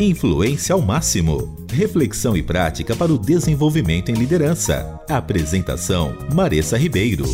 Influência 0.00 0.76
ao 0.76 0.80
máximo. 0.80 1.56
Reflexão 1.68 2.36
e 2.36 2.42
prática 2.42 2.94
para 2.94 3.12
o 3.12 3.18
desenvolvimento 3.18 4.10
em 4.12 4.14
liderança. 4.14 5.04
Apresentação: 5.10 6.16
Maressa 6.32 6.78
Ribeiro. 6.78 7.24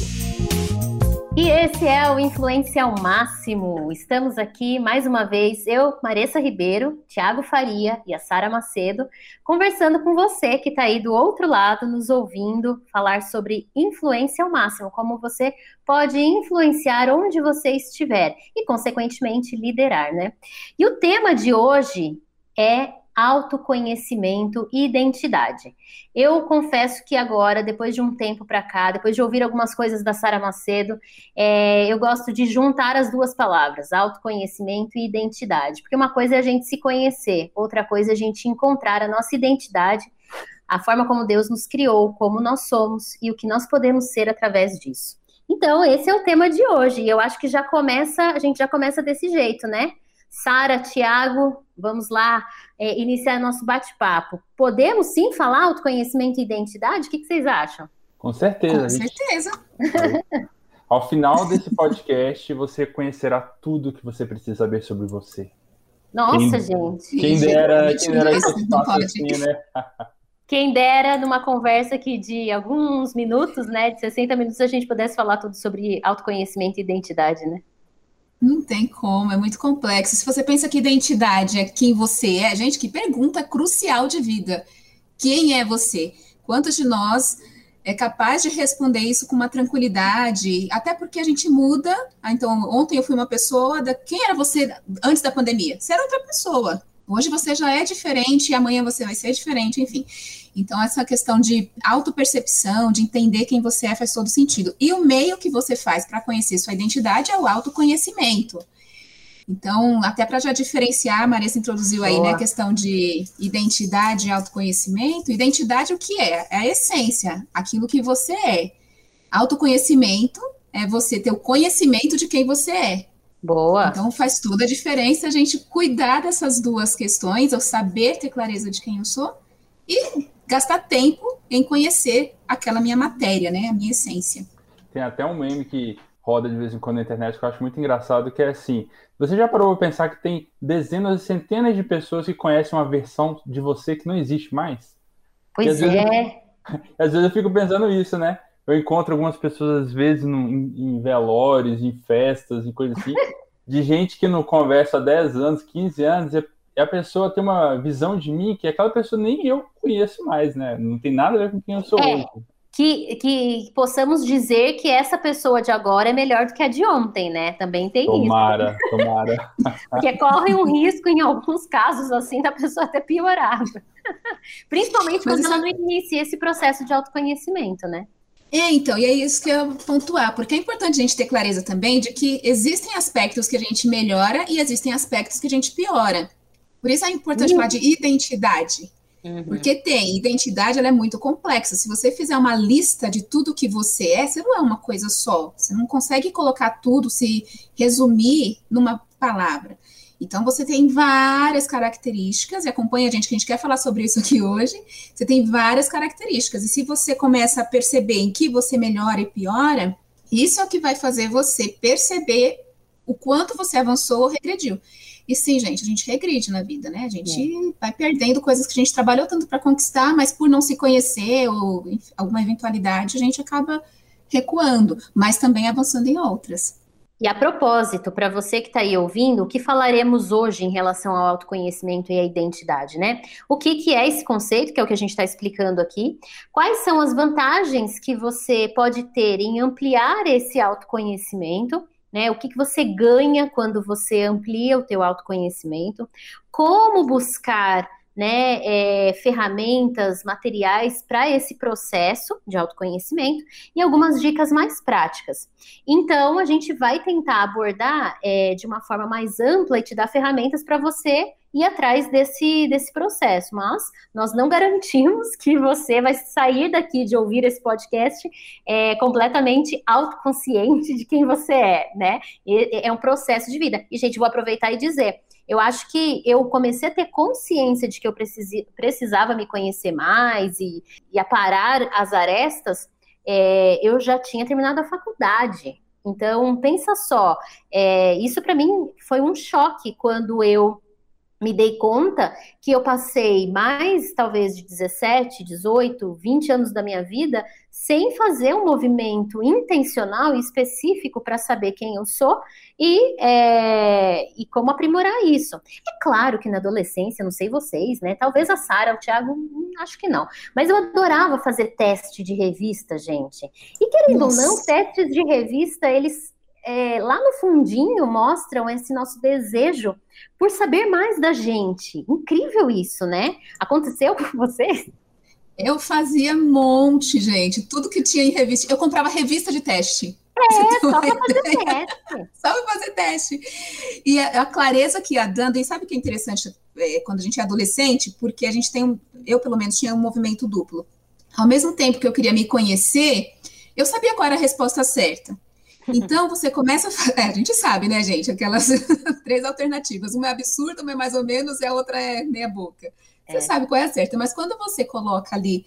E 1.36 1.50
esse 1.50 1.86
é 1.86 2.10
o 2.10 2.18
Influência 2.18 2.84
ao 2.84 2.94
Máximo. 2.98 3.92
Estamos 3.92 4.38
aqui 4.38 4.78
mais 4.78 5.06
uma 5.06 5.24
vez, 5.24 5.66
eu, 5.66 5.92
Maressa 6.02 6.40
Ribeiro, 6.40 7.04
Tiago 7.06 7.42
Faria 7.42 8.00
e 8.06 8.14
a 8.14 8.18
Sara 8.18 8.48
Macedo, 8.48 9.06
conversando 9.44 10.02
com 10.02 10.14
você 10.14 10.56
que 10.56 10.70
está 10.70 10.84
aí 10.84 11.02
do 11.02 11.12
outro 11.12 11.46
lado, 11.46 11.86
nos 11.86 12.08
ouvindo 12.08 12.80
falar 12.90 13.20
sobre 13.20 13.68
influência 13.76 14.42
ao 14.42 14.50
máximo, 14.50 14.90
como 14.90 15.18
você 15.18 15.52
pode 15.84 16.18
influenciar 16.18 17.10
onde 17.10 17.42
você 17.42 17.72
estiver 17.72 18.34
e, 18.56 18.64
consequentemente, 18.64 19.54
liderar, 19.54 20.14
né? 20.14 20.32
E 20.78 20.86
o 20.86 20.96
tema 20.96 21.34
de 21.34 21.52
hoje 21.52 22.16
é 22.58 22.92
autoconhecimento 23.14 24.68
e 24.72 24.84
identidade. 24.84 25.74
Eu 26.14 26.42
confesso 26.42 27.04
que 27.04 27.14
agora, 27.14 27.62
depois 27.62 27.94
de 27.94 28.00
um 28.00 28.16
tempo 28.16 28.44
para 28.44 28.60
cá, 28.60 28.90
depois 28.90 29.14
de 29.14 29.22
ouvir 29.22 29.42
algumas 29.42 29.74
coisas 29.74 30.02
da 30.02 30.12
Sara 30.12 30.38
Macedo, 30.38 30.98
é, 31.36 31.86
eu 31.86 31.98
gosto 31.98 32.32
de 32.32 32.44
juntar 32.46 32.96
as 32.96 33.12
duas 33.12 33.32
palavras, 33.32 33.92
autoconhecimento 33.92 34.98
e 34.98 35.06
identidade, 35.06 35.80
porque 35.82 35.94
uma 35.94 36.12
coisa 36.12 36.34
é 36.34 36.38
a 36.38 36.42
gente 36.42 36.66
se 36.66 36.78
conhecer, 36.78 37.52
outra 37.54 37.84
coisa 37.84 38.10
é 38.10 38.14
a 38.14 38.16
gente 38.16 38.48
encontrar 38.48 39.00
a 39.00 39.08
nossa 39.08 39.36
identidade, 39.36 40.04
a 40.66 40.80
forma 40.80 41.06
como 41.06 41.26
Deus 41.26 41.48
nos 41.48 41.66
criou, 41.66 42.14
como 42.14 42.40
nós 42.40 42.66
somos 42.68 43.16
e 43.22 43.30
o 43.30 43.36
que 43.36 43.46
nós 43.46 43.68
podemos 43.68 44.10
ser 44.10 44.28
através 44.28 44.78
disso. 44.78 45.16
Então, 45.48 45.84
esse 45.84 46.08
é 46.08 46.14
o 46.14 46.24
tema 46.24 46.48
de 46.48 46.66
hoje, 46.66 47.02
e 47.02 47.08
eu 47.08 47.20
acho 47.20 47.38
que 47.38 47.46
já 47.46 47.62
começa, 47.62 48.22
a 48.30 48.38
gente 48.38 48.56
já 48.56 48.66
começa 48.66 49.02
desse 49.02 49.28
jeito, 49.28 49.68
né? 49.68 49.92
Sara, 50.34 50.80
Tiago, 50.80 51.64
vamos 51.78 52.08
lá 52.10 52.44
é, 52.76 52.98
iniciar 52.98 53.38
nosso 53.38 53.64
bate-papo. 53.64 54.42
Podemos 54.56 55.06
sim 55.14 55.32
falar 55.32 55.64
autoconhecimento 55.64 56.40
e 56.40 56.42
identidade? 56.42 57.06
O 57.06 57.10
que, 57.10 57.20
que 57.20 57.26
vocês 57.26 57.46
acham? 57.46 57.88
Com 58.18 58.32
certeza. 58.32 58.82
Com 58.82 58.88
certeza. 58.88 59.50
Ao 60.90 61.08
final 61.08 61.46
desse 61.46 61.72
podcast, 61.72 62.52
você 62.52 62.84
conhecerá 62.84 63.40
tudo 63.40 63.92
que 63.92 64.04
você 64.04 64.26
precisa 64.26 64.56
saber 64.56 64.82
sobre 64.82 65.06
você. 65.06 65.52
Nossa, 66.12 66.58
quem, 66.58 66.60
gente. 66.60 67.16
Quem 67.16 67.40
dera, 67.40 67.96
quem 67.96 68.10
dera 68.10 68.32
isso 68.32 68.54
assim, 69.04 69.38
né? 69.38 69.62
Quem 70.46 70.74
dera 70.74 71.16
numa 71.16 71.42
conversa 71.42 71.96
que 71.96 72.18
de 72.18 72.50
alguns 72.50 73.14
minutos, 73.14 73.66
né, 73.66 73.92
de 73.92 74.00
60 74.00 74.36
minutos, 74.36 74.60
a 74.60 74.66
gente 74.66 74.86
pudesse 74.86 75.16
falar 75.16 75.38
tudo 75.38 75.54
sobre 75.54 76.00
autoconhecimento 76.04 76.78
e 76.78 76.82
identidade, 76.82 77.46
né? 77.46 77.62
Não 78.44 78.60
tem 78.60 78.86
como, 78.86 79.32
é 79.32 79.38
muito 79.38 79.58
complexo. 79.58 80.14
Se 80.14 80.26
você 80.26 80.42
pensa 80.42 80.68
que 80.68 80.76
identidade 80.76 81.58
é 81.58 81.64
quem 81.64 81.94
você 81.94 82.36
é, 82.36 82.54
gente, 82.54 82.78
que 82.78 82.90
pergunta 82.90 83.42
crucial 83.42 84.06
de 84.06 84.20
vida. 84.20 84.66
Quem 85.16 85.58
é 85.58 85.64
você? 85.64 86.12
Quantos 86.42 86.76
de 86.76 86.84
nós 86.84 87.38
é 87.82 87.94
capaz 87.94 88.42
de 88.42 88.50
responder 88.50 88.98
isso 88.98 89.26
com 89.26 89.34
uma 89.34 89.48
tranquilidade? 89.48 90.68
Até 90.70 90.92
porque 90.92 91.18
a 91.18 91.24
gente 91.24 91.48
muda. 91.48 91.90
Ah, 92.22 92.32
então, 92.32 92.68
ontem 92.68 92.98
eu 92.98 93.02
fui 93.02 93.14
uma 93.14 93.26
pessoa. 93.26 93.80
Da... 93.80 93.94
Quem 93.94 94.22
era 94.22 94.34
você 94.34 94.76
antes 95.02 95.22
da 95.22 95.32
pandemia? 95.32 95.80
Você 95.80 95.94
era 95.94 96.02
outra 96.02 96.20
pessoa. 96.20 96.82
Hoje 97.08 97.30
você 97.30 97.54
já 97.54 97.74
é 97.74 97.82
diferente 97.82 98.50
e 98.50 98.54
amanhã 98.54 98.84
você 98.84 99.06
vai 99.06 99.14
ser 99.14 99.32
diferente, 99.32 99.80
enfim. 99.80 100.04
Então, 100.56 100.80
essa 100.82 101.04
questão 101.04 101.40
de 101.40 101.70
autopercepção, 101.82 102.92
de 102.92 103.02
entender 103.02 103.44
quem 103.44 103.60
você 103.60 103.86
é, 103.86 103.94
faz 103.94 104.12
todo 104.12 104.28
sentido. 104.28 104.74
E 104.78 104.92
o 104.92 105.04
meio 105.04 105.36
que 105.36 105.50
você 105.50 105.74
faz 105.74 106.06
para 106.06 106.20
conhecer 106.20 106.58
sua 106.58 106.72
identidade 106.72 107.30
é 107.30 107.38
o 107.38 107.46
autoconhecimento. 107.46 108.58
Então, 109.48 110.02
até 110.02 110.24
para 110.24 110.38
já 110.38 110.52
diferenciar, 110.52 111.22
a 111.22 111.26
Maria 111.26 111.48
se 111.48 111.58
introduziu 111.58 112.02
aí, 112.02 112.18
né, 112.20 112.30
a 112.30 112.36
questão 112.36 112.72
de 112.72 113.24
identidade 113.38 114.28
e 114.28 114.30
autoconhecimento. 114.30 115.30
Identidade, 115.30 115.92
o 115.92 115.98
que 115.98 116.18
é? 116.20 116.46
É 116.50 116.56
a 116.56 116.66
essência, 116.66 117.46
aquilo 117.52 117.86
que 117.86 118.00
você 118.00 118.32
é. 118.32 118.72
Autoconhecimento 119.30 120.40
é 120.72 120.86
você 120.86 121.20
ter 121.20 121.30
o 121.30 121.36
conhecimento 121.36 122.16
de 122.16 122.26
quem 122.26 122.46
você 122.46 122.70
é. 122.70 123.06
Boa. 123.42 123.88
Então 123.88 124.10
faz 124.10 124.40
toda 124.40 124.64
a 124.64 124.66
diferença 124.66 125.26
a 125.26 125.30
gente 125.30 125.58
cuidar 125.58 126.22
dessas 126.22 126.60
duas 126.60 126.96
questões, 126.96 127.52
eu 127.52 127.60
saber 127.60 128.18
ter 128.18 128.30
clareza 128.30 128.70
de 128.70 128.80
quem 128.80 128.96
eu 128.96 129.04
sou 129.04 129.34
e 129.86 130.28
gastar 130.46 130.80
tempo 130.80 131.38
em 131.50 131.62
conhecer 131.62 132.34
aquela 132.46 132.80
minha 132.80 132.96
matéria, 132.96 133.50
né, 133.50 133.68
a 133.70 133.72
minha 133.72 133.90
essência. 133.90 134.44
Tem 134.92 135.02
até 135.02 135.24
um 135.24 135.34
meme 135.34 135.64
que 135.64 135.98
roda 136.22 136.48
de 136.48 136.56
vez 136.56 136.72
em 136.72 136.78
quando 136.78 136.96
na 136.96 137.02
internet 137.02 137.38
que 137.38 137.44
eu 137.44 137.48
acho 137.48 137.62
muito 137.62 137.78
engraçado, 137.78 138.30
que 138.30 138.42
é 138.42 138.48
assim, 138.48 138.88
você 139.18 139.36
já 139.36 139.46
parou 139.46 139.76
para 139.76 139.88
pensar 139.88 140.08
que 140.08 140.22
tem 140.22 140.48
dezenas 140.60 141.22
e 141.22 141.24
centenas 141.24 141.76
de 141.76 141.82
pessoas 141.82 142.26
que 142.26 142.34
conhecem 142.34 142.78
uma 142.78 142.88
versão 142.88 143.40
de 143.44 143.60
você 143.60 143.94
que 143.94 144.06
não 144.06 144.16
existe 144.16 144.54
mais? 144.54 144.96
Pois 145.54 145.68
às 145.68 145.82
é. 145.82 145.86
Vezes, 145.86 146.32
às 146.98 147.12
vezes 147.12 147.24
eu 147.24 147.30
fico 147.30 147.50
pensando 147.50 147.90
isso, 147.90 148.18
né? 148.18 148.38
Eu 148.66 148.78
encontro 148.78 149.12
algumas 149.12 149.36
pessoas, 149.36 149.88
às 149.88 149.92
vezes, 149.92 150.24
no, 150.24 150.38
em, 150.38 150.96
em, 150.96 151.02
velórios, 151.02 151.82
em 151.82 151.92
festas, 151.92 152.64
em 152.64 152.72
coisas 152.72 152.96
assim, 152.98 153.14
de 153.68 153.82
gente 153.82 154.18
que 154.18 154.26
não 154.26 154.42
conversa 154.42 154.96
há 154.96 155.00
10 155.00 155.36
anos, 155.36 155.62
15 155.62 156.02
anos, 156.02 156.34
e 156.34 156.42
a 156.76 156.86
pessoa 156.86 157.30
tem 157.30 157.42
uma 157.42 157.76
visão 157.76 158.18
de 158.18 158.32
mim 158.32 158.56
que 158.56 158.66
aquela 158.66 158.90
pessoa 158.90 159.20
nem 159.20 159.46
eu 159.46 159.64
conheço 159.80 160.24
mais, 160.24 160.56
né? 160.56 160.76
Não 160.78 160.98
tem 160.98 161.12
nada 161.12 161.36
a 161.36 161.38
ver 161.38 161.50
com 161.50 161.60
quem 161.60 161.74
eu 161.74 161.84
sou 161.84 161.98
é, 161.98 162.16
hoje. 162.16 162.26
Que, 162.72 163.16
que 163.16 163.70
possamos 163.74 164.26
dizer 164.26 164.74
que 164.74 164.88
essa 164.88 165.16
pessoa 165.16 165.62
de 165.62 165.70
agora 165.70 166.10
é 166.10 166.12
melhor 166.12 166.46
do 166.46 166.52
que 166.52 166.62
a 166.62 166.68
de 166.68 166.84
ontem, 166.84 167.30
né? 167.30 167.52
Também 167.52 167.88
tem 167.88 168.06
tomara, 168.06 168.72
isso. 168.72 168.90
Tomara, 168.90 169.52
tomara. 169.56 169.80
Porque 169.88 170.18
corre 170.18 170.54
um 170.54 170.64
risco, 170.64 171.08
em 171.08 171.20
alguns 171.20 171.66
casos, 171.66 172.10
assim, 172.10 172.42
da 172.42 172.50
pessoa 172.50 172.84
até 172.84 173.00
piorar. 173.00 173.62
Principalmente 174.68 175.22
quando 175.22 175.38
isso... 175.38 175.46
ela 175.46 175.58
não 175.58 175.68
inicia 175.68 176.22
esse 176.22 176.36
processo 176.36 176.84
de 176.84 176.92
autoconhecimento, 176.92 177.86
né? 177.86 178.06
É, 178.50 178.72
então, 178.72 178.96
e 178.96 179.04
é 179.04 179.12
isso 179.12 179.42
que 179.42 179.50
eu 179.50 179.74
pontuar, 179.74 180.32
porque 180.32 180.54
é 180.54 180.58
importante 180.58 180.92
a 180.92 181.02
gente 181.02 181.16
ter 181.16 181.26
clareza 181.26 181.60
também 181.60 181.98
de 181.98 182.12
que 182.12 182.40
existem 182.44 182.94
aspectos 182.94 183.48
que 183.48 183.56
a 183.56 183.58
gente 183.58 183.88
melhora 183.88 184.44
e 184.48 184.60
existem 184.60 184.92
aspectos 184.92 185.40
que 185.40 185.48
a 185.48 185.50
gente 185.50 185.72
piora. 185.72 186.30
Por 186.84 186.90
isso 186.90 187.06
é 187.06 187.10
importante 187.10 187.52
uhum. 187.52 187.56
falar 187.56 187.68
de 187.68 187.78
identidade. 187.78 188.92
Uhum. 189.24 189.42
Porque 189.44 189.74
tem, 189.76 190.18
identidade 190.18 190.78
ela 190.78 190.88
é 190.88 190.92
muito 190.92 191.18
complexa. 191.18 191.76
Se 191.76 191.88
você 191.88 192.10
fizer 192.10 192.36
uma 192.36 192.54
lista 192.54 193.10
de 193.10 193.22
tudo 193.22 193.54
que 193.54 193.66
você 193.66 194.08
é, 194.08 194.26
você 194.26 194.42
não 194.42 194.58
é 194.58 194.60
uma 194.60 194.76
coisa 194.76 195.08
só. 195.08 195.54
Você 195.56 195.72
não 195.72 195.86
consegue 195.86 196.30
colocar 196.30 196.82
tudo, 196.82 197.08
se 197.08 197.46
resumir 197.74 198.58
numa 198.70 199.00
palavra. 199.18 199.78
Então, 200.20 200.44
você 200.44 200.62
tem 200.62 200.86
várias 200.88 201.66
características, 201.66 202.66
e 202.66 202.68
acompanha 202.68 203.08
a 203.08 203.10
gente 203.10 203.28
que 203.28 203.34
a 203.34 203.38
gente 203.38 203.46
quer 203.46 203.58
falar 203.58 203.78
sobre 203.78 204.04
isso 204.04 204.18
aqui 204.18 204.42
hoje. 204.42 204.78
Você 205.14 205.24
tem 205.24 205.46
várias 205.46 205.88
características, 205.88 206.64
e 206.64 206.68
se 206.68 206.82
você 206.82 207.14
começa 207.14 207.62
a 207.62 207.64
perceber 207.64 208.18
em 208.18 208.30
que 208.30 208.50
você 208.50 208.76
melhora 208.76 209.22
e 209.22 209.26
piora, 209.26 209.96
isso 210.30 210.60
é 210.60 210.64
o 210.64 210.68
que 210.68 210.80
vai 210.80 210.94
fazer 210.94 211.30
você 211.30 211.66
perceber 211.66 212.60
o 213.06 213.14
quanto 213.14 213.56
você 213.56 213.78
avançou 213.78 214.24
ou 214.24 214.28
regrediu. 214.28 214.78
E 215.26 215.34
sim, 215.34 215.58
gente, 215.58 215.82
a 215.82 215.86
gente 215.86 216.06
regride 216.10 216.50
na 216.50 216.62
vida, 216.62 216.90
né? 216.90 217.04
A 217.04 217.08
gente 217.08 217.40
é. 217.40 217.72
vai 217.80 217.92
perdendo 217.92 218.40
coisas 218.40 218.66
que 218.66 218.72
a 218.72 218.84
gente 218.84 218.92
trabalhou 218.92 219.26
tanto 219.26 219.46
para 219.46 219.58
conquistar, 219.58 220.14
mas 220.14 220.32
por 220.32 220.48
não 220.48 220.60
se 220.60 220.76
conhecer 220.76 221.48
ou 221.48 221.84
alguma 222.16 222.42
eventualidade, 222.42 223.16
a 223.16 223.20
gente 223.20 223.40
acaba 223.40 223.82
recuando, 224.28 224.98
mas 225.14 225.38
também 225.38 225.68
avançando 225.68 226.08
em 226.08 226.18
outras. 226.18 226.78
E 227.20 227.28
a 227.28 227.34
propósito, 227.34 228.10
para 228.10 228.28
você 228.28 228.60
que 228.60 228.66
está 228.66 228.80
aí 228.80 228.98
ouvindo, 228.98 229.44
o 229.44 229.46
que 229.46 229.60
falaremos 229.60 230.32
hoje 230.32 230.64
em 230.64 230.70
relação 230.70 231.14
ao 231.14 231.26
autoconhecimento 231.26 232.12
e 232.12 232.18
à 232.18 232.24
identidade, 232.24 232.98
né? 232.98 233.22
O 233.48 233.56
que, 233.56 233.76
que 233.76 233.94
é 233.94 234.06
esse 234.06 234.24
conceito, 234.24 234.74
que 234.74 234.80
é 234.80 234.82
o 234.82 234.86
que 234.86 234.92
a 234.92 234.96
gente 234.96 235.10
está 235.10 235.22
explicando 235.22 235.80
aqui? 235.80 236.18
Quais 236.52 236.78
são 236.78 237.00
as 237.00 237.14
vantagens 237.14 238.00
que 238.00 238.16
você 238.16 238.68
pode 238.74 239.04
ter 239.04 239.40
em 239.40 239.60
ampliar 239.60 240.26
esse 240.26 240.60
autoconhecimento? 240.60 241.86
Né, 242.14 242.30
o 242.30 242.38
que, 242.38 242.48
que 242.48 242.56
você 242.56 242.84
ganha 242.84 243.50
quando 243.50 243.82
você 243.82 244.22
amplia 244.22 244.78
o 244.78 244.84
teu 244.84 245.02
autoconhecimento? 245.02 246.08
Como 246.48 247.04
buscar 247.04 247.90
né, 248.16 248.60
é, 248.64 249.12
ferramentas, 249.14 250.22
materiais 250.22 251.02
para 251.02 251.28
esse 251.28 251.56
processo 251.56 252.40
de 252.46 252.56
autoconhecimento 252.56 253.44
e 253.74 253.82
algumas 253.82 254.20
dicas 254.20 254.52
mais 254.52 254.80
práticas. 254.80 255.48
Então, 255.84 256.38
a 256.38 256.44
gente 256.44 256.72
vai 256.72 257.02
tentar 257.02 257.42
abordar 257.42 258.16
é, 258.22 258.54
de 258.54 258.64
uma 258.64 258.80
forma 258.80 259.08
mais 259.08 259.40
ampla 259.40 259.80
e 259.80 259.82
te 259.82 259.96
dar 259.96 260.06
ferramentas 260.06 260.62
para 260.62 260.78
você 260.78 261.32
ir 261.54 261.64
atrás 261.64 262.10
desse, 262.10 262.66
desse 262.68 262.92
processo, 262.92 263.54
mas 263.54 263.82
nós 264.12 264.34
não 264.34 264.48
garantimos 264.48 265.36
que 265.36 265.56
você 265.56 266.02
vai 266.02 266.12
sair 266.14 266.70
daqui 266.70 267.04
de 267.04 267.16
ouvir 267.16 267.44
esse 267.44 267.62
podcast 267.62 268.28
é, 268.66 268.96
completamente 268.96 269.80
autoconsciente 269.86 270.94
de 270.94 271.04
quem 271.04 271.24
você 271.24 271.54
é, 271.54 271.92
né? 271.94 272.20
é 272.46 272.90
um 272.90 272.96
processo 272.96 273.50
de 273.50 273.58
vida. 273.58 273.86
E, 273.90 273.96
gente, 273.96 274.18
vou 274.18 274.26
aproveitar 274.26 274.72
e 274.72 274.76
dizer, 274.76 275.20
eu 275.46 275.60
acho 275.60 275.90
que 275.92 276.22
eu 276.26 276.44
comecei 276.46 276.88
a 276.88 276.94
ter 276.94 277.06
consciência 277.06 277.86
de 277.88 278.00
que 278.00 278.08
eu 278.08 278.12
precisi, 278.12 278.66
precisava 278.74 279.34
me 279.34 279.46
conhecer 279.46 279.92
mais 279.92 280.58
e, 280.58 280.82
e 281.12 281.18
aparar 281.18 281.88
as 281.92 282.12
arestas, 282.12 282.88
é, 283.26 283.78
eu 283.82 284.00
já 284.00 284.18
tinha 284.18 284.44
terminado 284.44 284.80
a 284.80 284.84
faculdade. 284.84 285.80
Então, 286.06 286.56
pensa 286.56 286.94
só, 286.94 287.38
é, 287.72 288.14
isso 288.16 288.42
para 288.42 288.54
mim 288.54 288.90
foi 289.08 289.20
um 289.22 289.34
choque 289.34 289.94
quando 289.94 290.44
eu 290.44 290.82
me 291.40 291.52
dei 291.52 291.76
conta 291.76 292.34
que 292.60 292.70
eu 292.70 292.82
passei 292.82 293.50
mais, 293.50 294.12
talvez, 294.12 294.56
de 294.56 294.64
17, 294.64 295.44
18, 295.44 296.14
20 296.14 296.52
anos 296.52 296.72
da 296.72 296.82
minha 296.82 297.02
vida 297.02 297.44
sem 297.70 298.12
fazer 298.16 298.54
um 298.54 298.64
movimento 298.64 299.42
intencional 299.42 300.34
e 300.34 300.38
específico 300.38 301.20
para 301.20 301.36
saber 301.36 301.72
quem 301.72 301.96
eu 301.96 302.06
sou 302.06 302.40
e, 302.78 303.20
é, 303.20 304.26
e 304.40 304.46
como 304.46 304.70
aprimorar 304.70 305.24
isso. 305.24 305.56
É 305.56 305.98
claro 306.00 306.38
que 306.38 306.48
na 306.48 306.58
adolescência, 306.58 307.24
não 307.24 307.32
sei 307.32 307.48
vocês, 307.48 308.00
né? 308.00 308.14
Talvez 308.14 308.48
a 308.48 308.56
Sara, 308.56 308.94
o 308.94 308.98
Thiago, 308.98 309.32
hum, 309.32 309.72
acho 309.80 309.98
que 309.98 310.08
não. 310.08 310.26
Mas 310.54 310.70
eu 310.70 310.76
adorava 310.76 311.38
fazer 311.38 311.74
teste 311.76 312.22
de 312.22 312.34
revista, 312.34 312.96
gente. 312.96 313.44
E 313.80 313.90
querendo 313.90 314.20
Nossa. 314.20 314.40
ou 314.40 314.48
não, 314.48 314.64
testes 314.64 315.08
de 315.08 315.24
revista, 315.24 315.90
eles 315.90 316.33
é, 316.64 317.00
lá 317.00 317.22
no 317.22 317.32
fundinho 317.34 318.06
mostram 318.06 318.68
esse 318.70 318.92
nosso 318.94 319.20
desejo 319.20 319.94
por 320.38 320.50
saber 320.50 320.86
mais 320.86 321.20
da 321.20 321.32
gente. 321.32 322.04
Incrível 322.08 322.70
isso, 322.70 323.04
né? 323.04 323.36
Aconteceu 323.60 324.14
com 324.14 324.24
vocês? 324.36 324.88
Eu 325.56 325.78
fazia 325.78 326.34
um 326.34 326.50
monte, 326.50 327.20
gente. 327.20 327.62
Tudo 327.62 327.90
que 327.90 328.02
tinha 328.02 328.24
em 328.24 328.30
revista. 328.30 328.72
Eu 328.72 328.78
comprava 328.78 329.08
revista 329.08 329.52
de 329.52 329.60
teste. 329.60 330.18
É, 330.36 330.80
só 330.80 331.00
para 331.00 331.16
fazer 331.16 331.42
teste. 331.42 332.28
Só 332.34 332.52
para 332.52 332.72
fazer 332.72 332.90
teste. 332.90 334.02
E 334.04 334.18
a, 334.18 334.42
a, 334.42 334.46
clareza 334.46 335.00
que 335.00 335.14
ia 335.14 335.26
dando, 335.26 335.56
e 335.56 335.64
sabe 335.64 335.84
o 335.84 335.86
que 335.86 335.94
é 335.94 335.98
interessante 335.98 336.54
é, 336.76 337.00
quando 337.00 337.20
a 337.20 337.22
gente 337.22 337.38
é 337.38 337.42
adolescente? 337.42 338.10
Porque 338.18 338.46
a 338.46 338.50
gente 338.50 338.72
tem 338.72 338.82
um, 338.82 338.98
eu 339.26 339.38
pelo 339.38 339.56
menos 339.56 339.78
tinha 339.78 339.94
um 339.94 339.98
movimento 339.98 340.48
duplo. 340.48 340.86
Ao 341.36 341.46
mesmo 341.46 341.72
tempo 341.72 342.00
que 342.00 342.06
eu 342.06 342.12
queria 342.12 342.32
me 342.32 342.44
conhecer, 342.46 343.32
eu 343.76 343.86
sabia 343.86 344.14
qual 344.14 344.26
era 344.26 344.34
a 344.34 344.38
resposta 344.38 344.82
certa. 344.82 345.36
Então 345.88 346.28
você 346.28 346.50
começa 346.50 346.88
a. 346.88 347.20
É, 347.20 347.24
a 347.26 347.32
gente 347.32 347.52
sabe, 347.54 347.88
né, 347.88 348.02
gente? 348.02 348.30
Aquelas 348.30 348.68
três 349.24 349.44
alternativas. 349.44 350.14
Uma 350.14 350.28
é 350.28 350.30
absurda, 350.30 350.82
uma 350.82 350.92
é 350.92 350.94
mais 350.94 351.14
ou 351.14 351.24
menos, 351.24 351.60
e 351.60 351.66
a 351.66 351.72
outra 351.72 352.00
é 352.00 352.22
meia-boca. 352.24 352.92
Você 353.28 353.36
é. 353.38 353.40
sabe 353.40 353.66
qual 353.66 353.80
é 353.80 353.84
a 353.84 353.92
certa, 353.92 354.16
mas 354.16 354.34
quando 354.34 354.56
você 354.58 354.84
coloca 354.84 355.34
ali, 355.34 355.64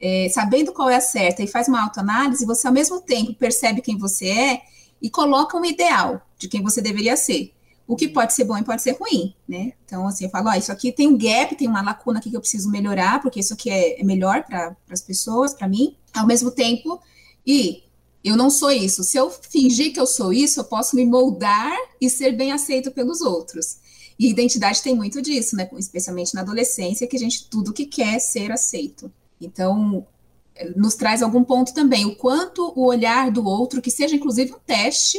é, 0.00 0.28
sabendo 0.30 0.72
qual 0.72 0.88
é 0.88 0.96
a 0.96 1.00
certa, 1.00 1.42
e 1.42 1.46
faz 1.46 1.68
uma 1.68 1.82
autoanálise, 1.82 2.44
você 2.44 2.66
ao 2.66 2.72
mesmo 2.72 3.00
tempo 3.00 3.34
percebe 3.34 3.80
quem 3.80 3.96
você 3.96 4.28
é 4.28 4.62
e 5.00 5.08
coloca 5.08 5.56
um 5.56 5.64
ideal 5.64 6.20
de 6.36 6.48
quem 6.48 6.62
você 6.62 6.80
deveria 6.80 7.16
ser. 7.16 7.52
O 7.86 7.96
que 7.96 8.06
pode 8.06 8.34
ser 8.34 8.44
bom 8.44 8.58
e 8.58 8.62
pode 8.62 8.82
ser 8.82 8.98
ruim, 8.98 9.34
né? 9.48 9.72
Então, 9.86 10.06
assim, 10.06 10.24
eu 10.24 10.30
falo, 10.30 10.50
ó, 10.50 10.54
isso 10.54 10.70
aqui 10.70 10.92
tem 10.92 11.08
um 11.08 11.16
gap, 11.16 11.56
tem 11.56 11.66
uma 11.66 11.80
lacuna 11.80 12.18
aqui 12.18 12.28
que 12.28 12.36
eu 12.36 12.40
preciso 12.40 12.70
melhorar, 12.70 13.22
porque 13.22 13.40
isso 13.40 13.54
aqui 13.54 13.70
é, 13.70 13.98
é 13.98 14.04
melhor 14.04 14.44
para 14.44 14.76
as 14.90 15.00
pessoas, 15.00 15.54
para 15.54 15.66
mim. 15.66 15.96
Ao 16.14 16.26
mesmo 16.26 16.50
tempo, 16.50 17.00
e 17.46 17.82
eu 18.24 18.36
não 18.36 18.50
sou 18.50 18.70
isso. 18.70 19.04
Se 19.04 19.16
eu 19.16 19.30
fingir 19.30 19.92
que 19.92 20.00
eu 20.00 20.06
sou 20.06 20.32
isso, 20.32 20.60
eu 20.60 20.64
posso 20.64 20.96
me 20.96 21.06
moldar 21.06 21.76
e 22.00 22.10
ser 22.10 22.32
bem 22.32 22.52
aceito 22.52 22.90
pelos 22.90 23.20
outros. 23.20 23.78
E 24.18 24.28
identidade 24.28 24.82
tem 24.82 24.94
muito 24.94 25.22
disso, 25.22 25.54
né? 25.54 25.68
Especialmente 25.78 26.34
na 26.34 26.40
adolescência, 26.40 27.06
que 27.06 27.16
a 27.16 27.20
gente 27.20 27.48
tudo 27.48 27.72
que 27.72 27.86
quer 27.86 28.16
é 28.16 28.18
ser 28.18 28.50
aceito. 28.50 29.10
Então, 29.40 30.04
nos 30.74 30.94
traz 30.96 31.22
algum 31.22 31.44
ponto 31.44 31.72
também, 31.72 32.04
o 32.04 32.16
quanto 32.16 32.72
o 32.74 32.86
olhar 32.86 33.30
do 33.30 33.46
outro, 33.46 33.80
que 33.80 33.90
seja 33.90 34.16
inclusive 34.16 34.52
um 34.52 34.58
teste, 34.66 35.18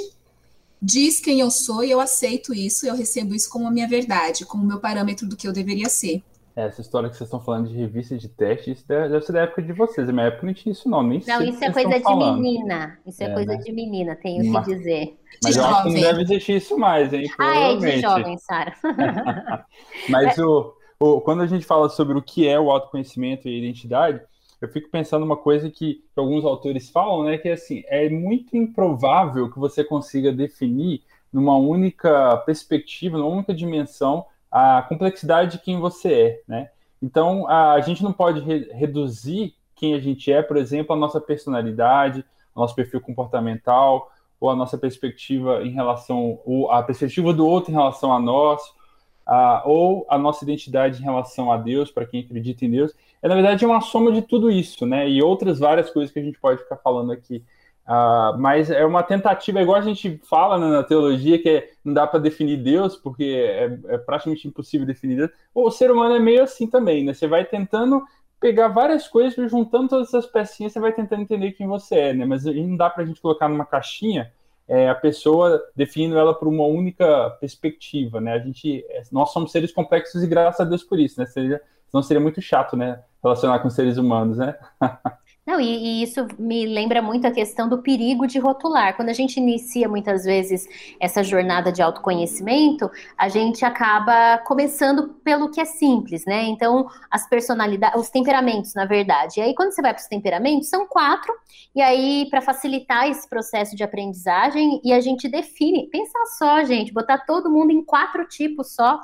diz 0.82 1.20
quem 1.20 1.40
eu 1.40 1.50
sou 1.50 1.84
e 1.84 1.92
eu 1.92 2.00
aceito 2.00 2.54
isso, 2.54 2.86
eu 2.86 2.96
recebo 2.96 3.34
isso 3.34 3.50
como 3.50 3.68
a 3.68 3.72
minha 3.72 3.88
verdade, 3.88 4.46
como 4.46 4.64
o 4.64 4.68
meu 4.68 4.80
parâmetro 4.80 5.28
do 5.28 5.38
que 5.38 5.48
eu 5.48 5.54
deveria 5.54 5.90
ser. 5.90 6.22
Essa 6.66 6.82
história 6.82 7.10
que 7.10 7.16
vocês 7.16 7.28
estão 7.28 7.40
falando 7.40 7.70
de 7.70 7.76
revista 7.76 8.18
de 8.18 8.28
teste, 8.28 8.72
isso 8.72 8.88
deve 8.88 9.22
ser 9.22 9.32
da 9.32 9.42
época 9.42 9.62
de 9.62 9.72
vocês. 9.72 10.08
Na 10.08 10.14
minha 10.14 10.26
época 10.26 10.46
não 10.46 10.54
tinha 10.54 10.74
isso, 10.74 10.90
não. 10.90 11.02
Nem 11.02 11.22
não, 11.26 11.42
isso 11.42 11.64
é 11.64 11.72
coisa 11.72 11.98
de 11.98 12.04
falando. 12.04 12.42
menina. 12.42 13.00
Isso 13.06 13.24
é, 13.24 13.28
é 13.28 13.34
coisa 13.34 13.54
né? 13.54 13.58
de 13.58 13.72
menina, 13.72 14.16
tenho 14.16 14.52
mas, 14.52 14.66
que 14.66 14.76
dizer. 14.76 15.18
Mas 15.44 15.54
de 15.54 15.60
eu 15.60 15.64
jovem. 15.64 15.78
acho 15.78 15.84
que 15.84 15.94
não 15.94 16.02
deve 16.02 16.22
existir 16.24 16.56
isso 16.58 16.78
mais, 16.78 17.14
hein? 17.14 17.32
Ah, 17.40 17.58
é 17.58 17.76
de 17.78 18.02
jovem, 18.02 18.38
Sara. 18.38 18.74
mas 20.10 20.38
é. 20.38 20.44
o, 20.44 20.74
o, 21.00 21.22
quando 21.22 21.42
a 21.44 21.48
gente 21.48 21.66
fala 21.66 21.88
sobre 21.88 22.18
o 22.18 22.22
que 22.22 22.48
é 22.48 22.60
o 22.60 22.70
autoconhecimento 22.70 23.48
e 23.48 23.56
a 23.56 23.58
identidade, 23.58 24.22
eu 24.62 24.68
fico 24.68 24.90
pensando 24.90 25.24
uma 25.24 25.38
coisa 25.38 25.70
que 25.70 26.04
alguns 26.16 26.44
autores 26.44 26.90
falam, 26.90 27.24
né? 27.24 27.38
Que 27.38 27.50
é 27.50 27.54
assim, 27.54 27.84
é 27.88 28.10
muito 28.10 28.58
improvável 28.58 29.50
que 29.50 29.58
você 29.58 29.84
consiga 29.84 30.32
definir 30.34 31.04
numa 31.32 31.56
única 31.56 32.36
perspectiva, 32.38 33.18
numa 33.18 33.30
única 33.30 33.54
dimensão, 33.54 34.26
a 34.52 34.82
complexidade 34.88 35.54
de 35.54 35.64
quem 35.64 35.80
você 35.80 36.14
é, 36.14 36.42
né? 36.48 36.70
Então, 37.02 37.48
a, 37.48 37.80
gente 37.80 38.04
não 38.04 38.12
pode 38.12 38.42
re 38.42 38.70
reduzir 38.74 39.56
quem 39.76 39.94
a 39.94 40.00
gente 40.00 40.32
é, 40.32 40.42
por 40.42 40.58
exemplo, 40.58 40.94
a 40.94 41.00
nossa 41.00 41.22
personalidade, 41.22 42.26
nosso 42.56 42.76
perfil 42.76 43.00
comportamental, 43.00 44.12
ou 44.40 44.50
a 44.50 44.56
nossa 44.56 44.78
perspectiva 44.78 45.64
em 45.64 45.72
relação, 45.72 46.40
ou 46.46 46.70
a 46.72 46.84
perspectiva 46.84 47.34
do 47.34 47.48
outro 47.48 47.72
em 47.72 47.76
relação 47.76 48.12
a 48.12 48.20
nós, 48.20 48.62
a, 49.26 49.64
ou 49.66 50.06
a 50.10 50.18
nossa 50.18 50.44
identidade 50.44 51.00
em 51.00 51.04
relação 51.04 51.52
a 51.52 51.58
Deus, 51.58 51.92
para 51.92 52.06
quem 52.06 52.22
acredita 52.22 52.66
em 52.66 52.72
Deus. 52.72 52.94
É, 53.22 53.28
na 53.28 53.36
verdade, 53.36 53.64
é 53.64 53.68
uma 53.68 53.82
soma 53.82 54.12
de 54.12 54.22
tudo 54.22 54.52
isso, 54.52 54.86
né? 54.86 55.10
E 55.10 55.22
outras 55.22 55.60
várias 55.60 55.90
coisas 55.90 56.12
que 56.12 56.20
a 56.20 56.24
gente 56.24 56.40
pode 56.40 56.62
ficar 56.62 56.78
falando 56.78 57.12
aqui 57.12 57.44
Uh, 57.90 58.38
mas 58.38 58.70
é 58.70 58.86
uma 58.86 59.02
tentativa, 59.02 59.60
igual 59.60 59.80
a 59.80 59.82
gente 59.82 60.22
fala 60.24 60.60
né, 60.60 60.68
na 60.68 60.84
teologia, 60.84 61.42
que 61.42 61.50
é, 61.50 61.70
não 61.84 61.92
dá 61.92 62.06
para 62.06 62.20
definir 62.20 62.58
Deus, 62.58 62.96
porque 62.96 63.24
é, 63.24 63.80
é, 63.88 63.98
praticamente 63.98 64.48
impossível 64.48 64.86
definir 64.86 65.18
Deus. 65.18 65.32
O 65.56 65.72
ser 65.72 65.90
humano 65.90 66.14
é 66.14 66.20
meio 66.20 66.44
assim 66.44 66.68
também, 66.68 67.04
né? 67.04 67.16
Você 67.16 67.26
vai 67.26 67.44
tentando 67.46 68.04
pegar 68.40 68.68
várias 68.68 69.08
coisas, 69.08 69.50
juntando 69.50 69.90
todas 69.90 70.10
essas 70.10 70.28
pecinhas, 70.28 70.72
você 70.72 70.80
vai 70.80 70.94
tentando 70.94 71.24
entender 71.24 71.54
quem 71.54 71.66
você 71.66 71.96
é, 71.96 72.14
né? 72.14 72.26
Mas 72.26 72.46
não 72.46 72.78
dá 72.78 72.92
para 72.92 73.02
a 73.02 73.06
gente 73.08 73.20
colocar 73.20 73.50
numa 73.50 73.66
caixinha 73.66 74.32
é, 74.68 74.88
a 74.88 74.94
pessoa 74.94 75.60
definindo 75.76 76.16
ela 76.16 76.36
por 76.36 76.48
uma 76.48 76.66
única 76.66 77.32
perspectiva, 77.42 78.22
né? 78.22 78.34
A 78.34 78.40
gente, 78.40 78.86
é, 78.88 79.02
nós 79.12 79.34
somos 79.34 79.52
seres 79.52 79.72
complexos 79.72 80.22
e 80.22 80.28
graças 80.28 80.62
a 80.62 80.64
Deus 80.64 80.84
por 80.84 81.00
isso, 81.00 81.20
né? 81.20 81.26
Seria, 81.26 81.60
senão 81.90 82.04
seria 82.04 82.22
muito 82.22 82.40
chato, 82.40 82.78
né? 82.78 83.02
Relacionar 83.24 83.58
com 83.60 83.70
seres 83.72 83.98
humanos, 83.98 84.38
né? 84.38 84.56
Não, 85.50 85.60
e, 85.60 85.66
e, 85.66 86.04
isso 86.04 86.28
me 86.38 86.64
lembra 86.68 87.02
muito 87.02 87.26
a 87.26 87.32
questão 87.32 87.68
do 87.68 87.82
perigo 87.82 88.28
de 88.28 88.38
rotular. 88.38 88.96
Quando 88.96 89.10
a 89.10 89.14
gente 89.14 89.38
inicia 89.38 89.90
muitas 89.90 90.24
vezes 90.24 90.68
essa 91.00 91.24
jornada 91.24 91.72
de 91.72 91.82
autoconhecimento, 91.82 92.88
a 93.18 93.28
gente 93.30 93.66
acaba 93.66 94.38
começando 94.46 95.10
pelo 95.24 95.50
que 95.50 95.60
é 95.60 95.66
simples, 95.66 96.24
né? 96.24 96.44
Então, 96.44 96.88
as 97.10 97.28
personalidades, 97.28 98.00
os 98.00 98.12
temperamentos, 98.12 98.76
na 98.76 98.86
verdade. 98.86 99.40
E 99.40 99.42
aí, 99.42 99.56
quando 99.56 99.72
você 99.72 99.82
vai 99.82 99.92
para 99.92 100.02
os 100.02 100.08
temperamentos, 100.08 100.70
são 100.70 100.86
quatro, 100.86 101.34
e 101.76 101.82
aí, 101.82 102.28
para 102.30 102.42
facilitar 102.42 103.10
esse 103.10 103.28
processo 103.28 103.76
de 103.76 103.84
aprendizagem, 103.84 104.80
e 104.84 104.94
a 104.94 105.02
gente 105.02 105.28
define, 105.28 105.90
pensa 105.90 106.20
só, 106.38 106.64
gente, 106.64 106.94
botar 106.94 107.26
todo 107.26 107.50
mundo 107.50 107.72
em 107.72 107.84
quatro 107.84 108.24
tipos 108.28 108.76
só. 108.76 109.00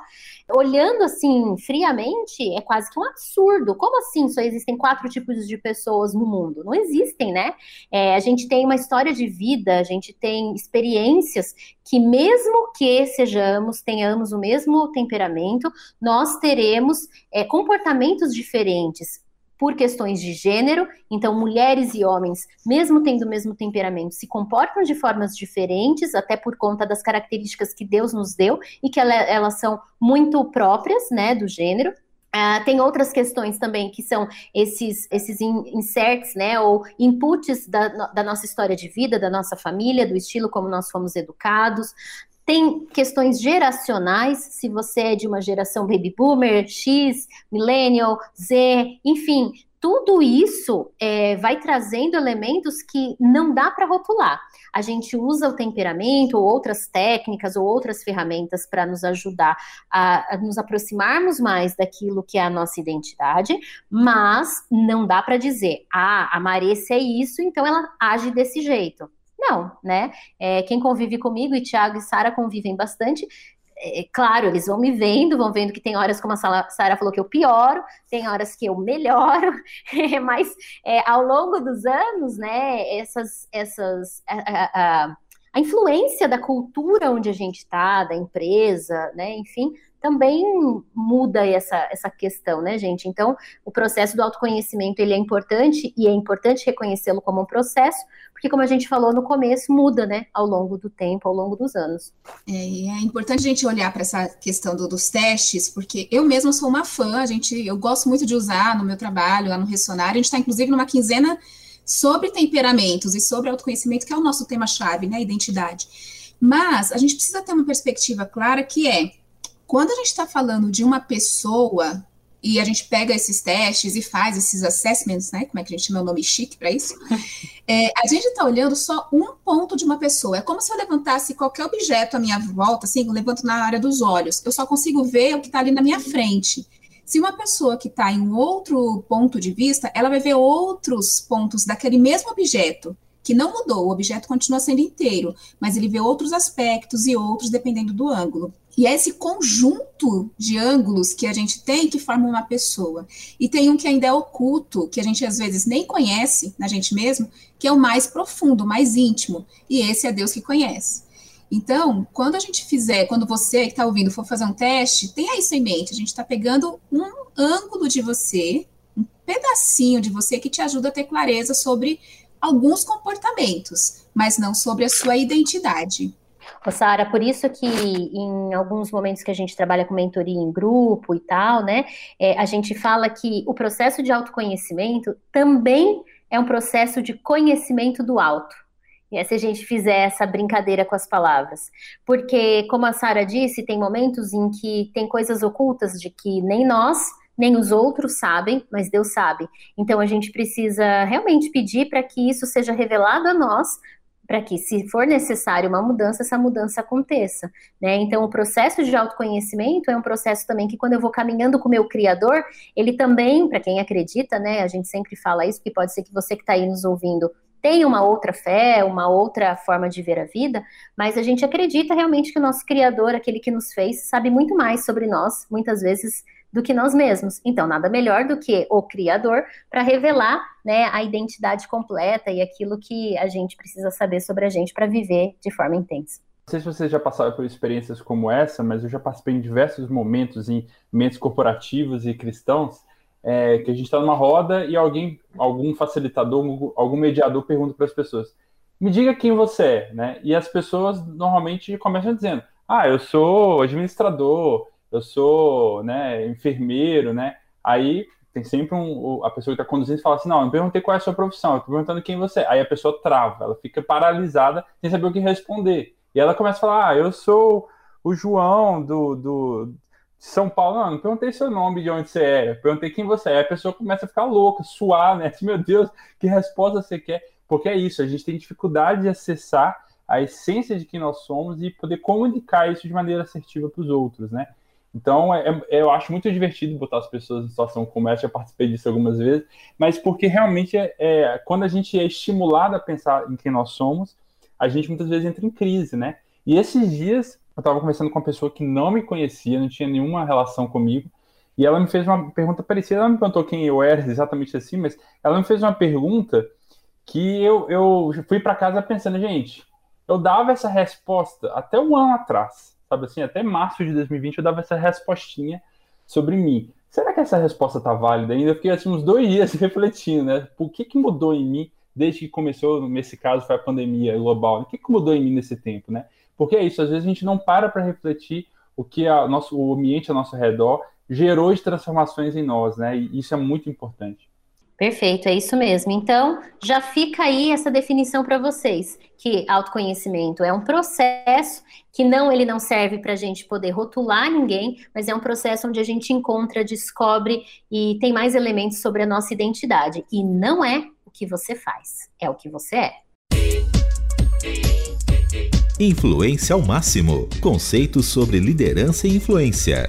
Olhando 0.48 1.02
assim, 1.02 1.56
friamente, 1.58 2.56
é 2.56 2.60
quase 2.60 2.88
que 2.88 3.00
um 3.00 3.04
absurdo. 3.04 3.74
Como 3.74 3.98
assim 3.98 4.28
só 4.28 4.40
existem 4.40 4.76
quatro 4.76 5.08
tipos 5.08 5.44
de 5.48 5.58
pessoas 5.58 6.14
no 6.14 6.24
mundo? 6.24 6.35
Não 6.64 6.74
existem, 6.74 7.32
né? 7.32 7.54
É, 7.90 8.14
a 8.14 8.20
gente 8.20 8.48
tem 8.48 8.64
uma 8.64 8.74
história 8.74 9.12
de 9.12 9.26
vida, 9.26 9.78
a 9.78 9.82
gente 9.82 10.12
tem 10.12 10.54
experiências 10.54 11.54
que, 11.84 11.98
mesmo 11.98 12.72
que 12.76 13.06
sejamos, 13.06 13.82
tenhamos 13.82 14.32
o 14.32 14.38
mesmo 14.38 14.90
temperamento, 14.92 15.70
nós 16.00 16.38
teremos 16.38 17.08
é, 17.32 17.44
comportamentos 17.44 18.34
diferentes 18.34 19.24
por 19.58 19.74
questões 19.74 20.20
de 20.20 20.32
gênero, 20.32 20.86
então 21.10 21.38
mulheres 21.38 21.94
e 21.94 22.04
homens, 22.04 22.46
mesmo 22.64 23.02
tendo 23.02 23.24
o 23.24 23.28
mesmo 23.28 23.54
temperamento, 23.54 24.14
se 24.14 24.26
comportam 24.26 24.82
de 24.82 24.94
formas 24.94 25.34
diferentes, 25.34 26.14
até 26.14 26.36
por 26.36 26.56
conta 26.56 26.86
das 26.86 27.02
características 27.02 27.72
que 27.72 27.84
Deus 27.84 28.12
nos 28.12 28.34
deu 28.34 28.58
e 28.82 28.90
que 28.90 29.00
ela, 29.00 29.14
elas 29.14 29.58
são 29.58 29.80
muito 30.00 30.44
próprias, 30.50 31.10
né, 31.10 31.34
do 31.34 31.48
gênero. 31.48 31.92
Uh, 32.36 32.62
tem 32.66 32.80
outras 32.82 33.12
questões 33.12 33.58
também 33.58 33.90
que 33.90 34.02
são 34.02 34.28
esses, 34.54 35.08
esses 35.10 35.40
inserts, 35.40 36.34
né, 36.34 36.60
ou 36.60 36.82
inputs 36.98 37.66
da, 37.66 37.88
da 37.88 38.22
nossa 38.22 38.44
história 38.44 38.76
de 38.76 38.88
vida, 38.88 39.18
da 39.18 39.30
nossa 39.30 39.56
família, 39.56 40.06
do 40.06 40.14
estilo 40.14 40.50
como 40.50 40.68
nós 40.68 40.90
fomos 40.90 41.16
educados. 41.16 41.94
Tem 42.44 42.84
questões 42.86 43.40
geracionais, 43.40 44.38
se 44.52 44.68
você 44.68 45.00
é 45.00 45.16
de 45.16 45.26
uma 45.26 45.40
geração 45.40 45.86
baby 45.86 46.14
boomer, 46.14 46.68
X, 46.68 47.26
millennial, 47.50 48.18
Z, 48.38 48.98
enfim, 49.02 49.52
tudo 49.86 50.20
isso 50.20 50.90
é, 51.00 51.36
vai 51.36 51.60
trazendo 51.60 52.16
elementos 52.16 52.82
que 52.82 53.14
não 53.20 53.54
dá 53.54 53.70
para 53.70 53.86
rotular. 53.86 54.40
A 54.74 54.82
gente 54.82 55.16
usa 55.16 55.48
o 55.48 55.54
temperamento 55.54 56.36
ou 56.36 56.42
outras 56.42 56.88
técnicas 56.88 57.54
ou 57.54 57.64
outras 57.64 58.02
ferramentas 58.02 58.66
para 58.68 58.84
nos 58.84 59.04
ajudar 59.04 59.56
a, 59.88 60.34
a, 60.34 60.38
nos 60.38 60.58
aproximarmos 60.58 61.38
mais 61.38 61.76
daquilo 61.76 62.24
que 62.24 62.36
é 62.36 62.42
a 62.42 62.50
nossa 62.50 62.80
identidade, 62.80 63.56
mas 63.88 64.66
não 64.72 65.06
dá 65.06 65.22
para 65.22 65.36
dizer, 65.36 65.86
ah, 65.94 66.36
a 66.36 66.40
Marissa 66.40 66.94
é 66.94 66.98
isso, 66.98 67.40
então 67.40 67.64
ela 67.64 67.88
age 68.00 68.32
desse 68.32 68.62
jeito. 68.62 69.08
Não, 69.38 69.70
né? 69.84 70.10
É, 70.40 70.62
quem 70.62 70.80
convive 70.80 71.16
comigo, 71.16 71.54
e 71.54 71.62
Tiago 71.62 71.98
e 71.98 72.00
Sara 72.00 72.32
convivem 72.32 72.74
bastante, 72.74 73.24
é, 73.78 74.06
claro, 74.12 74.46
eles 74.46 74.66
vão 74.66 74.78
me 74.78 74.92
vendo, 74.92 75.36
vão 75.36 75.52
vendo 75.52 75.72
que 75.72 75.80
tem 75.80 75.96
horas, 75.96 76.20
como 76.20 76.32
a 76.32 76.36
Sara 76.36 76.96
falou, 76.96 77.12
que 77.12 77.20
eu 77.20 77.24
pioro, 77.24 77.82
tem 78.10 78.26
horas 78.26 78.56
que 78.56 78.66
eu 78.66 78.76
melhoro, 78.76 79.52
mas 80.22 80.54
é, 80.84 81.08
ao 81.08 81.22
longo 81.22 81.60
dos 81.60 81.84
anos, 81.84 82.38
né, 82.38 82.98
essas, 82.98 83.46
essas 83.52 84.22
a, 84.26 85.04
a, 85.04 85.16
a 85.52 85.60
influência 85.60 86.28
da 86.28 86.38
cultura 86.38 87.10
onde 87.10 87.28
a 87.28 87.32
gente 87.32 87.58
está, 87.58 88.04
da 88.04 88.14
empresa, 88.14 89.10
né? 89.14 89.36
Enfim, 89.36 89.72
também 90.06 90.44
muda 90.94 91.44
essa, 91.44 91.76
essa 91.90 92.08
questão, 92.08 92.62
né, 92.62 92.78
gente? 92.78 93.08
Então, 93.08 93.36
o 93.64 93.72
processo 93.72 94.16
do 94.16 94.22
autoconhecimento, 94.22 95.00
ele 95.00 95.12
é 95.12 95.16
importante, 95.16 95.92
e 95.96 96.06
é 96.06 96.12
importante 96.12 96.64
reconhecê-lo 96.64 97.20
como 97.20 97.42
um 97.42 97.44
processo, 97.44 97.98
porque, 98.32 98.48
como 98.48 98.62
a 98.62 98.66
gente 98.66 98.86
falou 98.86 99.12
no 99.12 99.24
começo, 99.24 99.72
muda, 99.72 100.06
né, 100.06 100.26
ao 100.32 100.46
longo 100.46 100.78
do 100.78 100.88
tempo, 100.88 101.28
ao 101.28 101.34
longo 101.34 101.56
dos 101.56 101.74
anos. 101.74 102.12
É, 102.48 102.52
é 102.52 103.00
importante 103.00 103.40
a 103.40 103.48
gente 103.48 103.66
olhar 103.66 103.92
para 103.92 104.02
essa 104.02 104.28
questão 104.28 104.76
do, 104.76 104.86
dos 104.86 105.10
testes, 105.10 105.68
porque 105.68 106.08
eu 106.12 106.24
mesma 106.24 106.52
sou 106.52 106.68
uma 106.68 106.84
fã, 106.84 107.18
a 107.18 107.26
gente, 107.26 107.66
eu 107.66 107.76
gosto 107.76 108.08
muito 108.08 108.24
de 108.24 108.34
usar 108.34 108.78
no 108.78 108.84
meu 108.84 108.96
trabalho, 108.96 109.48
lá 109.48 109.58
no 109.58 109.66
Ressonar, 109.66 110.10
a 110.10 110.14
gente 110.14 110.26
está, 110.26 110.38
inclusive, 110.38 110.70
numa 110.70 110.86
quinzena 110.86 111.36
sobre 111.84 112.30
temperamentos 112.30 113.14
e 113.16 113.20
sobre 113.20 113.50
autoconhecimento, 113.50 114.06
que 114.06 114.12
é 114.12 114.16
o 114.16 114.22
nosso 114.22 114.46
tema-chave, 114.46 115.08
né, 115.08 115.20
identidade. 115.20 115.88
Mas 116.38 116.92
a 116.92 116.96
gente 116.96 117.16
precisa 117.16 117.42
ter 117.42 117.52
uma 117.52 117.64
perspectiva 117.64 118.24
clara 118.24 118.62
que 118.62 118.86
é 118.86 119.25
quando 119.66 119.90
a 119.90 119.94
gente 119.96 120.06
está 120.06 120.26
falando 120.26 120.70
de 120.70 120.84
uma 120.84 121.00
pessoa 121.00 122.04
e 122.42 122.60
a 122.60 122.64
gente 122.64 122.84
pega 122.84 123.12
esses 123.12 123.40
testes 123.40 123.96
e 123.96 124.02
faz 124.02 124.36
esses 124.36 124.62
assessments, 124.62 125.32
né? 125.32 125.46
Como 125.46 125.58
é 125.58 125.64
que 125.64 125.74
a 125.74 125.76
gente 125.76 125.88
chama 125.88 126.00
o 126.00 126.04
nome 126.04 126.22
chique 126.22 126.56
para 126.56 126.70
isso? 126.70 126.94
É, 127.68 127.90
a 128.00 128.06
gente 128.06 128.24
está 128.24 128.44
olhando 128.44 128.76
só 128.76 129.08
um 129.12 129.34
ponto 129.44 129.76
de 129.76 129.84
uma 129.84 129.98
pessoa. 129.98 130.36
É 130.36 130.40
como 130.40 130.60
se 130.60 130.72
eu 130.72 130.76
levantasse 130.76 131.34
qualquer 131.34 131.64
objeto 131.64 132.16
à 132.16 132.20
minha 132.20 132.38
volta, 132.38 132.86
assim, 132.86 133.04
eu 133.04 133.12
levanto 133.12 133.44
na 133.44 133.54
área 133.54 133.80
dos 133.80 134.00
olhos. 134.00 134.40
Eu 134.44 134.52
só 134.52 134.64
consigo 134.64 135.02
ver 135.02 135.34
o 135.34 135.40
que 135.40 135.48
está 135.48 135.58
ali 135.58 135.72
na 135.72 135.82
minha 135.82 135.98
frente. 135.98 136.64
Se 137.04 137.18
uma 137.18 137.32
pessoa 137.32 137.76
que 137.76 137.88
está 137.88 138.12
em 138.12 138.20
um 138.20 138.36
outro 138.36 139.04
ponto 139.08 139.40
de 139.40 139.50
vista, 139.50 139.90
ela 139.96 140.08
vai 140.08 140.20
ver 140.20 140.34
outros 140.34 141.20
pontos 141.20 141.64
daquele 141.64 141.98
mesmo 141.98 142.30
objeto 142.30 142.96
que 143.20 143.34
não 143.34 143.52
mudou, 143.52 143.88
o 143.88 143.90
objeto 143.90 144.28
continua 144.28 144.60
sendo 144.60 144.80
inteiro, 144.80 145.34
mas 145.58 145.76
ele 145.76 145.88
vê 145.88 145.98
outros 145.98 146.32
aspectos 146.32 147.08
e 147.08 147.16
outros 147.16 147.50
dependendo 147.50 147.92
do 147.92 148.08
ângulo. 148.08 148.54
E 148.76 148.86
é 148.86 148.94
esse 148.94 149.14
conjunto 149.14 150.30
de 150.36 150.58
ângulos 150.58 151.14
que 151.14 151.26
a 151.26 151.32
gente 151.32 151.62
tem 151.62 151.88
que 151.88 151.98
forma 151.98 152.28
uma 152.28 152.42
pessoa. 152.42 153.06
E 153.40 153.48
tem 153.48 153.70
um 153.70 153.76
que 153.76 153.88
ainda 153.88 154.06
é 154.06 154.12
oculto, 154.12 154.86
que 154.88 155.00
a 155.00 155.02
gente 155.02 155.24
às 155.24 155.38
vezes 155.38 155.64
nem 155.64 155.86
conhece 155.86 156.54
na 156.58 156.68
gente 156.68 156.94
mesmo, 156.94 157.30
que 157.58 157.66
é 157.66 157.72
o 157.72 157.78
mais 157.78 158.06
profundo, 158.06 158.64
o 158.64 158.66
mais 158.66 158.94
íntimo. 158.94 159.46
E 159.68 159.80
esse 159.80 160.06
é 160.06 160.12
Deus 160.12 160.32
que 160.32 160.42
conhece. 160.42 161.04
Então, 161.50 162.06
quando 162.12 162.34
a 162.34 162.40
gente 162.40 162.66
fizer, 162.66 163.06
quando 163.06 163.26
você 163.26 163.62
que 163.62 163.70
está 163.70 163.86
ouvindo 163.86 164.10
for 164.10 164.26
fazer 164.26 164.44
um 164.44 164.52
teste, 164.52 165.14
tenha 165.14 165.38
isso 165.38 165.54
em 165.54 165.60
mente. 165.60 165.92
A 165.92 165.96
gente 165.96 166.08
está 166.08 166.24
pegando 166.24 166.78
um 166.92 167.04
ângulo 167.36 167.88
de 167.88 168.02
você, 168.02 168.66
um 168.96 169.04
pedacinho 169.24 170.00
de 170.00 170.10
você 170.10 170.38
que 170.38 170.50
te 170.50 170.60
ajuda 170.60 170.88
a 170.88 170.92
ter 170.92 171.04
clareza 171.04 171.54
sobre 171.54 172.00
alguns 172.40 172.84
comportamentos, 172.84 174.02
mas 174.12 174.38
não 174.38 174.54
sobre 174.54 174.84
a 174.84 174.88
sua 174.88 175.16
identidade. 175.16 176.14
Sara, 176.70 177.06
por 177.06 177.22
isso 177.22 177.48
que 177.50 177.66
em 177.66 178.54
alguns 178.54 178.90
momentos 178.90 179.22
que 179.22 179.30
a 179.30 179.34
gente 179.34 179.56
trabalha 179.56 179.84
com 179.84 179.94
mentoria 179.94 180.40
em 180.40 180.52
grupo 180.52 181.14
e 181.14 181.20
tal, 181.20 181.64
né, 181.64 181.84
é, 182.18 182.38
a 182.38 182.44
gente 182.44 182.74
fala 182.74 183.08
que 183.08 183.44
o 183.46 183.54
processo 183.54 184.02
de 184.02 184.12
autoconhecimento 184.12 185.16
também 185.32 186.02
é 186.30 186.38
um 186.38 186.44
processo 186.44 187.02
de 187.02 187.14
conhecimento 187.14 188.02
do 188.02 188.18
alto. 188.18 188.54
E 189.10 189.22
se 189.24 189.34
a 189.34 189.38
gente 189.38 189.64
fizer 189.64 190.00
essa 190.00 190.26
brincadeira 190.26 190.84
com 190.84 190.94
as 190.94 191.06
palavras. 191.06 191.70
Porque, 192.04 192.64
como 192.64 192.86
a 192.86 192.92
Sara 192.92 193.24
disse, 193.24 193.64
tem 193.64 193.78
momentos 193.78 194.32
em 194.32 194.50
que 194.50 194.90
tem 194.92 195.08
coisas 195.08 195.44
ocultas 195.44 195.92
de 196.00 196.10
que 196.10 196.42
nem 196.42 196.66
nós 196.66 196.98
nem 197.36 197.56
os 197.56 197.70
outros 197.70 198.18
sabem, 198.18 198.64
mas 198.72 198.90
Deus 198.90 199.12
sabe. 199.12 199.46
Então 199.76 200.00
a 200.00 200.06
gente 200.06 200.32
precisa 200.32 201.04
realmente 201.04 201.50
pedir 201.50 201.88
para 201.88 202.02
que 202.02 202.30
isso 202.30 202.46
seja 202.46 202.72
revelado 202.72 203.28
a 203.28 203.34
nós, 203.34 203.68
para 204.26 204.42
que, 204.42 204.58
se 204.58 204.88
for 204.88 205.06
necessário 205.06 205.68
uma 205.68 205.80
mudança, 205.80 206.22
essa 206.22 206.36
mudança 206.36 206.80
aconteça. 206.80 207.50
Né? 207.80 207.96
Então, 207.96 208.24
o 208.24 208.28
processo 208.28 208.82
de 208.82 208.94
autoconhecimento 208.94 209.90
é 209.90 209.96
um 209.96 210.02
processo 210.02 210.46
também 210.46 210.66
que, 210.66 210.76
quando 210.76 210.94
eu 210.94 211.00
vou 211.00 211.10
caminhando 211.10 211.58
com 211.58 211.68
o 211.68 211.70
meu 211.70 211.86
Criador, 211.88 212.44
ele 212.74 212.94
também, 212.94 213.48
para 213.48 213.60
quem 213.60 213.80
acredita, 213.80 214.38
né, 214.38 214.62
a 214.62 214.68
gente 214.68 214.88
sempre 214.88 215.16
fala 215.16 215.46
isso, 215.46 215.58
porque 215.58 215.70
pode 215.70 215.92
ser 215.92 216.02
que 216.02 216.12
você 216.12 216.34
que 216.34 216.42
está 216.42 216.54
aí 216.54 216.66
nos 216.66 216.84
ouvindo 216.84 217.30
tem 217.66 217.84
uma 217.84 218.00
outra 218.00 218.32
fé, 218.32 218.84
uma 218.84 219.08
outra 219.08 219.56
forma 219.56 219.88
de 219.88 220.00
ver 220.00 220.20
a 220.20 220.24
vida, 220.24 220.64
mas 220.96 221.18
a 221.18 221.22
gente 221.22 221.44
acredita 221.44 221.94
realmente 221.94 222.32
que 222.32 222.38
o 222.38 222.42
nosso 222.42 222.64
Criador, 222.64 223.12
aquele 223.12 223.40
que 223.40 223.50
nos 223.50 223.72
fez, 223.72 224.08
sabe 224.08 224.30
muito 224.30 224.54
mais 224.54 224.84
sobre 224.84 225.08
nós, 225.08 225.48
muitas 225.50 225.80
vezes 225.80 226.22
do 226.56 226.62
que 226.62 226.72
nós 226.72 226.94
mesmos. 226.94 227.38
Então, 227.44 227.66
nada 227.66 227.86
melhor 227.86 228.26
do 228.26 228.38
que 228.38 228.66
o 228.70 228.80
Criador 228.80 229.44
para 229.70 229.82
revelar 229.82 230.42
né, 230.64 230.88
a 230.90 231.02
identidade 231.02 231.68
completa 231.68 232.30
e 232.30 232.40
aquilo 232.40 232.78
que 232.78 233.16
a 233.18 233.26
gente 233.26 233.54
precisa 233.58 233.90
saber 233.90 234.20
sobre 234.20 234.46
a 234.46 234.48
gente 234.48 234.72
para 234.72 234.86
viver 234.86 235.36
de 235.44 235.50
forma 235.50 235.76
intensa. 235.76 236.18
Não 236.46 236.50
sei 236.50 236.60
se 236.60 236.66
vocês 236.66 236.90
já 236.90 236.98
passaram 236.98 237.32
por 237.32 237.44
experiências 237.44 238.00
como 238.00 238.30
essa, 238.30 238.62
mas 238.62 238.82
eu 238.82 238.88
já 238.88 238.98
participei 238.98 239.34
em 239.34 239.40
diversos 239.42 239.90
momentos 239.90 240.48
em 240.48 240.66
ambientes 240.94 241.18
corporativos 241.18 242.06
e 242.06 242.14
cristãos 242.14 242.80
é, 243.22 243.58
que 243.58 243.70
a 243.70 243.74
gente 243.74 243.84
está 243.84 244.00
numa 244.00 244.14
roda 244.14 244.64
e 244.64 244.76
alguém, 244.76 245.20
algum 245.36 245.74
facilitador, 245.74 246.72
algum 246.74 246.96
mediador 246.96 247.42
pergunta 247.42 247.74
para 247.74 247.84
as 247.84 247.92
pessoas: 247.92 248.34
me 248.80 248.90
diga 248.90 249.14
quem 249.14 249.32
você 249.32 249.62
é, 249.62 249.92
né? 249.92 250.20
E 250.22 250.34
as 250.34 250.48
pessoas 250.48 251.04
normalmente 251.06 251.76
começam 251.76 252.14
dizendo: 252.14 252.42
ah, 252.66 252.88
eu 252.88 252.98
sou 252.98 253.60
administrador, 253.60 254.68
eu 254.90 255.02
sou 255.02 255.82
né, 255.82 256.26
enfermeiro, 256.26 257.12
né? 257.12 257.36
Aí 257.62 258.06
tem 258.32 258.44
sempre 258.44 258.74
um, 258.74 259.24
a 259.24 259.30
pessoa 259.30 259.56
que 259.56 259.62
está 259.62 259.68
conduzindo 259.68 260.02
fala 260.02 260.16
assim, 260.16 260.28
não, 260.28 260.44
eu 260.44 260.50
perguntei 260.50 260.82
qual 260.82 260.94
é 260.94 260.98
a 260.98 261.00
sua 261.00 261.14
profissão, 261.14 261.52
eu 261.52 261.58
estou 261.58 261.72
perguntando 261.72 262.02
quem 262.02 262.18
você 262.18 262.40
é. 262.40 262.46
Aí 262.48 262.60
a 262.60 262.66
pessoa 262.66 263.00
trava, 263.02 263.44
ela 263.44 263.54
fica 263.56 263.82
paralisada 263.82 264.64
sem 264.80 264.90
saber 264.90 265.06
o 265.06 265.12
que 265.12 265.18
responder. 265.18 265.96
E 266.14 266.20
ela 266.20 266.34
começa 266.34 266.58
a 266.58 266.60
falar, 266.60 266.88
ah, 266.88 266.96
eu 266.96 267.10
sou 267.12 267.68
o 268.04 268.14
João 268.14 268.82
do, 268.82 269.14
do 269.16 269.74
São 270.18 270.48
Paulo. 270.48 270.78
Não, 270.78 270.90
não 270.92 270.98
perguntei 270.98 271.32
seu 271.32 271.50
nome, 271.50 271.82
de 271.82 271.90
onde 271.90 272.08
você 272.08 272.22
é, 272.22 272.54
perguntei 272.54 272.90
quem 272.90 273.06
você 273.06 273.30
é. 273.30 273.40
A 273.40 273.44
pessoa 273.44 273.74
começa 273.74 274.04
a 274.04 274.08
ficar 274.08 274.24
louca, 274.24 274.62
suar, 274.62 275.16
né? 275.16 275.28
Assim, 275.28 275.46
meu 275.46 275.58
Deus, 275.58 275.88
que 276.18 276.26
resposta 276.26 276.82
você 276.82 276.98
quer? 276.98 277.22
Porque 277.48 277.68
é 277.68 277.76
isso, 277.76 278.02
a 278.02 278.06
gente 278.06 278.24
tem 278.24 278.36
dificuldade 278.36 279.02
de 279.02 279.08
acessar 279.08 279.76
a 280.06 280.20
essência 280.20 280.78
de 280.78 280.84
quem 280.84 281.00
nós 281.00 281.20
somos 281.20 281.60
e 281.62 281.70
poder 281.70 281.98
comunicar 281.98 282.70
isso 282.70 282.86
de 282.86 282.92
maneira 282.92 283.22
assertiva 283.22 283.68
para 283.68 283.80
os 283.80 283.88
outros, 283.88 284.30
né? 284.30 284.46
Então, 284.96 285.34
é, 285.34 285.60
é, 285.68 285.82
eu 285.82 285.90
acho 285.90 286.10
muito 286.10 286.32
divertido 286.32 286.78
botar 286.78 286.96
as 286.96 287.06
pessoas 287.06 287.44
em 287.44 287.48
situação 287.50 287.84
como 287.84 288.08
essa, 288.08 288.22
já 288.22 288.28
participei 288.30 288.66
disso 288.68 288.88
algumas 288.88 289.18
vezes, 289.18 289.46
mas 289.76 289.98
porque 289.98 290.26
realmente 290.26 290.74
é, 290.74 290.94
é, 290.98 291.38
quando 291.44 291.64
a 291.64 291.68
gente 291.68 292.00
é 292.00 292.04
estimulado 292.04 292.74
a 292.74 292.80
pensar 292.80 293.30
em 293.30 293.36
quem 293.36 293.52
nós 293.52 293.72
somos, 293.72 294.16
a 294.58 294.68
gente 294.68 294.88
muitas 294.88 295.06
vezes 295.06 295.26
entra 295.26 295.44
em 295.44 295.50
crise, 295.50 295.96
né? 295.96 296.16
E 296.46 296.56
esses 296.56 296.90
dias 296.90 297.38
eu 297.54 297.60
estava 297.60 297.78
conversando 297.78 298.10
com 298.10 298.18
uma 298.18 298.24
pessoa 298.24 298.50
que 298.50 298.64
não 298.64 298.90
me 298.90 299.02
conhecia, 299.02 299.60
não 299.60 299.68
tinha 299.68 299.86
nenhuma 299.86 300.24
relação 300.24 300.66
comigo, 300.66 301.10
e 301.58 301.66
ela 301.66 301.78
me 301.78 301.88
fez 301.88 302.06
uma 302.06 302.30
pergunta 302.30 302.62
parecida, 302.62 303.00
ela 303.00 303.08
me 303.10 303.18
perguntou 303.18 303.44
quem 303.44 303.66
eu 303.66 303.82
era 303.82 304.00
exatamente 304.00 304.56
assim, 304.56 304.78
mas 304.78 304.98
ela 305.22 305.36
me 305.36 305.44
fez 305.44 305.62
uma 305.62 305.74
pergunta 305.74 306.46
que 307.04 307.42
eu, 307.44 307.68
eu 307.68 308.10
fui 308.26 308.40
para 308.40 308.54
casa 308.54 308.80
pensando, 308.80 309.20
gente, 309.20 309.62
eu 310.08 310.16
dava 310.16 310.52
essa 310.52 310.70
resposta 310.70 311.52
até 311.52 311.78
um 311.78 311.94
ano 311.94 312.14
atrás 312.14 312.75
sabe 312.88 313.06
assim, 313.06 313.22
até 313.22 313.42
março 313.42 313.84
de 313.84 313.92
2020 313.92 314.38
eu 314.38 314.44
dava 314.44 314.60
essa 314.60 314.76
respostinha 314.76 315.62
sobre 316.06 316.36
mim. 316.36 316.70
Será 316.90 317.12
que 317.12 317.20
essa 317.20 317.36
resposta 317.36 317.80
tá 317.80 317.92
válida 317.92 318.32
ainda? 318.32 318.50
Eu 318.50 318.54
fiquei 318.54 318.70
assim 318.70 318.88
uns 318.88 319.02
dois 319.02 319.28
dias 319.28 319.52
refletindo, 319.54 320.24
né? 320.24 320.48
Por 320.56 320.70
que 320.70 320.84
que 320.84 320.98
mudou 320.98 321.34
em 321.34 321.44
mim 321.44 321.70
desde 321.94 322.20
que 322.20 322.28
começou, 322.28 322.88
nesse 322.88 323.16
caso 323.16 323.46
foi 323.46 323.56
a 323.56 323.58
pandemia 323.58 324.16
global? 324.16 324.62
O 324.62 324.64
que 324.64 324.78
que 324.78 324.90
mudou 324.90 325.14
em 325.14 325.22
mim 325.22 325.34
nesse 325.34 325.56
tempo, 325.56 325.92
né? 325.92 326.06
Porque 326.36 326.56
é 326.56 326.62
isso, 326.62 326.80
às 326.82 326.90
vezes 326.90 327.04
a 327.04 327.08
gente 327.08 327.24
não 327.24 327.38
para 327.38 327.68
para 327.68 327.82
refletir 327.82 328.46
o 328.76 328.84
que 328.84 329.08
a 329.08 329.26
nosso, 329.26 329.58
o 329.58 329.74
ambiente 329.74 330.10
ao 330.10 330.14
nosso 330.14 330.36
redor 330.36 330.82
gerou 331.08 331.52
de 331.52 331.62
transformações 331.62 332.36
em 332.36 332.42
nós, 332.42 332.76
né? 332.76 332.96
E 332.96 333.18
isso 333.18 333.32
é 333.34 333.36
muito 333.36 333.70
importante. 333.70 334.25
Perfeito, 334.76 335.26
é 335.26 335.34
isso 335.34 335.56
mesmo. 335.56 335.90
Então, 335.90 336.38
já 336.62 336.82
fica 336.82 337.22
aí 337.22 337.50
essa 337.50 337.70
definição 337.70 338.22
para 338.22 338.38
vocês, 338.38 338.98
que 339.16 339.46
autoconhecimento 339.48 340.44
é 340.44 340.52
um 340.52 340.60
processo 340.60 341.62
que 341.90 342.04
não 342.04 342.30
ele 342.30 342.44
não 342.44 342.58
serve 342.58 342.98
para 342.98 343.14
a 343.14 343.16
gente 343.16 343.46
poder 343.46 343.70
rotular 343.70 344.30
ninguém, 344.30 344.76
mas 344.94 345.08
é 345.08 345.14
um 345.14 345.20
processo 345.20 345.66
onde 345.66 345.80
a 345.80 345.84
gente 345.84 346.12
encontra, 346.12 346.62
descobre 346.62 347.42
e 347.72 347.96
tem 348.00 348.12
mais 348.12 348.34
elementos 348.34 348.82
sobre 348.82 349.02
a 349.02 349.06
nossa 349.06 349.32
identidade. 349.32 350.04
E 350.12 350.22
não 350.22 350.62
é 350.62 350.84
o 351.06 351.10
que 351.10 351.26
você 351.26 351.54
faz, 351.54 352.10
é 352.20 352.28
o 352.28 352.34
que 352.34 352.50
você 352.50 352.76
é. 352.76 352.92
Influência 355.80 356.54
ao 356.54 356.60
máximo. 356.60 357.28
Conceitos 357.40 358.06
sobre 358.06 358.38
liderança 358.38 359.06
e 359.06 359.16
influência. 359.16 359.88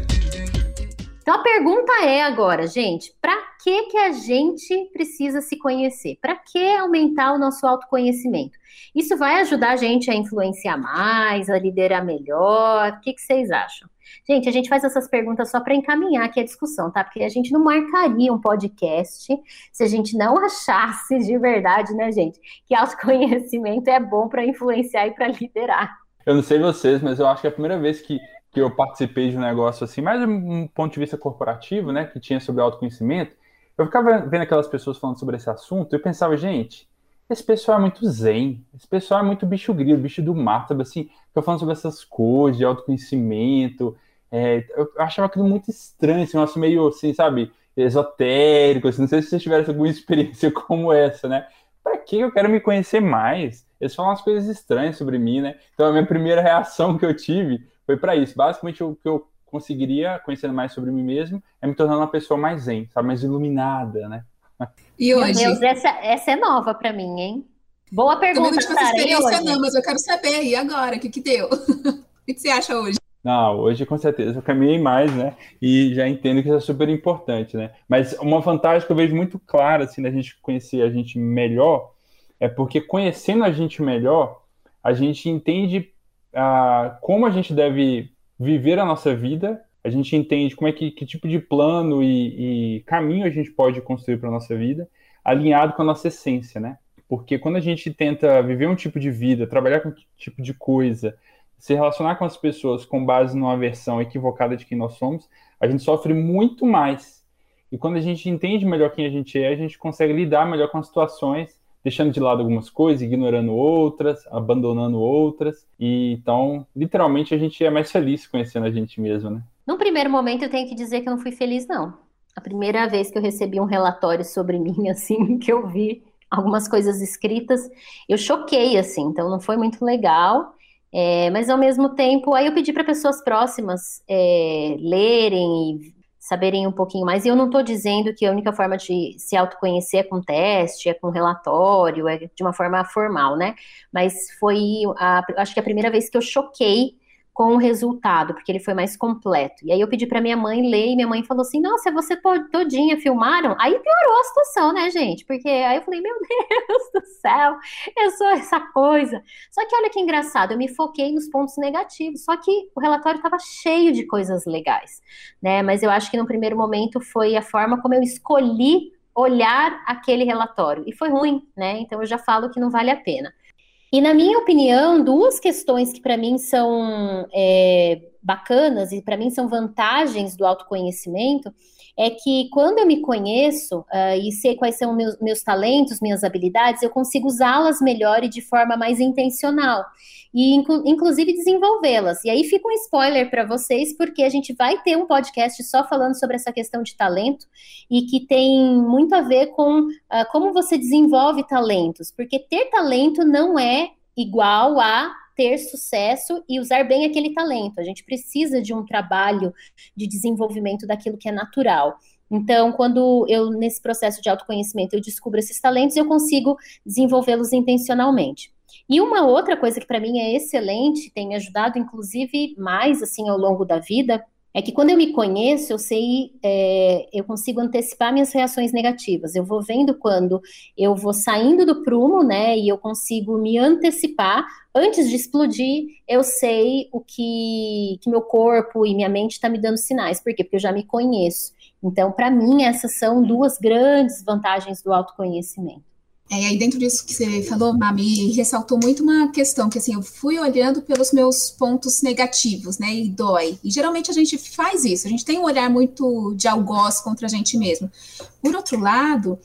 Então 1.22 1.36
a 1.36 1.40
pergunta 1.40 1.92
é 2.06 2.22
agora, 2.22 2.68
gente, 2.68 3.14
para 3.22 3.38
que 3.68 3.84
que 3.88 3.98
a 3.98 4.14
gente 4.14 4.90
precisa 4.94 5.42
se 5.42 5.58
conhecer? 5.58 6.18
Para 6.22 6.38
que 6.38 6.58
aumentar 6.78 7.34
o 7.34 7.38
nosso 7.38 7.68
autoconhecimento? 7.68 8.58
Isso 8.96 9.18
vai 9.18 9.42
ajudar 9.42 9.72
a 9.72 9.76
gente 9.76 10.10
a 10.10 10.16
influenciar 10.16 10.78
mais, 10.78 11.50
a 11.50 11.60
liderar 11.60 12.06
melhor? 12.06 12.94
O 12.94 13.02
que, 13.02 13.12
que 13.12 13.22
vocês 13.22 13.52
acham? 13.52 13.90
Gente, 14.26 14.48
a 14.48 14.54
gente 14.54 14.70
faz 14.70 14.86
essas 14.86 15.10
perguntas 15.10 15.52
só 15.52 15.60
para 15.60 15.76
encaminhar 15.76 16.24
aqui 16.24 16.40
a 16.40 16.46
discussão, 16.46 16.90
tá? 16.90 17.04
Porque 17.04 17.22
a 17.22 17.28
gente 17.28 17.52
não 17.52 17.62
marcaria 17.62 18.32
um 18.32 18.40
podcast 18.40 19.38
se 19.74 19.84
a 19.84 19.88
gente 19.88 20.18
não 20.18 20.38
achasse 20.46 21.20
de 21.20 21.38
verdade, 21.38 21.94
né, 21.94 22.10
gente, 22.10 22.40
que 22.66 22.74
autoconhecimento 22.74 23.90
é 23.90 24.00
bom 24.00 24.30
para 24.30 24.46
influenciar 24.46 25.08
e 25.08 25.12
para 25.12 25.28
liderar. 25.28 25.94
Eu 26.26 26.36
não 26.36 26.42
sei 26.42 26.58
vocês, 26.58 27.02
mas 27.02 27.20
eu 27.20 27.28
acho 27.28 27.42
que 27.42 27.48
é 27.48 27.50
a 27.50 27.54
primeira 27.54 27.78
vez 27.78 28.00
que, 28.00 28.18
que 28.50 28.62
eu 28.62 28.74
participei 28.74 29.30
de 29.30 29.36
um 29.36 29.42
negócio 29.42 29.84
assim, 29.84 30.02
mais 30.02 30.22
um 30.22 30.68
ponto 30.68 30.94
de 30.94 31.02
vista 31.02 31.18
corporativo, 31.18 31.92
né, 31.92 32.06
que 32.06 32.18
tinha 32.18 32.40
sobre 32.40 32.62
autoconhecimento, 32.62 33.36
eu 33.78 33.86
ficava 33.86 34.20
vendo 34.20 34.42
aquelas 34.42 34.68
pessoas 34.68 34.98
falando 34.98 35.20
sobre 35.20 35.36
esse 35.38 35.50
assunto, 35.50 35.94
eu 35.94 36.02
pensava, 36.02 36.36
gente, 36.36 36.88
esse 37.30 37.44
pessoal 37.44 37.78
é 37.78 37.82
muito 37.82 38.10
zen, 38.10 38.66
esse 38.76 38.88
pessoal 38.88 39.20
é 39.20 39.24
muito 39.24 39.46
bicho 39.46 39.74
grilo, 39.74 40.00
bicho 40.00 40.22
do 40.22 40.34
mar, 40.34 40.68
sabe 40.68 40.82
assim? 40.82 41.10
Falando 41.44 41.60
sobre 41.60 41.74
essas 41.74 42.04
coisas 42.04 42.58
de 42.58 42.66
autoconhecimento. 42.66 43.96
É, 44.32 44.66
eu 44.76 44.92
achava 44.98 45.28
aquilo 45.28 45.48
muito 45.48 45.70
estranho, 45.70 46.24
assim, 46.24 46.38
um 46.38 46.40
negócio 46.40 46.60
meio 46.60 46.88
assim, 46.88 47.14
sabe, 47.14 47.52
esotérico. 47.76 48.88
Assim, 48.88 49.02
não 49.02 49.08
sei 49.08 49.22
se 49.22 49.30
vocês 49.30 49.44
tiveram 49.44 49.66
alguma 49.68 49.88
experiência 49.90 50.52
como 50.52 50.92
essa, 50.92 51.28
né? 51.28 51.46
Para 51.84 51.98
que 51.98 52.20
eu 52.20 52.32
quero 52.32 52.50
me 52.50 52.60
conhecer 52.60 53.02
mais? 53.02 53.68
Eles 53.80 53.94
falam 53.94 54.12
umas 54.12 54.22
coisas 54.22 54.48
estranhas 54.50 54.98
sobre 54.98 55.20
mim, 55.20 55.42
né? 55.42 55.56
Então 55.74 55.86
a 55.86 55.92
minha 55.92 56.06
primeira 56.06 56.42
reação 56.42 56.98
que 56.98 57.06
eu 57.06 57.16
tive 57.16 57.68
foi 57.86 57.98
para 57.98 58.16
isso. 58.16 58.36
Basicamente, 58.36 58.84
o 58.84 58.96
que 58.96 59.08
eu 59.08 59.28
conseguiria, 59.48 60.20
conhecendo 60.24 60.54
mais 60.54 60.72
sobre 60.72 60.92
mim 60.92 61.04
mesmo, 61.04 61.42
é 61.62 61.68
me 61.68 61.74
tornar 61.74 61.98
uma 61.98 62.08
pessoa 62.08 62.38
mais 62.38 62.64
zen, 62.64 62.88
sabe? 62.94 63.08
Mais 63.08 63.24
iluminada, 63.24 64.08
né? 64.08 64.24
E 65.00 65.14
hoje? 65.14 65.42
Meu 65.42 65.60
Deus, 65.60 65.62
essa, 65.62 65.90
essa 66.02 66.32
é 66.32 66.36
nova 66.36 66.74
para 66.74 66.92
mim, 66.92 67.20
hein? 67.20 67.46
Boa 67.92 68.18
pergunta, 68.18 68.50
Também 68.50 68.60
não 68.60 68.68
tive 68.68 68.74
essa 68.74 68.98
experiência 68.98 69.42
não, 69.42 69.62
mas 69.62 69.76
eu 69.76 69.82
quero 69.82 70.00
saber, 70.00 70.44
e 70.44 70.56
agora? 70.56 70.98
O 70.98 71.00
que 71.00 71.10
que 71.10 71.22
deu? 71.22 71.48
o 71.50 72.26
que, 72.26 72.34
que 72.34 72.42
você 72.42 72.50
acha 72.50 72.76
hoje? 72.76 72.98
Não, 73.24 73.60
hoje 73.60 73.86
com 73.86 73.98
certeza 73.98 74.40
eu 74.40 74.42
caminhei 74.42 74.80
mais, 74.80 75.14
né? 75.14 75.36
E 75.62 75.94
já 75.94 76.08
entendo 76.08 76.42
que 76.42 76.50
isso 76.50 76.58
é 76.58 76.62
super 76.62 76.90
importante, 76.90 77.56
né? 77.56 77.72
Mas 77.88 78.14
uma 78.20 78.40
vantagem 78.40 78.86
que 78.86 78.92
eu 78.92 78.96
vejo 78.96 79.16
muito 79.16 79.40
clara, 79.40 79.84
assim, 79.84 80.02
da 80.02 80.12
gente 80.12 80.38
conhecer 80.42 80.82
a 80.82 80.90
gente 80.90 81.18
melhor, 81.20 81.94
é 82.40 82.48
porque 82.48 82.82
conhecendo 82.82 83.44
a 83.44 83.52
gente 83.52 83.82
melhor, 83.82 84.44
a 84.84 84.94
gente 84.94 85.30
entende 85.30 85.92
ah, 86.34 86.98
como 87.02 87.26
a 87.26 87.30
gente 87.30 87.54
deve 87.54 88.12
viver 88.40 88.80
a 88.80 88.86
nossa 88.86 89.16
vida 89.16 89.62
a 89.88 89.90
gente 89.90 90.16
entende 90.16 90.56
como 90.56 90.68
é 90.68 90.74
que, 90.74 90.92
que 90.92 91.06
tipo 91.06 91.28
de 91.30 91.40
plano 91.40 92.04
e, 92.04 92.78
e 92.78 92.80
caminho 92.82 93.26
a 93.26 93.30
gente 93.30 93.50
pode 93.52 93.80
construir 93.82 94.18
para 94.18 94.28
a 94.28 94.32
nossa 94.32 94.56
vida, 94.56 94.90
alinhado 95.24 95.74
com 95.74 95.82
a 95.82 95.86
nossa 95.86 96.10
essência, 96.10 96.60
né? 96.60 96.78
Porque 97.08 97.40
quando 97.40 97.56
a 97.56 97.62
gente 97.62 97.94
tenta 97.94 98.42
viver 98.44 98.68
um 98.68 98.76
tipo 98.76 99.00
de 99.00 99.10
vida, 99.10 99.48
trabalhar 99.48 99.80
com 99.80 99.90
um 99.90 99.96
tipo 100.18 100.42
de 100.42 100.54
coisa, 100.54 101.18
se 101.58 101.74
relacionar 101.74 102.18
com 102.18 102.26
as 102.26 102.36
pessoas 102.36 102.86
com 102.86 103.06
base 103.06 103.38
numa 103.38 103.56
versão 103.56 104.02
equivocada 104.02 104.58
de 104.58 104.66
quem 104.66 104.78
nós 104.78 104.96
somos, 104.96 105.30
a 105.60 105.68
gente 105.68 105.82
sofre 105.82 106.14
muito 106.14 106.66
mais. 106.66 107.26
E 107.72 107.78
quando 107.78 107.96
a 107.96 108.02
gente 108.02 108.30
entende 108.30 108.66
melhor 108.66 108.92
quem 108.92 109.06
a 109.06 109.10
gente 109.10 109.40
é, 109.40 109.48
a 109.48 109.56
gente 109.56 109.78
consegue 109.78 110.12
lidar 110.12 110.46
melhor 110.46 110.70
com 110.70 110.80
as 110.80 110.88
situações 110.88 111.57
deixando 111.84 112.12
de 112.12 112.20
lado 112.20 112.42
algumas 112.42 112.70
coisas, 112.70 113.02
ignorando 113.02 113.54
outras, 113.54 114.26
abandonando 114.28 115.00
outras. 115.00 115.66
E 115.80 116.14
então, 116.14 116.66
literalmente, 116.76 117.34
a 117.34 117.38
gente 117.38 117.64
é 117.64 117.70
mais 117.70 117.92
feliz 117.92 118.28
conhecendo 118.28 118.66
a 118.66 118.72
gente 118.72 119.00
mesmo, 119.00 119.30
né? 119.30 119.44
Num 119.66 119.78
primeiro 119.78 120.10
momento, 120.10 120.44
eu 120.44 120.50
tenho 120.50 120.68
que 120.68 120.76
dizer 120.76 121.02
que 121.02 121.10
eu 121.10 121.16
não 121.16 121.22
fui 121.22 121.32
feliz, 121.32 121.68
não. 121.68 121.94
A 122.36 122.42
primeira 122.42 122.88
vez 122.88 123.10
que 123.10 123.18
eu 123.18 123.22
recebi 123.22 123.60
um 123.60 123.66
relatório 123.66 124.24
sobre 124.24 124.60
mim, 124.60 124.88
assim, 124.92 125.38
que 125.38 125.52
eu 125.52 125.68
vi 125.68 126.04
algumas 126.30 126.68
coisas 126.68 127.02
escritas, 127.02 127.70
eu 128.08 128.18
choquei, 128.18 128.78
assim, 128.78 129.04
então 129.04 129.30
não 129.30 129.40
foi 129.40 129.58
muito 129.58 129.84
legal. 129.84 130.54
É, 130.94 131.30
mas 131.32 131.50
ao 131.50 131.58
mesmo 131.58 131.90
tempo, 131.90 132.34
aí 132.34 132.48
eu 132.48 132.54
pedi 132.54 132.72
para 132.72 132.84
pessoas 132.84 133.22
próximas 133.22 134.02
é, 134.08 134.78
lerem 134.80 135.76
e 135.76 135.97
saberem 136.28 136.68
um 136.68 136.72
pouquinho 136.72 137.06
mais. 137.06 137.24
E 137.24 137.30
eu 137.30 137.36
não 137.36 137.46
estou 137.46 137.64
dizendo 137.64 138.14
que 138.14 138.26
a 138.26 138.32
única 138.32 138.52
forma 138.52 138.76
de 138.78 139.16
se 139.18 139.36
autoconhecer 139.38 140.02
é 140.02 140.04
com 140.04 140.22
teste, 140.22 140.90
é 140.90 140.94
com 140.94 141.10
relatório, 141.10 142.08
é 142.08 142.18
de 142.18 142.44
uma 142.44 142.52
forma 142.52 142.84
formal, 142.84 143.38
né? 143.38 143.56
Mas 143.94 144.14
foi, 144.38 144.82
a, 144.98 145.22
acho 145.38 145.54
que 145.54 145.60
a 145.60 145.64
primeira 145.64 145.90
vez 145.90 146.10
que 146.10 146.18
eu 146.18 146.22
choquei 146.22 146.98
com 147.38 147.54
o 147.54 147.58
resultado, 147.58 148.34
porque 148.34 148.52
ele 148.52 148.60
foi 148.60 148.74
mais 148.74 148.98
completo. 148.98 149.64
E 149.64 149.72
aí 149.72 149.80
eu 149.80 149.88
pedi 149.88 150.08
para 150.08 150.20
minha 150.20 150.36
mãe 150.36 150.68
ler 150.68 150.88
e 150.88 150.96
minha 150.96 151.08
mãe 151.08 151.24
falou 151.24 151.42
assim: 151.42 151.62
"Nossa, 151.62 151.92
você 151.92 152.20
todinha 152.52 152.98
filmaram?". 152.98 153.56
Aí 153.60 153.78
piorou 153.78 154.20
a 154.20 154.24
situação, 154.24 154.74
né, 154.74 154.90
gente? 154.90 155.24
Porque 155.24 155.48
aí 155.48 155.78
eu 155.78 155.84
falei: 155.84 156.02
"Meu 156.02 156.16
Deus 156.18 156.84
do 156.96 157.06
céu, 157.22 157.56
eu 157.96 158.10
sou 158.10 158.28
essa 158.30 158.60
coisa". 158.60 159.22
Só 159.52 159.64
que 159.68 159.76
olha 159.76 159.88
que 159.92 160.00
engraçado, 160.00 160.54
eu 160.54 160.58
me 160.58 160.68
foquei 160.68 161.14
nos 161.14 161.30
pontos 161.30 161.56
negativos, 161.60 162.24
só 162.26 162.36
que 162.38 162.52
o 162.76 162.82
relatório 162.82 163.18
estava 163.20 163.38
cheio 163.38 163.94
de 163.94 164.08
coisas 164.08 164.48
legais, 164.48 165.00
né? 165.40 165.62
Mas 165.62 165.84
eu 165.84 165.92
acho 165.92 166.10
que 166.10 166.18
no 166.18 166.26
primeiro 166.26 166.58
momento 166.58 167.00
foi 167.00 167.36
a 167.36 167.42
forma 167.44 167.80
como 167.80 167.94
eu 167.94 168.02
escolhi 168.02 168.92
olhar 169.14 169.84
aquele 169.86 170.24
relatório 170.24 170.84
e 170.88 170.92
foi 170.92 171.10
ruim, 171.10 171.44
né? 171.56 171.78
Então 171.82 172.02
eu 172.02 172.08
já 172.08 172.18
falo 172.18 172.50
que 172.50 172.60
não 172.60 172.72
vale 172.72 172.90
a 172.90 172.96
pena. 172.96 173.32
E 173.92 174.02
na 174.02 174.14
minha 174.14 174.38
opinião, 174.40 175.04
duas 175.04 175.40
questões 175.40 175.94
que 175.94 176.02
para 176.02 176.18
mim 176.18 176.38
são 176.38 177.28
é, 177.34 178.02
bacanas 178.22 178.92
e 178.92 179.02
para 179.02 179.16
mim 179.16 179.30
são 179.30 179.48
vantagens 179.48 180.36
do 180.36 180.46
autoconhecimento 180.46 181.54
é 181.98 182.12
que 182.12 182.48
quando 182.52 182.78
eu 182.80 182.86
me 182.86 183.02
conheço 183.02 183.80
uh, 183.80 184.18
e 184.22 184.32
sei 184.32 184.56
quais 184.56 184.78
são 184.78 184.96
meus, 184.96 185.20
meus 185.20 185.42
talentos, 185.42 186.00
minhas 186.00 186.24
habilidades, 186.24 186.84
eu 186.84 186.90
consigo 186.92 187.28
usá-las 187.28 187.82
melhor 187.82 188.24
e 188.24 188.30
de 188.30 188.42
forma 188.42 188.78
mais 188.78 189.00
intencional 189.00 189.84
e 190.34 190.54
inclu 190.54 190.84
inclusive 190.86 191.34
desenvolvê-las. 191.34 192.24
E 192.24 192.30
aí 192.30 192.44
fica 192.44 192.68
um 192.68 192.72
spoiler 192.72 193.30
para 193.32 193.46
vocês, 193.46 193.98
porque 193.98 194.22
a 194.22 194.30
gente 194.30 194.54
vai 194.54 194.80
ter 194.84 194.96
um 194.96 195.08
podcast 195.08 195.64
só 195.64 195.88
falando 195.88 196.18
sobre 196.20 196.36
essa 196.36 196.54
questão 196.54 196.84
de 196.84 196.96
talento 196.96 197.48
e 197.90 198.04
que 198.04 198.28
tem 198.28 198.76
muito 198.76 199.16
a 199.16 199.22
ver 199.22 199.48
com 199.48 199.80
uh, 199.80 199.92
como 200.32 200.54
você 200.54 200.78
desenvolve 200.78 201.48
talentos, 201.48 202.12
porque 202.12 202.38
ter 202.38 202.66
talento 202.66 203.26
não 203.26 203.58
é 203.58 203.90
igual 204.16 204.80
a 204.80 205.12
ter 205.38 205.60
sucesso 205.60 206.44
e 206.50 206.60
usar 206.60 206.84
bem 206.84 207.06
aquele 207.06 207.34
talento. 207.34 207.80
A 207.80 207.84
gente 207.84 208.04
precisa 208.04 208.60
de 208.60 208.74
um 208.74 208.84
trabalho 208.84 209.54
de 209.96 210.08
desenvolvimento 210.08 210.88
daquilo 210.88 211.18
que 211.18 211.30
é 211.30 211.32
natural. 211.32 211.98
Então, 212.30 212.74
quando 212.74 213.26
eu, 213.30 213.52
nesse 213.52 213.82
processo 213.82 214.22
de 214.22 214.30
autoconhecimento, 214.30 214.96
eu 214.96 215.00
descubro 215.00 215.40
esses 215.40 215.62
talentos, 215.62 215.96
eu 215.96 216.06
consigo 216.06 216.58
desenvolvê-los 216.86 217.54
intencionalmente. 217.54 218.52
E 218.90 219.00
uma 219.00 219.26
outra 219.26 219.56
coisa 219.56 219.80
que 219.80 219.86
para 219.86 220.00
mim 220.00 220.20
é 220.20 220.36
excelente, 220.36 221.12
tem 221.12 221.28
me 221.28 221.36
ajudado, 221.36 221.78
inclusive, 221.78 222.56
mais 222.58 223.02
assim 223.02 223.30
ao 223.30 223.38
longo 223.38 223.64
da 223.64 223.80
vida, 223.80 224.26
é 224.54 224.62
que 224.62 224.72
quando 224.72 224.90
eu 224.90 224.98
me 224.98 225.12
conheço, 225.12 225.72
eu 225.72 225.78
sei, 225.78 226.32
é, 226.44 227.08
eu 227.14 227.24
consigo 227.24 227.60
antecipar 227.60 228.12
minhas 228.12 228.34
reações 228.34 228.72
negativas. 228.72 229.36
Eu 229.36 229.46
vou 229.46 229.62
vendo 229.62 229.94
quando 229.94 230.42
eu 230.78 230.96
vou 230.96 231.14
saindo 231.14 231.66
do 231.66 231.84
prumo, 231.84 232.24
né? 232.24 232.58
E 232.58 232.68
eu 232.68 232.78
consigo 232.78 233.38
me 233.38 233.58
antecipar. 233.58 234.46
Antes 234.74 235.10
de 235.10 235.16
explodir, 235.16 235.86
eu 236.08 236.24
sei 236.24 236.88
o 236.92 237.00
que, 237.00 238.00
que 238.02 238.10
meu 238.10 238.22
corpo 238.22 238.86
e 238.86 238.96
minha 238.96 239.10
mente 239.10 239.34
está 239.34 239.50
me 239.50 239.60
dando 239.60 239.78
sinais. 239.78 240.20
Por 240.22 240.34
quê? 240.34 240.44
Porque 240.44 240.56
eu 240.56 240.62
já 240.62 240.72
me 240.72 240.84
conheço. 240.84 241.54
Então, 241.84 242.12
para 242.12 242.32
mim, 242.32 242.64
essas 242.64 242.98
são 242.98 243.22
duas 243.22 243.58
grandes 243.58 244.24
vantagens 244.24 244.82
do 244.82 244.92
autoconhecimento. 244.94 245.97
É, 246.30 246.48
aí 246.48 246.58
dentro 246.58 246.78
disso 246.78 247.06
que 247.06 247.14
você 247.14 247.42
falou, 247.44 247.78
Mami, 247.78 248.34
ressaltou 248.34 248.78
muito 248.82 249.02
uma 249.02 249.32
questão 249.32 249.70
que 249.70 249.78
assim, 249.78 249.94
eu 249.94 250.02
fui 250.02 250.38
olhando 250.38 250.82
pelos 250.82 251.14
meus 251.14 251.50
pontos 251.52 252.02
negativos, 252.02 252.78
né, 252.78 252.94
e 252.94 253.10
dói. 253.10 253.58
E 253.64 253.72
geralmente 253.72 254.12
a 254.12 254.14
gente 254.14 254.38
faz 254.38 254.84
isso, 254.84 255.08
a 255.08 255.10
gente 255.10 255.24
tem 255.24 255.40
um 255.40 255.44
olhar 255.44 255.70
muito 255.70 256.34
de 256.36 256.48
algoz 256.48 257.00
contra 257.00 257.28
a 257.28 257.30
gente 257.30 257.58
mesmo. 257.58 257.90
Por 258.42 258.54
outro 258.54 258.78
lado, 258.78 259.40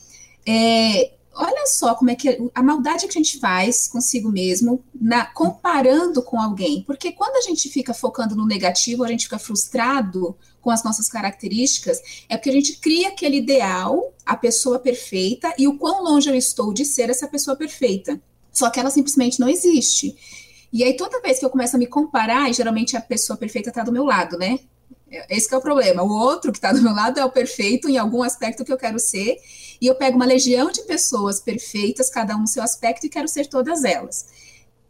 é, 0.44 1.12
olha 1.34 1.66
só 1.66 1.94
como 1.94 2.10
é 2.10 2.16
que 2.16 2.50
a 2.54 2.62
maldade 2.62 3.06
que 3.06 3.18
a 3.18 3.22
gente 3.22 3.38
faz 3.38 3.86
consigo 3.86 4.28
mesmo, 4.28 4.82
na, 5.00 5.24
comparando 5.26 6.20
com 6.22 6.40
alguém. 6.40 6.82
Porque 6.82 7.12
quando 7.12 7.36
a 7.36 7.42
gente 7.42 7.68
fica 7.68 7.94
focando 7.94 8.34
no 8.34 8.46
negativo, 8.46 9.04
a 9.04 9.08
gente 9.08 9.24
fica 9.24 9.38
frustrado 9.38 10.36
com 10.62 10.70
as 10.70 10.82
nossas 10.82 11.08
características, 11.08 12.00
é 12.28 12.36
porque 12.36 12.48
a 12.48 12.54
gente 12.54 12.78
cria 12.78 13.08
aquele 13.08 13.36
ideal, 13.36 14.14
a 14.24 14.36
pessoa 14.36 14.78
perfeita, 14.78 15.52
e 15.58 15.68
o 15.68 15.76
quão 15.76 16.02
longe 16.02 16.30
eu 16.30 16.34
estou 16.34 16.72
de 16.72 16.84
ser 16.84 17.10
essa 17.10 17.28
pessoa 17.28 17.56
perfeita. 17.56 18.18
Só 18.50 18.70
que 18.70 18.78
ela 18.80 18.90
simplesmente 18.90 19.40
não 19.40 19.48
existe. 19.48 20.16
E 20.72 20.82
aí, 20.84 20.96
toda 20.96 21.20
vez 21.20 21.38
que 21.38 21.44
eu 21.44 21.50
começo 21.50 21.76
a 21.76 21.78
me 21.78 21.86
comparar, 21.86 22.48
e 22.48 22.52
geralmente 22.54 22.96
a 22.96 23.00
pessoa 23.00 23.36
perfeita 23.36 23.68
está 23.68 23.82
do 23.82 23.92
meu 23.92 24.04
lado, 24.04 24.38
né? 24.38 24.60
Esse 25.28 25.52
é 25.52 25.56
o 25.56 25.60
problema. 25.60 26.02
O 26.02 26.10
outro 26.10 26.50
que 26.50 26.58
está 26.58 26.72
do 26.72 26.80
meu 26.80 26.94
lado 26.94 27.20
é 27.20 27.24
o 27.24 27.30
perfeito 27.30 27.88
em 27.88 27.98
algum 27.98 28.22
aspecto 28.22 28.64
que 28.64 28.72
eu 28.72 28.78
quero 28.78 28.98
ser, 28.98 29.36
e 29.80 29.86
eu 29.86 29.94
pego 29.94 30.16
uma 30.16 30.24
legião 30.24 30.70
de 30.70 30.82
pessoas 30.82 31.40
perfeitas, 31.40 32.08
cada 32.08 32.36
um 32.36 32.40
no 32.40 32.46
seu 32.46 32.62
aspecto, 32.62 33.04
e 33.04 33.10
quero 33.10 33.28
ser 33.28 33.46
todas 33.46 33.84
elas. 33.84 34.26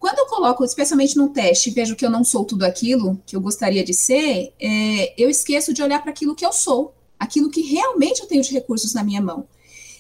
Quando 0.03 0.19
eu 0.19 0.27
coloco, 0.27 0.65
especialmente 0.65 1.17
num 1.17 1.29
teste, 1.29 1.71
e 1.71 1.73
vejo 1.73 1.95
que 1.95 2.05
eu 2.05 2.11
não 2.11 2.25
sou 2.25 2.45
tudo 2.45 2.65
aquilo 2.65 3.23
que 3.25 3.37
eu 3.37 3.41
gostaria 3.41 3.85
de 3.85 3.95
ser, 3.95 4.53
é, 4.61 5.15
eu 5.17 5.31
esqueço 5.31 5.73
de 5.73 5.81
olhar 5.81 6.03
para 6.03 6.11
aquilo 6.11 6.35
que 6.35 6.45
eu 6.45 6.53
sou, 6.53 6.93
aquilo 7.17 7.49
que 7.49 7.63
realmente 7.63 8.21
eu 8.21 8.27
tenho 8.27 8.43
de 8.43 8.53
recursos 8.53 8.95
na 8.95 9.05
minha 9.05 9.23
mão. 9.23 9.47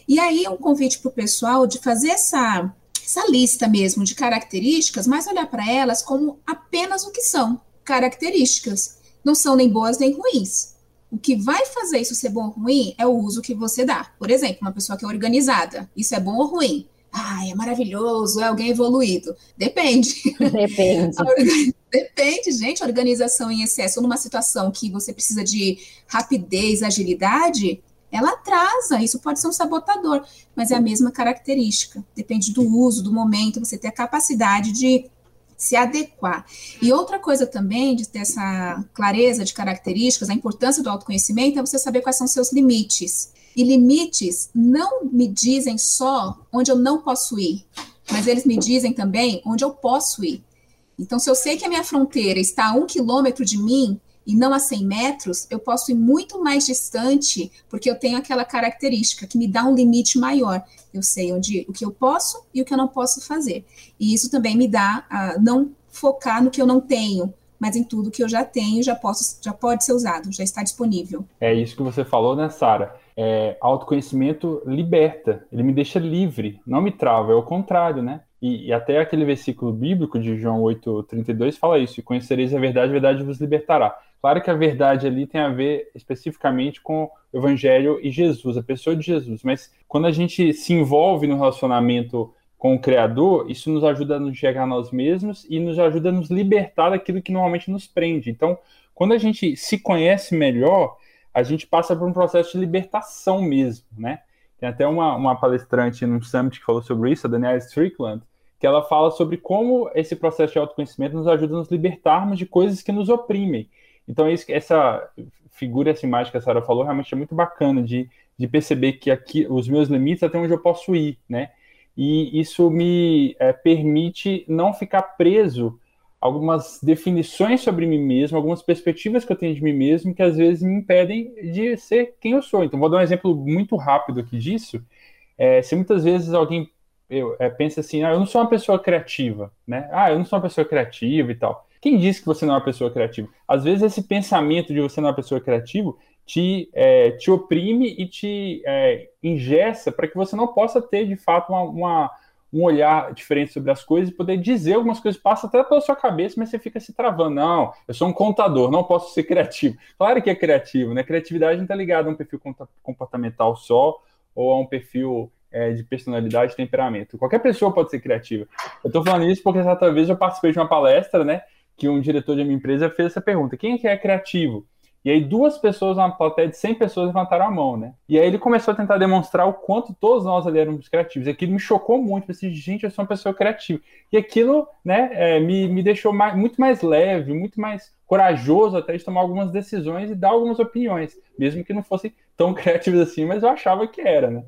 E 0.09 0.19
aí, 0.19 0.45
um 0.49 0.57
convite 0.57 0.99
para 0.99 1.09
o 1.09 1.13
pessoal 1.13 1.69
de 1.69 1.79
fazer 1.79 2.09
essa, 2.09 2.75
essa 3.01 3.31
lista 3.31 3.69
mesmo 3.69 4.03
de 4.03 4.17
características, 4.17 5.07
mas 5.07 5.29
olhar 5.29 5.47
para 5.49 5.71
elas 5.71 6.03
como 6.03 6.41
apenas 6.45 7.05
o 7.05 7.13
que 7.13 7.23
são 7.23 7.61
características 7.85 8.99
não 9.25 9.37
são 9.37 9.55
nem 9.55 9.69
boas 9.69 9.99
nem 9.99 10.15
ruins. 10.15 10.75
O 11.13 11.17
que 11.17 11.37
vai 11.37 11.65
fazer 11.67 12.01
isso 12.01 12.17
ser 12.17 12.31
bom 12.31 12.47
ou 12.47 12.51
ruim 12.51 12.93
é 12.99 13.07
o 13.07 13.17
uso 13.17 13.41
que 13.41 13.55
você 13.55 13.85
dá. 13.85 14.11
Por 14.19 14.33
exemplo, 14.33 14.63
uma 14.63 14.73
pessoa 14.73 14.99
que 14.99 15.05
é 15.05 15.09
organizada, 15.09 15.89
isso 15.97 16.13
é 16.13 16.19
bom 16.19 16.35
ou 16.39 16.49
ruim? 16.49 16.89
Ah, 17.13 17.47
é 17.47 17.55
maravilhoso, 17.55 18.41
é 18.41 18.45
alguém 18.45 18.71
evoluído. 18.71 19.37
Depende. 19.57 20.15
Depende. 20.39 21.17
Depende, 21.93 22.53
gente. 22.53 22.83
Organização 22.83 23.51
em 23.51 23.63
excesso 23.63 24.01
numa 24.01 24.17
situação 24.17 24.71
que 24.71 24.91
você 24.91 25.13
precisa 25.13 25.45
de 25.45 25.79
rapidez, 26.07 26.83
agilidade, 26.83 27.83
ela 28.11 28.31
atrasa. 28.31 29.03
Isso 29.03 29.19
pode 29.19 29.41
ser 29.41 29.49
um 29.49 29.53
sabotador, 29.53 30.25
mas 30.57 30.71
é 30.71 30.75
a 30.75 30.81
mesma 30.81 31.11
característica. 31.11 32.03
Depende 32.17 32.51
do 32.53 32.63
uso, 32.63 33.03
do 33.03 33.13
momento, 33.13 33.61
você 33.61 33.77
ter 33.77 33.89
a 33.89 33.93
capacidade 33.93 34.73
de 34.73 35.11
se 35.55 35.77
adequar. 35.77 36.45
E 36.81 36.93
outra 36.93 37.19
coisa 37.19 37.47
também 37.47 37.95
de 37.95 38.09
ter 38.09 38.21
essa 38.21 38.85
clareza 38.93 39.45
de 39.45 39.55
características, 39.55 40.29
a 40.29 40.35
importância 40.35 40.83
do 40.83 40.91
autoconhecimento 40.91 41.59
é 41.59 41.63
você 41.63 41.79
saber 41.79 42.01
quais 42.01 42.17
são 42.17 42.27
seus 42.27 42.53
limites. 42.53 43.33
E 43.57 43.65
limites 43.65 44.51
não 44.55 45.05
me 45.05 45.29
dizem 45.29 45.77
só 45.79 46.39
onde 46.53 46.71
eu 46.71 46.77
não 46.77 47.03
posso 47.03 47.39
ir, 47.39 47.67
mas 48.11 48.27
eles 48.27 48.45
me 48.45 48.57
dizem 48.57 48.93
também 48.93 49.43
onde 49.45 49.65
eu 49.65 49.71
posso 49.71 50.25
ir. 50.25 50.43
Então, 50.99 51.19
se 51.19 51.29
eu 51.29 51.35
sei 51.35 51.57
que 51.57 51.65
a 51.65 51.69
minha 51.69 51.85
fronteira 51.85 52.39
está 52.39 52.71
a 52.71 52.75
um 52.75 52.87
quilômetro 52.87 53.45
de 53.45 53.59
mim, 53.59 54.01
e 54.27 54.35
não 54.35 54.53
a 54.53 54.59
100 54.59 54.87
metros, 54.87 55.47
eu 55.51 55.59
posso 55.59 55.91
ir 55.91 55.95
muito 55.95 56.43
mais 56.43 56.67
distante, 56.67 57.51
porque 57.69 57.91
eu 57.91 57.99
tenho 57.99 58.17
aquela 58.17 58.45
característica 58.45 59.27
que 59.27 59.37
me 59.37 59.49
dá 59.49 59.65
um 59.65 59.75
limite 59.75 60.19
maior. 60.19 60.63
Eu 60.93 61.03
sei 61.03 61.33
onde 61.33 61.67
o 61.69 61.73
que 61.73 61.85
eu 61.85 61.91
posso 61.91 62.45
e 62.55 62.63
o 62.63 62.65
que 62.65 62.73
eu 62.73 62.79
não 62.79 62.89
posso 62.89 63.21
fazer. 63.21 63.65
E 63.99 64.15
isso 64.15 64.31
também 64.31 64.57
me 64.57 64.69
dá 64.69 65.05
a 65.11 65.39
não 65.39 65.73
focar 65.91 66.43
no 66.43 66.51
que 66.51 66.61
eu 66.61 66.67
não 66.67 66.81
tenho, 66.81 67.33
mas 67.59 67.77
em 67.77 67.85
tudo 67.85 68.11
que 68.11 68.23
eu 68.23 68.29
já 68.29 68.45
tenho, 68.45 68.83
já 68.83 68.95
posso, 68.95 69.39
já 69.43 69.53
pode 69.53 69.85
ser 69.85 69.93
usado, 69.93 70.33
já 70.33 70.45
está 70.45 70.63
disponível. 70.63 71.25
É 71.41 71.55
isso 71.55 71.77
que 71.77 71.83
você 71.83 72.05
falou, 72.05 72.37
né, 72.37 72.49
Sara? 72.49 73.01
É, 73.17 73.57
autoconhecimento 73.61 74.63
liberta, 74.67 75.47
ele 75.53 75.63
me 75.63 75.73
deixa 75.73 75.99
livre, 75.99 76.61
não 76.67 76.81
me 76.81 76.91
trava, 76.91 77.33
é 77.33 77.35
o 77.35 77.43
contrário, 77.43 78.03
né? 78.03 78.23
E, 78.41 78.67
e, 78.67 78.73
até 78.73 78.99
aquele 78.99 79.25
versículo 79.25 79.73
bíblico 79.73 80.19
de 80.19 80.37
João 80.37 80.63
8,32 80.63 81.57
fala 81.57 81.79
isso: 81.79 82.01
e 82.01 82.03
conhecereis 82.03 82.53
a 82.53 82.59
verdade, 82.59 82.89
a 82.89 82.93
verdade 82.93 83.23
vos 83.23 83.41
libertará. 83.41 83.97
Claro 84.21 84.43
que 84.43 84.51
a 84.51 84.55
verdade 84.55 85.07
ali 85.07 85.27
tem 85.27 85.41
a 85.41 85.49
ver 85.49 85.91
especificamente 85.95 86.81
com 86.81 87.11
o 87.33 87.39
Evangelho 87.39 87.99
e 88.03 88.11
Jesus, 88.11 88.57
a 88.57 88.63
pessoa 88.63 88.97
de 88.97 89.05
Jesus, 89.05 89.43
mas 89.43 89.73
quando 89.87 90.07
a 90.07 90.11
gente 90.11 90.53
se 90.55 90.73
envolve 90.73 91.27
no 91.27 91.37
relacionamento 91.37 92.33
com 92.57 92.75
o 92.75 92.79
Criador, 92.79 93.51
isso 93.51 93.69
nos 93.71 93.83
ajuda 93.83 94.17
a 94.17 94.21
nos 94.21 94.39
chegar 94.39 94.63
a 94.63 94.67
nós 94.67 94.93
mesmos 94.93 95.45
e 95.51 95.59
nos 95.59 95.77
ajuda 95.79 96.11
a 96.11 96.13
nos 96.13 96.31
libertar 96.31 96.91
daquilo 96.91 97.21
que 97.21 97.33
normalmente 97.33 97.69
nos 97.69 97.89
prende. 97.89 98.31
Então, 98.31 98.57
quando 98.95 99.13
a 99.15 99.19
gente 99.19 99.57
se 99.57 99.79
conhece 99.79 100.37
melhor, 100.37 100.97
a 101.33 101.43
gente 101.43 101.67
passa 101.67 101.97
por 101.97 102.07
um 102.07 102.13
processo 102.13 102.53
de 102.53 102.59
libertação 102.59 103.41
mesmo, 103.41 103.87
né? 103.97 104.21
Tem 104.59 104.69
até 104.69 104.87
uma, 104.87 105.17
uma 105.17 105.35
palestrante 105.35 106.07
no 106.07 106.23
Summit 106.23 106.61
que 106.61 106.67
falou 106.67 106.83
sobre 106.83 107.11
isso, 107.11 107.27
a 107.27 107.31
Daniela 107.31 107.57
Strickland, 107.59 108.23
que 108.61 108.67
ela 108.67 108.83
fala 108.85 109.11
sobre 109.11 109.37
como 109.37 109.91
esse 109.95 110.15
processo 110.15 110.53
de 110.53 110.59
autoconhecimento 110.59 111.17
nos 111.17 111.27
ajuda 111.27 111.55
a 111.55 111.59
nos 111.59 111.69
libertarmos 111.69 112.39
de 112.39 112.47
coisas 112.47 112.81
que 112.81 112.93
nos 112.93 113.09
oprimem. 113.09 113.69
Então, 114.07 114.31
isso, 114.31 114.45
essa 114.49 115.11
figura, 115.51 115.91
essa 115.91 116.07
imagem 116.07 116.31
que 116.31 116.39
a 116.39 116.41
Sara 116.41 116.63
falou, 116.63 116.85
realmente 116.85 117.13
é 117.13 117.17
muito 117.17 117.35
bacana 117.35 117.83
de, 117.83 118.09
de 118.39 118.47
perceber 118.47 118.95
que 118.95 119.11
aqui 119.11 119.47
os 119.49 119.69
meus 119.69 119.89
limites 119.89 120.23
até 120.23 120.39
onde 120.39 120.53
eu 120.53 120.61
posso 120.61 120.95
ir, 120.95 121.19
né? 121.29 121.51
E 121.97 122.41
isso 122.41 122.71
me 122.71 123.37
é, 123.39 123.53
permite 123.53 124.45
não 124.49 124.73
ficar 124.73 125.03
preso 125.03 125.79
algumas 126.23 126.79
definições 126.81 127.63
sobre 127.63 127.85
mim 127.85 127.99
mesmo, 127.99 128.37
algumas 128.37 128.63
perspectivas 128.63 129.25
que 129.25 129.33
eu 129.33 129.37
tenho 129.37 129.57
de 129.57 129.63
mim 129.63 129.73
mesmo 129.73 130.15
que 130.15 130.23
às 130.23 130.37
vezes 130.37 130.63
me 130.63 130.75
impedem 130.75 131.35
de 131.53 131.77
ser 131.77 132.15
quem 132.21 132.33
eu 132.33 132.43
sou. 132.43 132.63
Então, 132.63 132.79
vou 132.79 132.89
dar 132.89 132.99
um 132.99 133.03
exemplo 133.03 133.35
muito 133.35 133.75
rápido 133.75 134.21
aqui 134.21 134.39
disso. 134.39 134.81
É, 135.37 135.61
se 135.63 135.75
muitas 135.75 136.05
vezes 136.05 136.33
alguém 136.33 136.71
eu, 137.11 137.35
é, 137.41 137.51
pensa 137.51 137.81
assim, 137.81 138.05
ah, 138.05 138.13
eu 138.13 138.21
não 138.21 138.27
sou 138.27 138.41
uma 138.41 138.49
pessoa 138.49 138.79
criativa, 138.79 139.53
né? 139.67 139.89
Ah, 139.91 140.13
eu 140.13 140.19
não 140.19 140.25
sou 140.25 140.39
uma 140.39 140.45
pessoa 140.45 140.65
criativa 140.65 141.33
e 141.33 141.35
tal. 141.35 141.67
Quem 141.81 141.99
disse 141.99 142.21
que 142.21 142.27
você 142.27 142.47
não 142.47 142.55
é 142.55 142.59
uma 142.59 142.65
pessoa 142.65 142.89
criativa? 142.89 143.29
Às 143.47 143.65
vezes 143.65 143.83
esse 143.83 144.05
pensamento 144.05 144.73
de 144.73 144.81
você 144.81 145.01
não 145.01 145.09
é 145.09 145.11
uma 145.11 145.17
pessoa 145.17 145.41
criativa 145.41 145.93
te, 146.25 146.71
é, 146.73 147.11
te 147.11 147.33
oprime 147.33 147.97
e 147.99 148.07
te 148.07 148.63
é, 148.65 149.09
ingessa 149.21 149.91
para 149.91 150.07
que 150.07 150.15
você 150.15 150.37
não 150.37 150.47
possa 150.47 150.81
ter, 150.81 151.05
de 151.05 151.17
fato, 151.17 151.51
uma, 151.51 151.63
uma, 151.63 152.11
um 152.53 152.65
olhar 152.65 153.13
diferente 153.15 153.53
sobre 153.53 153.71
as 153.71 153.83
coisas 153.83 154.13
e 154.13 154.17
poder 154.17 154.37
dizer 154.37 154.75
algumas 154.75 155.01
coisas, 155.01 155.21
passa 155.21 155.47
até 155.47 155.63
pela 155.65 155.81
sua 155.81 155.97
cabeça, 155.97 156.35
mas 156.39 156.51
você 156.51 156.59
fica 156.59 156.79
se 156.79 156.93
travando. 156.93 157.31
Não, 157.31 157.73
eu 157.89 157.95
sou 157.95 158.09
um 158.09 158.13
contador, 158.13 158.71
não 158.71 158.85
posso 158.85 159.15
ser 159.15 159.23
criativo. 159.23 159.77
Claro 159.97 160.21
que 160.21 160.29
é 160.29 160.35
criativo, 160.35 160.93
né? 160.93 161.03
Criatividade 161.03 161.57
não 161.57 161.65
está 161.65 161.75
ligada 161.75 162.09
a 162.09 162.13
um 162.13 162.15
perfil 162.15 162.41
comportamental 162.83 163.57
só 163.57 163.99
ou 164.35 164.53
a 164.53 164.59
um 164.59 164.67
perfil 164.67 165.33
é, 165.51 165.73
de 165.73 165.83
personalidade 165.83 166.53
e 166.53 166.57
temperamento. 166.57 167.17
Qualquer 167.17 167.39
pessoa 167.39 167.73
pode 167.73 167.91
ser 167.91 168.01
criativa. 168.01 168.47
Eu 168.85 168.89
estou 168.89 169.03
falando 169.03 169.31
isso 169.31 169.43
porque 169.43 169.63
certa 169.63 169.91
vez 169.93 170.09
eu 170.09 170.17
participei 170.17 170.53
de 170.53 170.59
uma 170.59 170.69
palestra, 170.69 171.25
né? 171.25 171.43
que 171.77 171.89
um 171.89 172.01
diretor 172.01 172.37
de 172.37 172.43
uma 172.43 172.53
empresa 172.53 172.91
fez 172.91 173.13
essa 173.13 173.21
pergunta: 173.21 173.57
quem 173.57 173.75
é 173.75 173.79
que 173.79 173.89
é 173.89 173.97
criativo? 173.97 174.67
E 175.05 175.11
aí 175.11 175.21
duas 175.21 175.59
pessoas, 175.59 175.99
uma 175.99 176.11
plateia 176.11 176.49
de 176.49 176.57
100 176.57 176.75
pessoas 176.77 177.09
levantaram 177.09 177.47
a 177.47 177.51
mão, 177.51 177.77
né? 177.77 177.95
E 178.09 178.19
aí 178.19 178.27
ele 178.27 178.39
começou 178.39 178.73
a 178.73 178.77
tentar 178.77 178.99
demonstrar 178.99 179.49
o 179.49 179.53
quanto 179.53 179.93
todos 179.95 180.25
nós 180.25 180.47
ali 180.47 180.61
éramos 180.61 180.89
criativos. 180.89 181.27
E 181.27 181.31
aquilo 181.31 181.53
me 181.53 181.59
chocou 181.59 182.01
muito, 182.01 182.27
pensei, 182.29 182.51
gente, 182.53 182.85
eu 182.85 182.91
sou 182.91 183.03
uma 183.03 183.09
pessoa 183.09 183.35
criativa. 183.35 183.81
E 184.13 184.17
aquilo, 184.17 184.69
né, 184.85 185.11
é, 185.13 185.41
me, 185.41 185.67
me 185.67 185.83
deixou 185.83 186.13
mais, 186.13 186.37
muito 186.37 186.61
mais 186.61 186.83
leve, 186.83 187.35
muito 187.35 187.61
mais 187.61 187.93
corajoso 188.07 188.77
até 188.77 188.97
de 188.97 189.05
tomar 189.05 189.23
algumas 189.23 189.51
decisões 189.51 190.11
e 190.11 190.15
dar 190.15 190.31
algumas 190.31 190.59
opiniões, 190.59 191.19
mesmo 191.37 191.65
que 191.65 191.73
não 191.73 191.83
fossem 191.83 192.15
tão 192.37 192.53
criativos 192.55 193.01
assim, 193.01 193.25
mas 193.25 193.43
eu 193.43 193.49
achava 193.49 193.87
que 193.89 194.01
era, 194.01 194.31
né? 194.31 194.45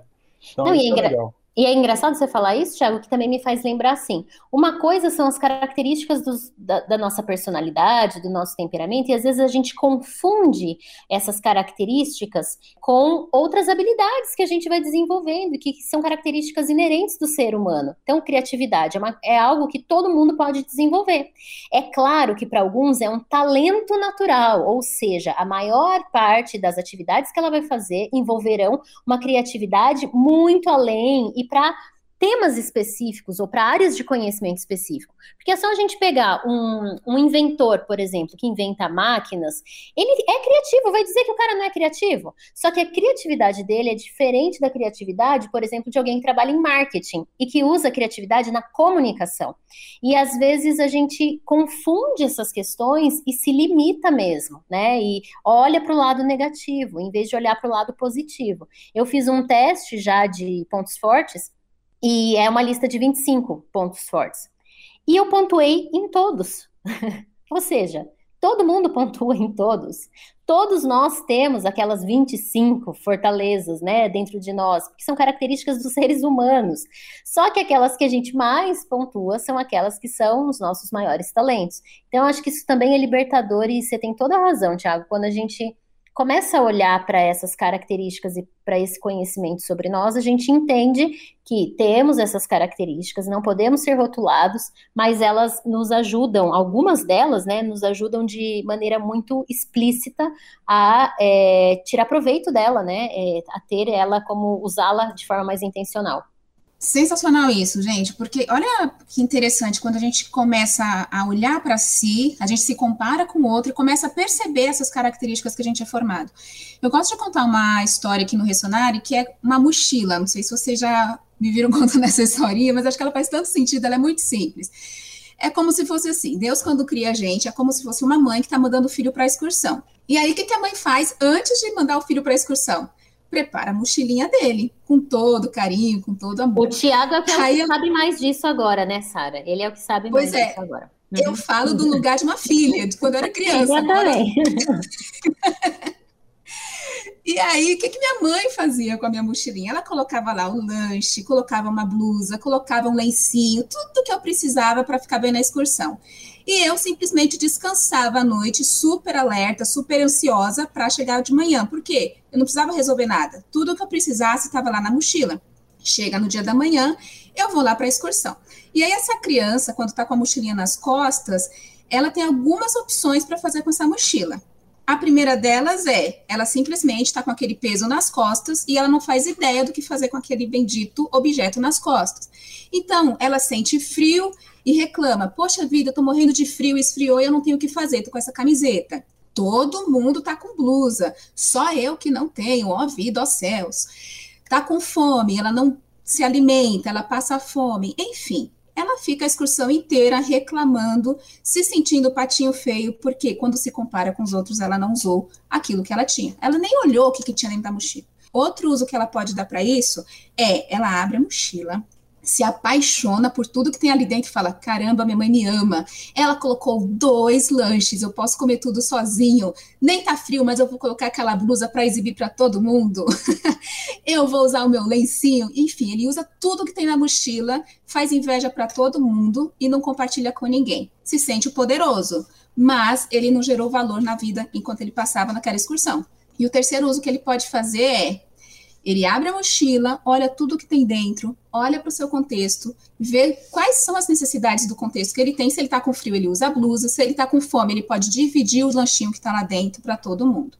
Então, 0.52 0.66
não, 0.66 0.74
isso 0.74 0.98
é 0.98 1.02
legal. 1.08 1.34
E 1.56 1.66
é 1.66 1.72
engraçado 1.72 2.16
você 2.16 2.26
falar 2.26 2.56
isso, 2.56 2.76
Thiago, 2.76 3.00
que 3.00 3.08
também 3.08 3.28
me 3.28 3.40
faz 3.40 3.62
lembrar 3.62 3.92
assim: 3.92 4.26
uma 4.52 4.80
coisa 4.80 5.08
são 5.08 5.28
as 5.28 5.38
características 5.38 6.24
dos, 6.24 6.52
da, 6.58 6.80
da, 6.80 6.98
nossa 6.98 7.22
personalidade, 7.22 8.20
do 8.20 8.28
nosso 8.28 8.56
temperamento, 8.56 9.08
e 9.08 9.14
às 9.14 9.22
vezes 9.22 9.40
a 9.40 9.46
gente 9.46 9.74
confunde 9.74 10.76
essas 11.08 11.40
características 11.40 12.58
com 12.80 13.28
outras 13.32 13.68
habilidades 13.68 14.34
que 14.34 14.42
a 14.42 14.46
gente 14.46 14.68
vai 14.68 14.80
desenvolvendo, 14.80 15.58
que 15.58 15.74
são 15.82 16.02
características 16.02 16.68
inerentes 16.68 17.18
do 17.18 17.28
ser 17.28 17.54
humano. 17.54 17.94
Então, 18.02 18.20
criatividade 18.20 18.96
é, 18.96 19.00
uma, 19.00 19.16
é 19.22 19.38
algo 19.38 19.68
que 19.68 19.78
todo 19.78 20.12
mundo 20.12 20.36
pode 20.36 20.64
desenvolver. 20.64 21.28
É 21.72 21.82
claro 21.82 22.34
que 22.34 22.46
para 22.46 22.62
alguns 22.62 23.00
é 23.00 23.08
um 23.08 23.20
talento 23.20 23.96
natural, 23.96 24.66
ou 24.66 24.82
seja, 24.82 25.32
a 25.36 25.44
maior 25.44 26.02
parte 26.10 26.58
das 26.58 26.78
atividades 26.78 27.30
que 27.30 27.38
ela 27.38 27.50
vai 27.50 27.62
fazer 27.62 28.08
envolverão 28.12 28.80
uma 29.06 29.20
criatividade 29.20 30.08
muito 30.12 30.68
além 30.68 31.32
para 31.46 31.76
temas 32.18 32.56
específicos 32.56 33.40
ou 33.40 33.48
para 33.48 33.64
áreas 33.64 33.96
de 33.96 34.04
conhecimento 34.04 34.58
específico. 34.58 35.14
Porque 35.36 35.50
é 35.50 35.56
só 35.56 35.70
a 35.70 35.74
gente 35.74 35.98
pegar 35.98 36.42
um, 36.46 36.96
um, 37.06 37.18
inventor, 37.18 37.80
por 37.86 37.98
exemplo, 37.98 38.36
que 38.36 38.46
inventa 38.46 38.88
máquinas, 38.88 39.62
ele 39.96 40.10
é 40.28 40.40
criativo, 40.42 40.92
vai 40.92 41.04
dizer 41.04 41.24
que 41.24 41.32
o 41.32 41.36
cara 41.36 41.54
não 41.54 41.64
é 41.64 41.70
criativo. 41.70 42.34
Só 42.54 42.70
que 42.70 42.80
a 42.80 42.90
criatividade 42.90 43.64
dele 43.64 43.90
é 43.90 43.94
diferente 43.94 44.60
da 44.60 44.70
criatividade, 44.70 45.50
por 45.50 45.62
exemplo, 45.62 45.90
de 45.90 45.98
alguém 45.98 46.16
que 46.16 46.24
trabalha 46.24 46.50
em 46.50 46.60
marketing 46.60 47.26
e 47.38 47.46
que 47.46 47.64
usa 47.64 47.88
a 47.88 47.92
criatividade 47.92 48.50
na 48.50 48.62
comunicação. 48.62 49.54
E 50.02 50.14
às 50.14 50.38
vezes 50.38 50.78
a 50.78 50.86
gente 50.86 51.40
confunde 51.44 52.22
essas 52.22 52.52
questões 52.52 53.22
e 53.26 53.32
se 53.32 53.52
limita 53.52 54.10
mesmo, 54.10 54.62
né? 54.70 55.00
E 55.00 55.22
olha 55.44 55.80
para 55.80 55.94
o 55.94 55.96
lado 55.96 56.22
negativo, 56.22 57.00
em 57.00 57.10
vez 57.10 57.28
de 57.28 57.36
olhar 57.36 57.60
para 57.60 57.68
o 57.68 57.72
lado 57.72 57.92
positivo. 57.92 58.68
Eu 58.94 59.04
fiz 59.04 59.28
um 59.28 59.46
teste 59.46 59.98
já 59.98 60.26
de 60.26 60.66
pontos 60.70 60.96
fortes 60.96 61.52
e 62.06 62.36
é 62.36 62.50
uma 62.50 62.60
lista 62.60 62.86
de 62.86 62.98
25 62.98 63.66
pontos 63.72 64.00
fortes. 64.10 64.50
E 65.08 65.16
eu 65.16 65.30
pontuei 65.30 65.88
em 65.90 66.06
todos. 66.10 66.68
Ou 67.50 67.62
seja, 67.62 68.06
todo 68.38 68.62
mundo 68.62 68.90
pontua 68.92 69.34
em 69.34 69.50
todos. 69.50 70.10
Todos 70.44 70.84
nós 70.84 71.22
temos 71.22 71.64
aquelas 71.64 72.04
25 72.04 72.92
fortalezas, 72.92 73.80
né, 73.80 74.06
dentro 74.10 74.38
de 74.38 74.52
nós, 74.52 74.86
que 74.88 75.02
são 75.02 75.16
características 75.16 75.82
dos 75.82 75.94
seres 75.94 76.22
humanos. 76.22 76.80
Só 77.24 77.50
que 77.50 77.60
aquelas 77.60 77.96
que 77.96 78.04
a 78.04 78.08
gente 78.08 78.36
mais 78.36 78.86
pontua 78.86 79.38
são 79.38 79.56
aquelas 79.56 79.98
que 79.98 80.06
são 80.06 80.50
os 80.50 80.60
nossos 80.60 80.90
maiores 80.90 81.32
talentos. 81.32 81.80
Então, 82.08 82.26
acho 82.26 82.42
que 82.42 82.50
isso 82.50 82.66
também 82.66 82.94
é 82.94 82.98
libertador 82.98 83.70
e 83.70 83.82
você 83.82 83.98
tem 83.98 84.14
toda 84.14 84.36
a 84.36 84.42
razão, 84.42 84.76
Tiago, 84.76 85.06
quando 85.08 85.24
a 85.24 85.30
gente 85.30 85.74
começa 86.14 86.58
a 86.58 86.62
olhar 86.62 87.04
para 87.04 87.20
essas 87.20 87.56
características 87.56 88.36
e 88.36 88.48
para 88.64 88.78
esse 88.78 88.98
conhecimento 89.00 89.62
sobre 89.62 89.88
nós, 89.88 90.16
a 90.16 90.20
gente 90.20 90.50
entende 90.50 91.10
que 91.44 91.74
temos 91.76 92.18
essas 92.18 92.46
características, 92.46 93.26
não 93.26 93.42
podemos 93.42 93.82
ser 93.82 93.94
rotulados, 93.94 94.62
mas 94.94 95.20
elas 95.20 95.60
nos 95.66 95.90
ajudam, 95.90 96.54
algumas 96.54 97.04
delas, 97.04 97.44
né, 97.44 97.62
nos 97.62 97.82
ajudam 97.82 98.24
de 98.24 98.62
maneira 98.64 98.98
muito 98.98 99.44
explícita 99.50 100.30
a 100.66 101.14
é, 101.20 101.82
tirar 101.84 102.06
proveito 102.06 102.52
dela, 102.52 102.82
né, 102.82 103.08
é, 103.10 103.42
a 103.50 103.60
ter 103.60 103.88
ela 103.88 104.20
como 104.22 104.60
usá-la 104.62 105.06
de 105.12 105.26
forma 105.26 105.44
mais 105.44 105.62
intencional. 105.62 106.22
Sensacional 106.84 107.50
isso, 107.50 107.80
gente, 107.80 108.12
porque 108.12 108.46
olha 108.50 108.92
que 109.08 109.22
interessante 109.22 109.80
quando 109.80 109.96
a 109.96 109.98
gente 109.98 110.28
começa 110.28 111.08
a 111.10 111.26
olhar 111.26 111.62
para 111.62 111.78
si, 111.78 112.36
a 112.38 112.46
gente 112.46 112.60
se 112.60 112.74
compara 112.74 113.24
com 113.24 113.38
o 113.38 113.46
outro 113.46 113.70
e 113.70 113.74
começa 113.74 114.06
a 114.06 114.10
perceber 114.10 114.66
essas 114.66 114.90
características 114.90 115.56
que 115.56 115.62
a 115.62 115.64
gente 115.64 115.82
é 115.82 115.86
formado. 115.86 116.30
Eu 116.82 116.90
gosto 116.90 117.12
de 117.12 117.16
contar 117.16 117.44
uma 117.44 117.82
história 117.82 118.26
aqui 118.26 118.36
no 118.36 118.44
Ressonário 118.44 119.00
que 119.00 119.16
é 119.16 119.34
uma 119.42 119.58
mochila. 119.58 120.18
Não 120.18 120.26
sei 120.26 120.42
se 120.42 120.50
vocês 120.50 120.78
já 120.78 121.18
me 121.40 121.50
viram 121.50 121.70
contando 121.72 122.04
essa 122.04 122.22
historinha, 122.22 122.74
mas 122.74 122.84
acho 122.84 122.98
que 122.98 123.02
ela 123.02 123.12
faz 123.12 123.28
tanto 123.28 123.48
sentido, 123.48 123.86
ela 123.86 123.94
é 123.94 123.98
muito 123.98 124.20
simples. 124.20 124.70
É 125.38 125.48
como 125.48 125.72
se 125.72 125.86
fosse 125.86 126.10
assim: 126.10 126.36
Deus, 126.36 126.60
quando 126.60 126.84
cria 126.84 127.12
a 127.12 127.14
gente, 127.14 127.48
é 127.48 127.52
como 127.52 127.72
se 127.72 127.82
fosse 127.82 128.04
uma 128.04 128.18
mãe 128.18 128.42
que 128.42 128.46
está 128.46 128.58
mandando 128.58 128.88
o 128.88 128.90
filho 128.90 129.10
para 129.10 129.22
a 129.22 129.26
excursão. 129.26 129.82
E 130.06 130.18
aí, 130.18 130.32
o 130.32 130.34
que, 130.34 130.44
que 130.44 130.52
a 130.52 130.60
mãe 130.60 130.74
faz 130.74 131.16
antes 131.18 131.58
de 131.60 131.74
mandar 131.74 131.96
o 131.96 132.02
filho 132.02 132.22
para 132.22 132.32
a 132.32 132.34
excursão? 132.34 132.90
Prepara 133.34 133.72
a 133.72 133.74
mochilinha 133.74 134.28
dele, 134.28 134.72
com 134.86 135.00
todo 135.00 135.50
carinho, 135.50 136.00
com 136.00 136.14
todo 136.14 136.40
amor. 136.40 136.68
O 136.68 136.70
Tiago 136.70 137.14
é 137.14 137.20
o 137.20 137.24
que 137.24 137.32
Aí, 137.32 137.66
sabe 137.66 137.90
mais 137.90 138.18
disso 138.20 138.46
agora, 138.46 138.84
né, 138.84 139.00
Sara? 139.02 139.42
Ele 139.44 139.62
é 139.62 139.68
o 139.68 139.72
que 139.72 139.80
sabe 139.80 140.08
mais 140.08 140.32
é, 140.32 140.46
disso 140.46 140.60
agora. 140.60 140.90
Eu 141.12 141.30
uhum. 141.30 141.36
falo 141.36 141.74
do 141.74 141.86
lugar 141.86 142.16
de 142.16 142.24
uma 142.24 142.36
filha, 142.36 142.86
de 142.86 142.96
quando 142.96 143.14
eu 143.14 143.18
era 143.18 143.28
criança. 143.28 143.74
Também. 143.74 144.34
E 147.26 147.38
aí, 147.38 147.72
o 147.72 147.78
que, 147.78 147.88
que 147.88 147.98
minha 147.98 148.20
mãe 148.20 148.50
fazia 148.50 148.98
com 148.98 149.06
a 149.06 149.08
minha 149.08 149.22
mochilinha? 149.22 149.70
Ela 149.70 149.80
colocava 149.80 150.30
lá 150.34 150.46
um 150.50 150.66
lanche, 150.66 151.24
colocava 151.24 151.70
uma 151.70 151.86
blusa, 151.86 152.36
colocava 152.36 152.86
um 152.90 152.94
lencinho, 152.94 153.64
tudo 153.64 154.04
que 154.04 154.12
eu 154.12 154.20
precisava 154.20 154.84
para 154.84 154.98
ficar 154.98 155.18
bem 155.18 155.32
na 155.32 155.40
excursão. 155.40 155.98
E 156.46 156.66
eu 156.66 156.76
simplesmente 156.76 157.38
descansava 157.38 158.18
à 158.18 158.24
noite, 158.24 158.62
super 158.64 159.16
alerta, 159.16 159.64
super 159.64 160.02
ansiosa 160.02 160.66
para 160.66 160.90
chegar 160.90 161.22
de 161.22 161.32
manhã. 161.32 161.64
Por 161.64 161.80
quê? 161.80 162.16
Eu 162.30 162.38
não 162.38 162.44
precisava 162.44 162.72
resolver 162.72 163.06
nada. 163.06 163.44
Tudo 163.50 163.74
que 163.74 163.82
eu 163.82 163.86
precisasse 163.86 164.48
estava 164.48 164.70
lá 164.70 164.80
na 164.80 164.90
mochila. 164.90 165.40
Chega 165.82 166.18
no 166.18 166.28
dia 166.28 166.42
da 166.42 166.54
manhã, 166.54 166.96
eu 167.34 167.50
vou 167.50 167.62
lá 167.62 167.74
para 167.74 167.86
a 167.86 167.88
excursão. 167.88 168.36
E 168.74 168.82
aí, 168.82 168.92
essa 168.92 169.18
criança, 169.18 169.72
quando 169.72 169.90
está 169.90 170.04
com 170.04 170.14
a 170.14 170.16
mochilinha 170.16 170.54
nas 170.54 170.76
costas, 170.76 171.48
ela 171.88 172.10
tem 172.10 172.22
algumas 172.22 172.74
opções 172.76 173.24
para 173.24 173.38
fazer 173.38 173.62
com 173.62 173.70
essa 173.70 173.86
mochila. 173.86 174.42
A 174.86 174.96
primeira 174.96 175.34
delas 175.34 175.86
é, 175.86 176.22
ela 176.28 176.44
simplesmente 176.44 177.06
está 177.06 177.22
com 177.22 177.30
aquele 177.30 177.54
peso 177.54 177.88
nas 177.88 178.10
costas 178.10 178.64
e 178.68 178.76
ela 178.76 178.86
não 178.86 179.00
faz 179.00 179.26
ideia 179.26 179.64
do 179.64 179.72
que 179.72 179.80
fazer 179.80 180.08
com 180.08 180.16
aquele 180.16 180.46
bendito 180.46 181.08
objeto 181.10 181.58
nas 181.58 181.78
costas. 181.78 182.28
Então, 182.70 183.16
ela 183.18 183.38
sente 183.38 183.80
frio 183.80 184.30
e 184.64 184.72
reclama: 184.72 185.28
Poxa 185.28 185.66
vida, 185.66 185.88
eu 185.88 185.94
tô 185.94 186.02
morrendo 186.02 186.34
de 186.34 186.44
frio, 186.44 186.76
esfriou 186.76 187.18
e 187.18 187.24
eu 187.24 187.32
não 187.32 187.40
tenho 187.40 187.56
o 187.56 187.58
que 187.58 187.68
fazer, 187.68 188.02
tô 188.02 188.10
com 188.10 188.18
essa 188.18 188.32
camiseta. 188.32 189.02
Todo 189.32 189.90
mundo 189.90 190.20
tá 190.20 190.36
com 190.36 190.54
blusa, 190.54 191.14
só 191.34 191.72
eu 191.72 191.96
que 191.96 192.10
não 192.10 192.28
tenho, 192.28 192.68
ó 192.68 192.86
vida, 192.86 193.22
ó 193.22 193.26
céus. 193.26 193.86
Tá 194.50 194.60
com 194.60 194.78
fome, 194.80 195.38
ela 195.38 195.50
não 195.50 195.78
se 196.04 196.22
alimenta, 196.22 196.90
ela 196.90 197.02
passa 197.02 197.40
fome, 197.40 197.94
enfim 197.98 198.50
ela 198.74 198.98
fica 198.98 199.24
a 199.24 199.26
excursão 199.26 199.70
inteira 199.70 200.18
reclamando, 200.18 201.18
se 201.42 201.62
sentindo 201.62 202.12
patinho 202.12 202.52
feio, 202.52 202.92
porque 202.94 203.34
quando 203.34 203.56
se 203.56 203.70
compara 203.70 204.12
com 204.12 204.22
os 204.22 204.32
outros, 204.32 204.60
ela 204.60 204.78
não 204.78 204.92
usou 204.92 205.28
aquilo 205.48 205.82
que 205.82 205.92
ela 205.92 206.04
tinha. 206.04 206.36
Ela 206.40 206.58
nem 206.58 206.70
olhou 206.84 207.08
o 207.08 207.12
que, 207.12 207.22
que 207.22 207.32
tinha 207.32 207.50
dentro 207.50 207.64
da 207.64 207.72
mochila. 207.72 208.06
Outro 208.32 208.70
uso 208.70 208.84
que 208.84 208.96
ela 208.96 209.06
pode 209.06 209.34
dar 209.34 209.44
para 209.44 209.62
isso 209.62 210.04
é 210.36 210.74
ela 210.74 211.02
abre 211.02 211.16
a 211.16 211.20
mochila, 211.20 211.84
se 212.24 212.42
apaixona 212.42 213.30
por 213.30 213.46
tudo 213.46 213.70
que 213.70 213.78
tem 213.78 213.90
ali 213.90 214.06
dentro 214.06 214.30
e 214.30 214.32
fala: 214.32 214.52
caramba, 214.52 215.04
minha 215.04 215.16
mãe 215.16 215.30
me 215.30 215.46
ama. 215.46 215.84
Ela 216.14 216.34
colocou 216.34 216.86
dois 216.86 217.50
lanches, 217.50 218.02
eu 218.02 218.10
posso 218.10 218.38
comer 218.38 218.58
tudo 218.58 218.80
sozinho. 218.82 219.52
Nem 219.80 220.02
tá 220.02 220.16
frio, 220.16 220.44
mas 220.44 220.58
eu 220.58 220.66
vou 220.66 220.78
colocar 220.78 221.06
aquela 221.06 221.36
blusa 221.36 221.68
para 221.68 221.84
exibir 221.84 222.14
para 222.14 222.28
todo 222.28 222.60
mundo. 222.60 223.04
eu 224.06 224.26
vou 224.26 224.44
usar 224.44 224.64
o 224.64 224.68
meu 224.68 224.84
lencinho. 224.84 225.50
Enfim, 225.54 225.92
ele 225.92 226.08
usa 226.08 226.28
tudo 226.40 226.64
que 226.64 226.74
tem 226.74 226.86
na 226.86 226.96
mochila, 226.96 227.62
faz 227.86 228.10
inveja 228.10 228.48
para 228.48 228.66
todo 228.66 229.00
mundo 229.00 229.52
e 229.60 229.68
não 229.68 229.80
compartilha 229.80 230.32
com 230.32 230.46
ninguém. 230.46 230.90
Se 231.04 231.18
sente 231.18 231.50
poderoso, 231.50 232.26
mas 232.56 233.06
ele 233.10 233.30
não 233.30 233.42
gerou 233.42 233.68
valor 233.68 234.00
na 234.00 234.16
vida 234.16 234.48
enquanto 234.54 234.80
ele 234.80 234.90
passava 234.90 235.32
naquela 235.32 235.56
excursão. 235.56 236.04
E 236.38 236.46
o 236.46 236.50
terceiro 236.50 236.88
uso 236.88 237.00
que 237.00 237.08
ele 237.08 237.18
pode 237.18 237.48
fazer 237.48 237.82
é 237.82 238.24
ele 238.84 239.06
abre 239.06 239.28
a 239.28 239.32
mochila, 239.32 239.98
olha 240.04 240.28
tudo 240.28 240.58
que 240.58 240.66
tem 240.66 240.84
dentro, 240.84 241.36
olha 241.50 241.80
para 241.80 241.88
o 241.88 241.92
seu 241.92 242.06
contexto, 242.08 242.76
vê 243.00 243.32
quais 243.50 243.76
são 243.76 243.96
as 243.96 244.06
necessidades 244.06 244.66
do 244.66 244.76
contexto 244.76 245.14
que 245.14 245.20
ele 245.20 245.32
tem. 245.32 245.48
Se 245.48 245.58
ele 245.58 245.68
está 245.68 245.80
com 245.80 245.92
frio, 245.92 246.14
ele 246.14 246.28
usa 246.28 246.50
blusa. 246.50 246.88
Se 246.88 247.00
ele 247.00 247.12
está 247.12 247.26
com 247.26 247.40
fome, 247.40 247.72
ele 247.72 247.82
pode 247.82 248.10
dividir 248.10 248.64
o 248.64 248.74
lanchinho 248.74 249.10
que 249.10 249.18
está 249.18 249.32
lá 249.32 249.42
dentro 249.42 249.80
para 249.80 249.96
todo 249.96 250.26
mundo. 250.26 250.58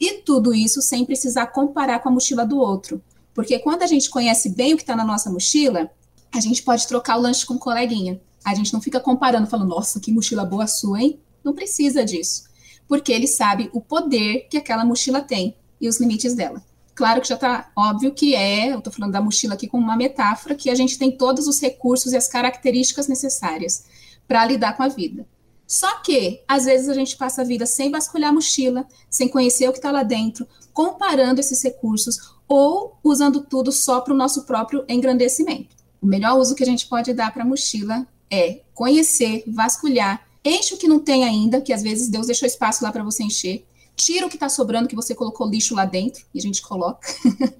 E 0.00 0.22
tudo 0.22 0.52
isso 0.52 0.82
sem 0.82 1.04
precisar 1.04 1.48
comparar 1.48 2.00
com 2.00 2.08
a 2.08 2.12
mochila 2.12 2.44
do 2.44 2.58
outro. 2.58 3.00
Porque 3.32 3.58
quando 3.58 3.82
a 3.82 3.86
gente 3.86 4.10
conhece 4.10 4.48
bem 4.48 4.74
o 4.74 4.76
que 4.76 4.82
está 4.82 4.96
na 4.96 5.04
nossa 5.04 5.30
mochila, 5.30 5.90
a 6.32 6.40
gente 6.40 6.62
pode 6.62 6.86
trocar 6.88 7.18
o 7.18 7.20
lanche 7.20 7.46
com 7.46 7.54
um 7.54 7.58
coleguinha. 7.58 8.20
A 8.44 8.54
gente 8.54 8.72
não 8.72 8.80
fica 8.80 8.98
comparando, 8.98 9.46
falando, 9.46 9.68
nossa, 9.68 10.00
que 10.00 10.10
mochila 10.10 10.44
boa 10.44 10.66
sua, 10.66 11.00
hein? 11.00 11.20
Não 11.44 11.52
precisa 11.52 12.04
disso. 12.04 12.44
Porque 12.88 13.12
ele 13.12 13.28
sabe 13.28 13.70
o 13.72 13.80
poder 13.80 14.48
que 14.50 14.56
aquela 14.56 14.84
mochila 14.84 15.20
tem 15.20 15.54
e 15.80 15.88
os 15.88 16.00
limites 16.00 16.34
dela. 16.34 16.62
Claro 16.94 17.20
que 17.20 17.28
já 17.28 17.34
está 17.34 17.70
óbvio 17.76 18.12
que 18.12 18.34
é, 18.34 18.72
eu 18.72 18.78
estou 18.78 18.92
falando 18.92 19.12
da 19.12 19.20
mochila 19.20 19.54
aqui 19.54 19.66
como 19.66 19.82
uma 19.82 19.96
metáfora, 19.96 20.54
que 20.54 20.68
a 20.68 20.74
gente 20.74 20.98
tem 20.98 21.10
todos 21.10 21.46
os 21.46 21.60
recursos 21.60 22.12
e 22.12 22.16
as 22.16 22.28
características 22.28 23.08
necessárias 23.08 23.84
para 24.26 24.44
lidar 24.44 24.76
com 24.76 24.82
a 24.82 24.88
vida. 24.88 25.26
Só 25.66 26.00
que, 26.02 26.42
às 26.48 26.64
vezes, 26.64 26.88
a 26.88 26.94
gente 26.94 27.16
passa 27.16 27.42
a 27.42 27.44
vida 27.44 27.64
sem 27.64 27.90
vasculhar 27.90 28.30
a 28.30 28.32
mochila, 28.32 28.86
sem 29.08 29.28
conhecer 29.28 29.68
o 29.68 29.72
que 29.72 29.78
está 29.78 29.92
lá 29.92 30.02
dentro, 30.02 30.46
comparando 30.72 31.40
esses 31.40 31.62
recursos 31.62 32.18
ou 32.48 32.98
usando 33.04 33.42
tudo 33.42 33.70
só 33.70 34.00
para 34.00 34.12
o 34.12 34.16
nosso 34.16 34.42
próprio 34.42 34.84
engrandecimento. 34.88 35.76
O 36.02 36.06
melhor 36.06 36.38
uso 36.38 36.54
que 36.56 36.64
a 36.64 36.66
gente 36.66 36.88
pode 36.88 37.12
dar 37.14 37.32
para 37.32 37.44
a 37.44 37.46
mochila 37.46 38.04
é 38.28 38.62
conhecer, 38.74 39.44
vasculhar, 39.46 40.26
enche 40.44 40.74
o 40.74 40.78
que 40.78 40.88
não 40.88 40.98
tem 40.98 41.24
ainda, 41.24 41.60
que 41.60 41.72
às 41.72 41.82
vezes 41.82 42.08
Deus 42.08 42.26
deixou 42.26 42.46
espaço 42.46 42.82
lá 42.82 42.90
para 42.90 43.04
você 43.04 43.22
encher, 43.22 43.64
tira 44.00 44.26
o 44.26 44.28
que 44.28 44.36
está 44.36 44.48
sobrando, 44.48 44.88
que 44.88 44.96
você 44.96 45.14
colocou 45.14 45.48
lixo 45.48 45.74
lá 45.74 45.84
dentro, 45.84 46.24
e 46.34 46.38
a 46.38 46.42
gente 46.42 46.62
coloca, 46.62 47.06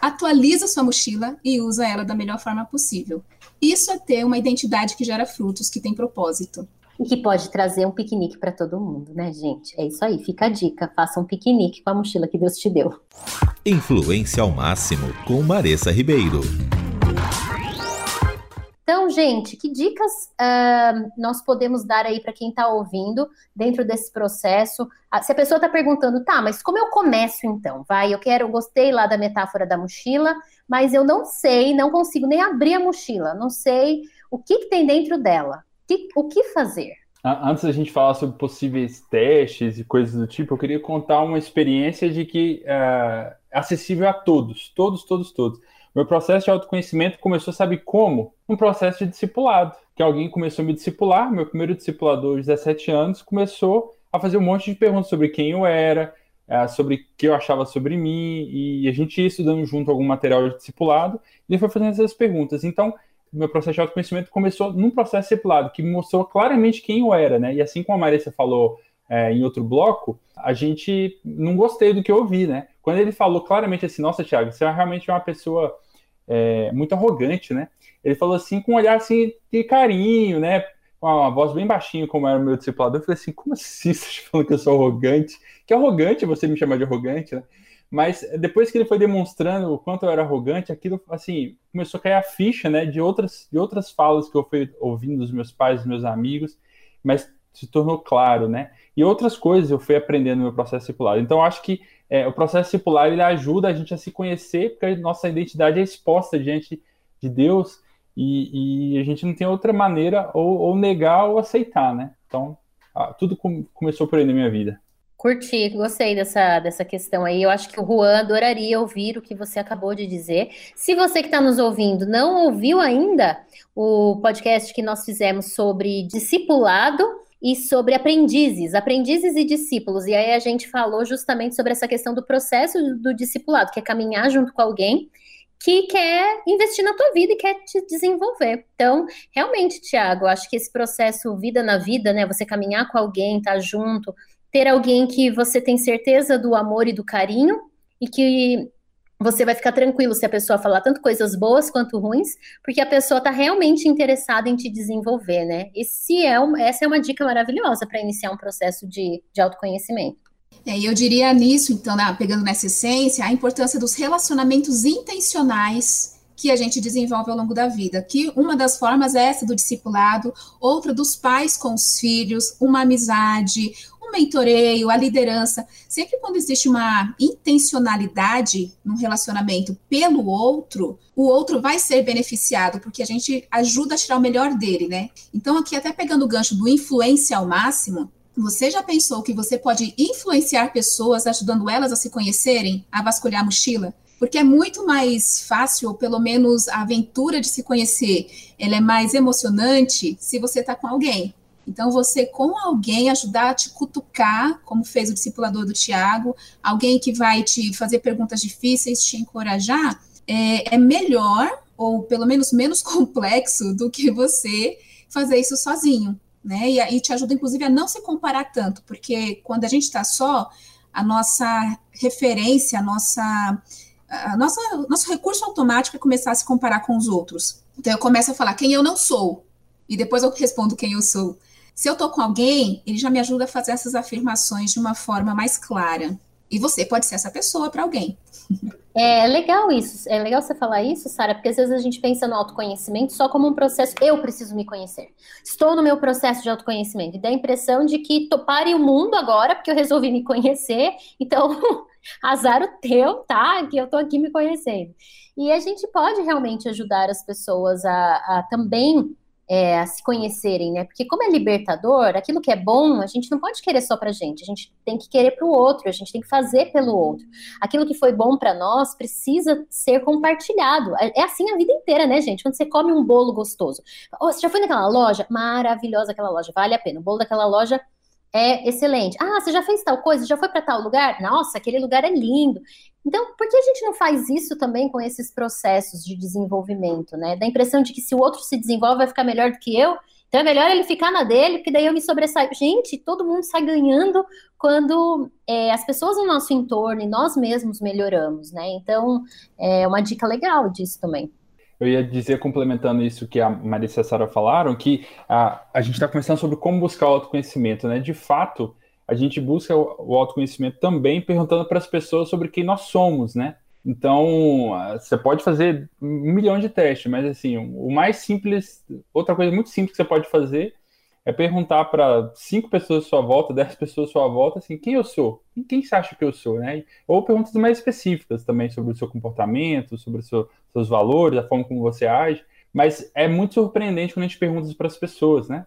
atualiza 0.00 0.66
sua 0.66 0.82
mochila 0.82 1.36
e 1.44 1.60
usa 1.60 1.86
ela 1.86 2.04
da 2.04 2.14
melhor 2.14 2.38
forma 2.38 2.64
possível. 2.64 3.22
Isso 3.62 3.90
é 3.90 3.98
ter 3.98 4.24
uma 4.24 4.36
identidade 4.36 4.96
que 4.96 5.04
gera 5.04 5.24
frutos, 5.24 5.70
que 5.70 5.80
tem 5.80 5.94
propósito. 5.94 6.68
E 6.98 7.04
que 7.04 7.16
pode 7.16 7.50
trazer 7.50 7.86
um 7.86 7.90
piquenique 7.90 8.38
para 8.38 8.52
todo 8.52 8.78
mundo, 8.78 9.12
né, 9.14 9.32
gente? 9.32 9.74
É 9.76 9.86
isso 9.86 10.04
aí, 10.04 10.22
fica 10.22 10.46
a 10.46 10.48
dica. 10.48 10.92
Faça 10.94 11.18
um 11.18 11.24
piquenique 11.24 11.82
com 11.82 11.90
a 11.90 11.94
mochila 11.94 12.28
que 12.28 12.38
Deus 12.38 12.56
te 12.56 12.70
deu. 12.70 13.00
Influência 13.66 14.42
ao 14.42 14.50
máximo 14.50 15.12
com 15.26 15.42
Maressa 15.42 15.90
Ribeiro. 15.90 16.40
Então, 18.84 19.08
gente, 19.08 19.56
que 19.56 19.72
dicas 19.72 20.12
uh, 20.32 21.10
nós 21.16 21.42
podemos 21.42 21.84
dar 21.84 22.04
aí 22.04 22.20
para 22.20 22.34
quem 22.34 22.50
está 22.50 22.68
ouvindo 22.68 23.26
dentro 23.56 23.82
desse 23.82 24.12
processo? 24.12 24.86
Ah, 25.10 25.22
se 25.22 25.32
a 25.32 25.34
pessoa 25.34 25.56
está 25.56 25.70
perguntando, 25.70 26.22
tá, 26.22 26.42
mas 26.42 26.62
como 26.62 26.76
eu 26.76 26.90
começo 26.90 27.46
então? 27.46 27.82
Vai, 27.88 28.12
eu 28.12 28.18
quero, 28.18 28.44
eu 28.44 28.50
gostei 28.50 28.92
lá 28.92 29.06
da 29.06 29.16
metáfora 29.16 29.66
da 29.66 29.78
mochila, 29.78 30.36
mas 30.68 30.92
eu 30.92 31.02
não 31.02 31.24
sei, 31.24 31.72
não 31.72 31.90
consigo 31.90 32.26
nem 32.26 32.42
abrir 32.42 32.74
a 32.74 32.80
mochila, 32.80 33.32
não 33.32 33.48
sei 33.48 34.02
o 34.30 34.38
que, 34.38 34.58
que 34.58 34.66
tem 34.66 34.86
dentro 34.86 35.16
dela, 35.16 35.64
que, 35.88 36.08
o 36.14 36.28
que 36.28 36.44
fazer? 36.52 36.92
Antes 37.24 37.64
da 37.64 37.72
gente 37.72 37.90
falar 37.90 38.12
sobre 38.12 38.36
possíveis 38.36 39.00
testes 39.00 39.78
e 39.78 39.84
coisas 39.84 40.14
do 40.14 40.26
tipo, 40.26 40.52
eu 40.52 40.58
queria 40.58 40.78
contar 40.78 41.22
uma 41.22 41.38
experiência 41.38 42.10
de 42.10 42.26
que 42.26 42.62
uh, 42.64 43.32
é 43.50 43.58
acessível 43.58 44.06
a 44.06 44.12
todos, 44.12 44.68
todos, 44.76 45.04
todos, 45.04 45.32
todos. 45.32 45.58
Meu 45.94 46.04
processo 46.04 46.46
de 46.46 46.50
autoconhecimento 46.50 47.20
começou, 47.20 47.52
sabe 47.52 47.78
como? 47.78 48.34
Um 48.48 48.56
processo 48.56 49.04
de 49.04 49.10
discipulado. 49.10 49.76
Que 49.94 50.02
alguém 50.02 50.28
começou 50.28 50.64
a 50.64 50.66
me 50.66 50.72
discipular, 50.72 51.30
meu 51.30 51.46
primeiro 51.46 51.74
discipulador, 51.74 52.40
de 52.40 52.46
17 52.46 52.90
anos, 52.90 53.22
começou 53.22 53.94
a 54.12 54.18
fazer 54.18 54.36
um 54.36 54.40
monte 54.40 54.72
de 54.72 54.76
perguntas 54.76 55.08
sobre 55.08 55.28
quem 55.28 55.52
eu 55.52 55.64
era, 55.64 56.12
eh, 56.48 56.66
sobre 56.66 56.96
o 56.96 56.98
que 57.16 57.28
eu 57.28 57.34
achava 57.34 57.64
sobre 57.64 57.96
mim, 57.96 58.48
e 58.50 58.88
a 58.88 58.92
gente 58.92 59.20
ia 59.20 59.28
estudando 59.28 59.64
junto 59.64 59.88
algum 59.88 60.04
material 60.04 60.48
de 60.48 60.56
discipulado, 60.56 61.20
e 61.48 61.52
ele 61.52 61.60
foi 61.60 61.68
fazendo 61.68 61.92
essas 61.92 62.12
perguntas. 62.12 62.64
Então, 62.64 62.92
meu 63.32 63.48
processo 63.48 63.74
de 63.74 63.80
autoconhecimento 63.80 64.32
começou 64.32 64.72
num 64.72 64.90
processo 64.90 65.28
discipulado, 65.28 65.70
que 65.70 65.82
mostrou 65.82 66.24
claramente 66.24 66.82
quem 66.82 67.00
eu 67.00 67.14
era, 67.14 67.38
né? 67.38 67.54
E 67.54 67.62
assim 67.62 67.84
como 67.84 67.96
a 67.96 68.00
Marissa 68.00 68.32
falou 68.32 68.80
é, 69.08 69.32
em 69.32 69.44
outro 69.44 69.62
bloco, 69.62 70.18
a 70.36 70.52
gente 70.52 71.20
não 71.24 71.56
gostei 71.56 71.92
do 71.92 72.02
que 72.02 72.10
eu 72.10 72.16
ouvi, 72.16 72.48
né? 72.48 72.68
Quando 72.82 72.98
ele 72.98 73.12
falou 73.12 73.42
claramente 73.42 73.86
assim, 73.86 74.02
nossa, 74.02 74.24
Thiago, 74.24 74.50
você 74.52 74.64
é 74.64 74.70
realmente 74.70 75.10
uma 75.10 75.20
pessoa 75.20 75.76
é, 76.26 76.72
muito 76.72 76.94
arrogante, 76.94 77.52
né? 77.52 77.68
Ele 78.02 78.14
falou 78.14 78.34
assim 78.34 78.60
com 78.60 78.72
um 78.72 78.76
olhar 78.76 78.96
assim 78.96 79.32
de 79.50 79.64
carinho, 79.64 80.40
né? 80.40 80.60
Com 81.00 81.06
uma 81.06 81.30
voz 81.30 81.52
bem 81.52 81.66
baixinha, 81.66 82.06
como 82.06 82.28
era 82.28 82.38
o 82.38 82.42
meu 82.42 82.56
discipulador. 82.56 83.00
Eu 83.00 83.04
falei 83.04 83.20
assim, 83.20 83.32
como 83.32 83.54
assim 83.54 83.92
você 83.94 84.08
está 84.10 84.30
falando 84.30 84.46
que 84.46 84.54
eu 84.54 84.58
sou 84.58 84.74
arrogante? 84.74 85.38
Que 85.66 85.74
arrogante 85.74 86.26
você 86.26 86.46
me 86.46 86.56
chamar 86.56 86.78
de 86.78 86.84
arrogante, 86.84 87.34
né? 87.34 87.42
Mas 87.90 88.26
depois 88.40 88.70
que 88.70 88.78
ele 88.78 88.86
foi 88.86 88.98
demonstrando 88.98 89.72
o 89.72 89.78
quanto 89.78 90.04
eu 90.04 90.10
era 90.10 90.22
arrogante, 90.22 90.72
aquilo, 90.72 91.00
assim, 91.08 91.56
começou 91.70 91.98
a 91.98 92.02
cair 92.02 92.14
a 92.14 92.22
ficha, 92.22 92.68
né, 92.68 92.84
de 92.84 93.00
outras, 93.00 93.46
de 93.52 93.56
outras 93.56 93.90
falas 93.90 94.28
que 94.28 94.36
eu 94.36 94.42
fui 94.42 94.68
ouvindo 94.80 95.18
dos 95.18 95.30
meus 95.30 95.52
pais, 95.52 95.80
dos 95.80 95.86
meus 95.86 96.04
amigos, 96.04 96.58
mas 97.04 97.32
se 97.52 97.68
tornou 97.68 98.00
claro, 98.00 98.48
né? 98.48 98.72
E 98.96 99.04
outras 99.04 99.36
coisas 99.36 99.70
eu 99.70 99.78
fui 99.78 99.94
aprendendo 99.94 100.38
no 100.38 100.44
meu 100.44 100.52
processo 100.52 100.86
discipulado. 100.86 101.20
Então, 101.20 101.42
acho 101.42 101.62
que 101.62 101.80
é, 102.08 102.26
o 102.26 102.32
processo 102.32 102.70
discipular 102.70 103.08
ele 103.08 103.22
ajuda 103.22 103.68
a 103.68 103.72
gente 103.72 103.94
a 103.94 103.96
se 103.96 104.10
conhecer, 104.10 104.70
porque 104.70 104.86
a 104.86 104.96
nossa 104.96 105.28
identidade 105.28 105.80
é 105.80 105.82
exposta 105.82 106.38
diante 106.38 106.82
de 107.20 107.28
Deus 107.28 107.80
e, 108.16 108.94
e, 108.94 109.00
a 109.00 109.04
gente 109.04 109.26
não 109.26 109.34
tem 109.34 109.46
outra 109.46 109.72
maneira 109.72 110.30
ou, 110.34 110.58
ou 110.58 110.76
negar 110.76 111.24
ou 111.24 111.38
aceitar, 111.38 111.94
né? 111.94 112.12
Então, 112.28 112.56
tudo 113.18 113.36
com, 113.36 113.64
começou 113.74 114.06
por 114.06 114.18
aí 114.18 114.24
na 114.24 114.32
minha 114.32 114.50
vida. 114.50 114.80
Curti, 115.16 115.70
gostei 115.70 116.14
dessa, 116.14 116.60
dessa 116.60 116.84
questão 116.84 117.24
aí. 117.24 117.42
Eu 117.42 117.48
acho 117.48 117.70
que 117.70 117.80
o 117.80 117.86
Juan 117.86 118.18
adoraria 118.18 118.78
ouvir 118.78 119.16
o 119.16 119.22
que 119.22 119.34
você 119.34 119.58
acabou 119.58 119.94
de 119.94 120.06
dizer. 120.06 120.50
Se 120.76 120.94
você 120.94 121.20
que 121.20 121.28
está 121.28 121.40
nos 121.40 121.58
ouvindo 121.58 122.06
não 122.06 122.44
ouviu 122.44 122.78
ainda 122.78 123.40
o 123.74 124.20
podcast 124.20 124.72
que 124.74 124.82
nós 124.82 125.04
fizemos 125.04 125.54
sobre 125.54 126.06
discipulado 126.06 127.02
e 127.44 127.54
sobre 127.54 127.94
aprendizes, 127.94 128.72
aprendizes 128.74 129.36
e 129.36 129.44
discípulos. 129.44 130.06
E 130.06 130.14
aí 130.14 130.32
a 130.32 130.38
gente 130.38 130.66
falou 130.66 131.04
justamente 131.04 131.54
sobre 131.54 131.72
essa 131.72 131.86
questão 131.86 132.14
do 132.14 132.24
processo 132.24 132.78
do 132.96 133.14
discipulado, 133.14 133.70
que 133.70 133.78
é 133.78 133.82
caminhar 133.82 134.30
junto 134.30 134.50
com 134.50 134.62
alguém 134.62 135.10
que 135.62 135.82
quer 135.82 136.42
investir 136.48 136.82
na 136.82 136.94
tua 136.94 137.12
vida 137.12 137.34
e 137.34 137.36
quer 137.36 137.62
te 137.64 137.84
desenvolver. 137.86 138.64
Então, 138.74 139.06
realmente, 139.30 139.78
Tiago, 139.82 140.24
acho 140.24 140.48
que 140.48 140.56
esse 140.56 140.72
processo 140.72 141.36
vida 141.36 141.62
na 141.62 141.76
vida, 141.76 142.14
né, 142.14 142.26
você 142.26 142.46
caminhar 142.46 142.90
com 142.90 142.96
alguém, 142.96 143.36
estar 143.36 143.52
tá 143.52 143.60
junto, 143.60 144.14
ter 144.50 144.66
alguém 144.66 145.06
que 145.06 145.30
você 145.30 145.60
tem 145.60 145.76
certeza 145.76 146.38
do 146.38 146.54
amor 146.54 146.88
e 146.88 146.94
do 146.94 147.04
carinho 147.04 147.60
e 148.00 148.08
que 148.08 148.70
você 149.20 149.44
vai 149.44 149.54
ficar 149.54 149.72
tranquilo 149.72 150.14
se 150.14 150.26
a 150.26 150.28
pessoa 150.28 150.58
falar 150.58 150.80
tanto 150.80 151.00
coisas 151.00 151.36
boas 151.36 151.70
quanto 151.70 151.98
ruins, 151.98 152.36
porque 152.64 152.80
a 152.80 152.86
pessoa 152.86 153.18
está 153.18 153.30
realmente 153.30 153.88
interessada 153.88 154.48
em 154.48 154.56
te 154.56 154.68
desenvolver, 154.68 155.44
né? 155.44 155.70
Esse 155.74 156.24
é 156.24 156.38
um, 156.38 156.56
essa 156.56 156.84
é 156.84 156.88
uma 156.88 157.00
dica 157.00 157.24
maravilhosa 157.24 157.86
para 157.86 158.00
iniciar 158.00 158.30
um 158.32 158.36
processo 158.36 158.86
de, 158.86 159.22
de 159.32 159.40
autoconhecimento. 159.40 160.18
É, 160.66 160.78
eu 160.78 160.94
diria 160.94 161.32
nisso, 161.32 161.72
então, 161.72 161.96
né, 161.96 162.14
pegando 162.18 162.44
nessa 162.44 162.66
essência, 162.66 163.24
a 163.24 163.32
importância 163.32 163.78
dos 163.78 163.94
relacionamentos 163.94 164.84
intencionais 164.84 166.14
que 166.36 166.50
a 166.50 166.56
gente 166.56 166.80
desenvolve 166.80 167.30
ao 167.30 167.36
longo 167.36 167.54
da 167.54 167.68
vida. 167.68 168.02
Que 168.02 168.32
uma 168.36 168.56
das 168.56 168.78
formas 168.78 169.14
é 169.14 169.24
essa 169.24 169.46
do 169.46 169.54
discipulado, 169.54 170.32
outra 170.60 170.92
dos 170.92 171.14
pais 171.14 171.56
com 171.56 171.74
os 171.74 171.98
filhos, 171.98 172.56
uma 172.60 172.82
amizade, 172.82 173.72
mentoreio, 174.14 174.88
a 174.88 174.96
liderança, 174.96 175.66
sempre 175.88 176.18
quando 176.18 176.36
existe 176.36 176.68
uma 176.68 177.14
intencionalidade 177.20 178.72
no 178.84 178.96
relacionamento 178.96 179.76
pelo 179.88 180.26
outro, 180.26 180.98
o 181.14 181.24
outro 181.24 181.60
vai 181.60 181.78
ser 181.78 182.02
beneficiado, 182.02 182.80
porque 182.80 183.02
a 183.02 183.06
gente 183.06 183.46
ajuda 183.50 183.94
a 183.94 183.98
tirar 183.98 184.16
o 184.16 184.20
melhor 184.20 184.54
dele, 184.54 184.88
né? 184.88 185.10
Então, 185.32 185.58
aqui, 185.58 185.76
até 185.76 185.92
pegando 185.92 186.24
o 186.24 186.28
gancho 186.28 186.54
do 186.54 186.68
influência 186.68 187.36
ao 187.36 187.46
máximo, 187.46 188.10
você 188.36 188.70
já 188.70 188.82
pensou 188.82 189.22
que 189.22 189.32
você 189.32 189.56
pode 189.56 189.94
influenciar 189.96 190.72
pessoas 190.72 191.26
ajudando 191.26 191.70
elas 191.70 191.92
a 191.92 191.96
se 191.96 192.10
conhecerem, 192.10 192.84
a 192.90 193.02
vasculhar 193.02 193.42
a 193.42 193.44
mochila? 193.44 193.94
Porque 194.18 194.38
é 194.38 194.44
muito 194.44 194.86
mais 194.86 195.46
fácil, 195.46 195.88
ou 195.88 195.94
pelo 195.94 196.18
menos 196.18 196.66
a 196.68 196.82
aventura 196.82 197.40
de 197.40 197.48
se 197.48 197.62
conhecer, 197.62 198.26
ela 198.58 198.76
é 198.76 198.80
mais 198.80 199.14
emocionante 199.14 200.16
se 200.18 200.38
você 200.38 200.60
está 200.60 200.74
com 200.74 200.86
alguém. 200.86 201.34
Então, 201.66 201.90
você 201.90 202.26
com 202.26 202.56
alguém 202.58 203.10
ajudar 203.10 203.50
a 203.50 203.54
te 203.54 203.70
cutucar, 203.70 204.60
como 204.64 204.84
fez 204.84 205.10
o 205.10 205.14
discipulador 205.14 205.64
do 205.64 205.72
Tiago, 205.72 206.36
alguém 206.62 206.98
que 206.98 207.12
vai 207.12 207.42
te 207.42 207.74
fazer 207.76 208.00
perguntas 208.00 208.40
difíceis, 208.40 209.04
te 209.04 209.16
encorajar, 209.16 210.00
é, 210.26 210.74
é 210.74 210.78
melhor, 210.78 211.62
ou 211.76 212.02
pelo 212.02 212.26
menos 212.26 212.52
menos 212.52 212.80
complexo, 212.82 213.74
do 213.74 213.90
que 213.90 214.10
você 214.10 214.78
fazer 215.08 215.36
isso 215.36 215.56
sozinho. 215.56 216.18
Né? 216.44 216.70
E, 216.70 216.96
e 216.96 217.00
te 217.00 217.12
ajuda, 217.12 217.32
inclusive, 217.32 217.64
a 217.64 217.70
não 217.70 217.88
se 217.88 218.02
comparar 218.02 218.44
tanto, 218.52 218.82
porque 218.82 219.36
quando 219.36 219.64
a 219.64 219.68
gente 219.68 219.84
está 219.84 220.04
só, 220.04 220.50
a 220.92 221.02
nossa 221.02 221.78
referência, 221.90 222.78
a 222.78 222.82
nossa, 222.82 223.62
a 224.08 224.36
nossa, 224.36 224.60
nosso 224.88 225.10
recurso 225.10 225.44
automático 225.44 225.96
é 225.96 225.98
começar 225.98 226.30
a 226.30 226.34
se 226.34 226.44
comparar 226.44 226.80
com 226.80 226.96
os 226.96 227.08
outros. 227.08 227.62
Então 227.76 227.92
eu 227.92 227.98
começo 227.98 228.30
a 228.30 228.34
falar 228.34 228.54
quem 228.54 228.72
eu 228.72 228.82
não 228.82 228.96
sou, 228.96 229.44
e 229.88 229.96
depois 229.96 230.22
eu 230.22 230.30
respondo 230.30 230.76
quem 230.76 230.92
eu 230.92 231.02
sou. 231.02 231.36
Se 231.74 231.88
eu 231.88 231.94
estou 231.94 232.08
com 232.10 232.20
alguém, 232.20 232.82
ele 232.86 232.96
já 232.96 233.10
me 233.10 233.18
ajuda 233.18 233.44
a 233.44 233.48
fazer 233.48 233.72
essas 233.72 233.94
afirmações 233.94 234.72
de 234.72 234.78
uma 234.78 234.94
forma 234.94 235.34
mais 235.34 235.58
clara. 235.58 236.16
E 236.50 236.58
você 236.58 236.84
pode 236.84 237.04
ser 237.06 237.16
essa 237.16 237.30
pessoa 237.30 237.68
para 237.68 237.82
alguém. 237.82 238.16
É 238.96 239.26
legal 239.26 239.72
isso, 239.72 240.08
é 240.08 240.22
legal 240.22 240.40
você 240.40 240.54
falar 240.54 240.84
isso, 240.84 241.08
Sara, 241.08 241.34
porque 241.34 241.48
às 241.48 241.56
vezes 241.56 241.72
a 241.72 241.78
gente 241.78 242.00
pensa 242.00 242.28
no 242.28 242.34
autoconhecimento 242.36 243.12
só 243.12 243.28
como 243.28 243.48
um 243.48 243.54
processo, 243.54 243.92
eu 244.00 244.18
preciso 244.18 244.54
me 244.54 244.64
conhecer. 244.64 245.08
Estou 245.44 245.74
no 245.74 245.82
meu 245.82 245.96
processo 245.96 246.44
de 246.44 246.48
autoconhecimento 246.48 247.16
e 247.16 247.20
dá 247.20 247.28
a 247.28 247.32
impressão 247.32 247.84
de 247.84 247.98
que 247.98 248.28
topare 248.28 248.72
o 248.72 248.78
mundo 248.78 249.16
agora, 249.16 249.56
porque 249.56 249.70
eu 249.70 249.74
resolvi 249.74 250.12
me 250.12 250.22
conhecer, 250.22 250.92
então 251.18 251.60
azar 252.22 252.62
o 252.62 252.68
teu, 252.80 253.14
tá? 253.26 253.66
Que 253.66 253.76
eu 253.76 253.88
tô 253.88 253.96
aqui 253.96 254.16
me 254.16 254.30
conhecendo. 254.30 254.94
E 255.36 255.50
a 255.50 255.58
gente 255.58 255.84
pode 255.88 256.20
realmente 256.20 256.68
ajudar 256.68 257.10
as 257.10 257.24
pessoas 257.26 257.84
a, 257.84 258.16
a 258.16 258.46
também 258.48 259.16
é, 259.48 259.78
a 259.78 259.86
se 259.86 260.02
conhecerem, 260.02 260.72
né? 260.72 260.84
Porque 260.84 261.04
como 261.06 261.22
é 261.22 261.28
libertador, 261.28 262.16
aquilo 262.16 262.40
que 262.40 262.50
é 262.50 262.56
bom, 262.56 263.00
a 263.00 263.06
gente 263.06 263.30
não 263.30 263.38
pode 263.38 263.60
querer 263.60 263.82
só 263.82 263.96
pra 263.96 264.12
gente, 264.12 264.42
a 264.42 264.46
gente 264.46 264.72
tem 264.84 264.96
que 264.96 265.08
querer 265.08 265.32
pro 265.32 265.48
outro, 265.48 265.88
a 265.88 265.92
gente 265.92 266.12
tem 266.12 266.20
que 266.20 266.28
fazer 266.28 266.72
pelo 266.72 266.96
outro. 266.96 267.26
Aquilo 267.60 267.86
que 267.86 267.94
foi 267.94 268.12
bom 268.12 268.36
para 268.38 268.54
nós 268.54 268.94
precisa 268.94 269.64
ser 269.68 270.00
compartilhado. 270.00 270.94
É, 270.98 271.20
é 271.20 271.22
assim 271.24 271.50
a 271.50 271.56
vida 271.56 271.72
inteira, 271.72 272.06
né, 272.06 272.20
gente? 272.20 272.42
Quando 272.42 272.56
você 272.56 272.66
come 272.66 272.92
um 272.92 273.04
bolo 273.04 273.32
gostoso. 273.32 273.82
Oh, 274.20 274.32
você 274.32 274.40
já 274.40 274.48
foi 274.48 274.60
naquela 274.60 274.88
loja? 274.88 275.26
Maravilhosa 275.30 276.12
aquela 276.12 276.30
loja, 276.30 276.52
vale 276.54 276.74
a 276.74 276.78
pena. 276.78 277.00
O 277.00 277.02
bolo 277.02 277.18
daquela 277.18 277.46
loja 277.46 277.80
é 278.34 278.68
excelente. 278.68 279.16
Ah, 279.20 279.40
você 279.40 279.52
já 279.52 279.62
fez 279.62 279.84
tal 279.84 279.98
coisa? 280.02 280.26
Já 280.26 280.36
foi 280.36 280.48
para 280.48 280.60
tal 280.60 280.80
lugar? 280.80 281.20
Nossa, 281.20 281.56
aquele 281.56 281.78
lugar 281.78 282.02
é 282.02 282.10
lindo. 282.10 282.60
Então, 283.06 283.34
por 283.36 283.48
que 283.48 283.56
a 283.56 283.62
gente 283.62 283.84
não 283.84 283.92
faz 283.92 284.28
isso 284.30 284.56
também 284.56 284.88
com 284.88 285.00
esses 285.00 285.30
processos 285.30 286.04
de 286.04 286.16
desenvolvimento, 286.16 287.16
né? 287.16 287.36
Da 287.36 287.46
impressão 287.46 287.82
de 287.82 287.92
que 287.92 288.00
se 288.00 288.14
o 288.14 288.18
outro 288.18 288.40
se 288.40 288.56
desenvolve 288.56 288.98
vai 288.98 289.06
ficar 289.06 289.24
melhor 289.24 289.52
do 289.52 289.58
que 289.58 289.78
eu, 289.78 289.96
então 290.34 290.40
é 290.40 290.44
melhor 290.44 290.68
ele 290.68 290.82
ficar 290.82 291.12
na 291.12 291.22
dele, 291.22 291.58
porque 291.58 291.70
daí 291.70 291.86
eu 291.86 291.92
me 291.92 292.00
sobressaio. 292.00 292.48
Gente, 292.52 292.98
todo 292.98 293.24
mundo 293.24 293.44
sai 293.44 293.64
ganhando 293.64 294.24
quando 294.58 295.30
é, 295.46 295.70
as 295.70 295.86
pessoas 295.86 296.16
no 296.16 296.26
nosso 296.26 296.52
entorno 296.52 297.02
e 297.02 297.06
nós 297.06 297.36
mesmos 297.36 297.80
melhoramos, 297.80 298.50
né? 298.50 298.66
Então, 298.70 299.22
é 299.56 299.86
uma 299.86 300.00
dica 300.00 300.26
legal 300.26 300.68
disso 300.70 301.00
também. 301.00 301.30
Eu 301.78 301.86
ia 301.86 302.02
dizer, 302.02 302.40
complementando 302.40 303.02
isso 303.02 303.28
que 303.28 303.40
a 303.40 303.48
Marissa 303.48 304.00
e 304.00 304.02
a 304.02 304.04
Sara 304.04 304.26
falaram, 304.26 304.74
que 304.74 305.06
a, 305.28 305.62
a 305.72 305.80
gente 305.80 305.94
está 305.94 306.08
conversando 306.08 306.38
sobre 306.38 306.56
como 306.56 306.80
buscar 306.80 307.06
o 307.06 307.12
autoconhecimento, 307.12 307.86
né? 307.86 308.00
De 308.00 308.12
fato, 308.12 308.74
a 309.06 309.14
gente 309.14 309.40
busca 309.40 309.76
o 309.76 310.14
autoconhecimento 310.14 310.78
também 310.78 311.20
perguntando 311.20 311.64
para 311.66 311.78
as 311.78 311.86
pessoas 311.86 312.28
sobre 312.28 312.48
quem 312.48 312.64
nós 312.64 312.82
somos, 312.82 313.34
né? 313.34 313.56
Então, 313.84 314.70
você 314.98 315.16
pode 315.18 315.44
fazer 315.44 315.90
um 316.00 316.32
milhão 316.32 316.58
de 316.58 316.70
testes, 316.70 317.10
mas 317.10 317.26
assim, 317.26 317.58
o 317.58 317.90
mais 317.90 318.16
simples, 318.16 318.82
outra 319.12 319.34
coisa 319.36 319.52
muito 319.52 319.68
simples 319.68 319.92
que 319.92 320.02
você 320.02 320.08
pode 320.08 320.28
fazer 320.30 320.74
é 321.22 321.32
perguntar 321.32 321.86
para 321.86 322.30
cinco 322.34 322.68
pessoas 322.68 323.04
à 323.04 323.08
sua 323.08 323.20
volta, 323.20 323.52
dez 323.52 323.74
pessoas 323.74 324.08
à 324.08 324.12
sua 324.12 324.28
volta, 324.28 324.58
assim, 324.58 324.78
quem 324.78 324.94
eu 324.94 325.04
sou? 325.04 325.42
Quem 325.68 325.82
você 325.82 325.94
acha 325.94 326.14
que 326.14 326.24
eu 326.24 326.32
sou, 326.32 326.58
né? 326.58 326.84
Ou 327.06 327.22
perguntas 327.24 327.52
mais 327.54 327.78
específicas 327.78 328.44
também 328.44 328.70
sobre 328.70 328.92
o 328.92 328.96
seu 328.96 329.08
comportamento, 329.08 329.98
sobre 329.98 330.20
os 330.20 330.28
seu, 330.28 330.48
seus 330.72 330.88
valores, 330.88 331.38
a 331.38 331.46
forma 331.46 331.64
como 331.64 331.80
você 331.80 332.06
age. 332.06 332.44
Mas 332.72 333.10
é 333.14 333.28
muito 333.28 333.54
surpreendente 333.54 334.14
quando 334.14 334.24
a 334.24 334.28
gente 334.28 334.38
pergunta 334.38 334.74
para 334.74 334.86
as 334.86 334.96
pessoas, 334.96 335.48
né? 335.48 335.66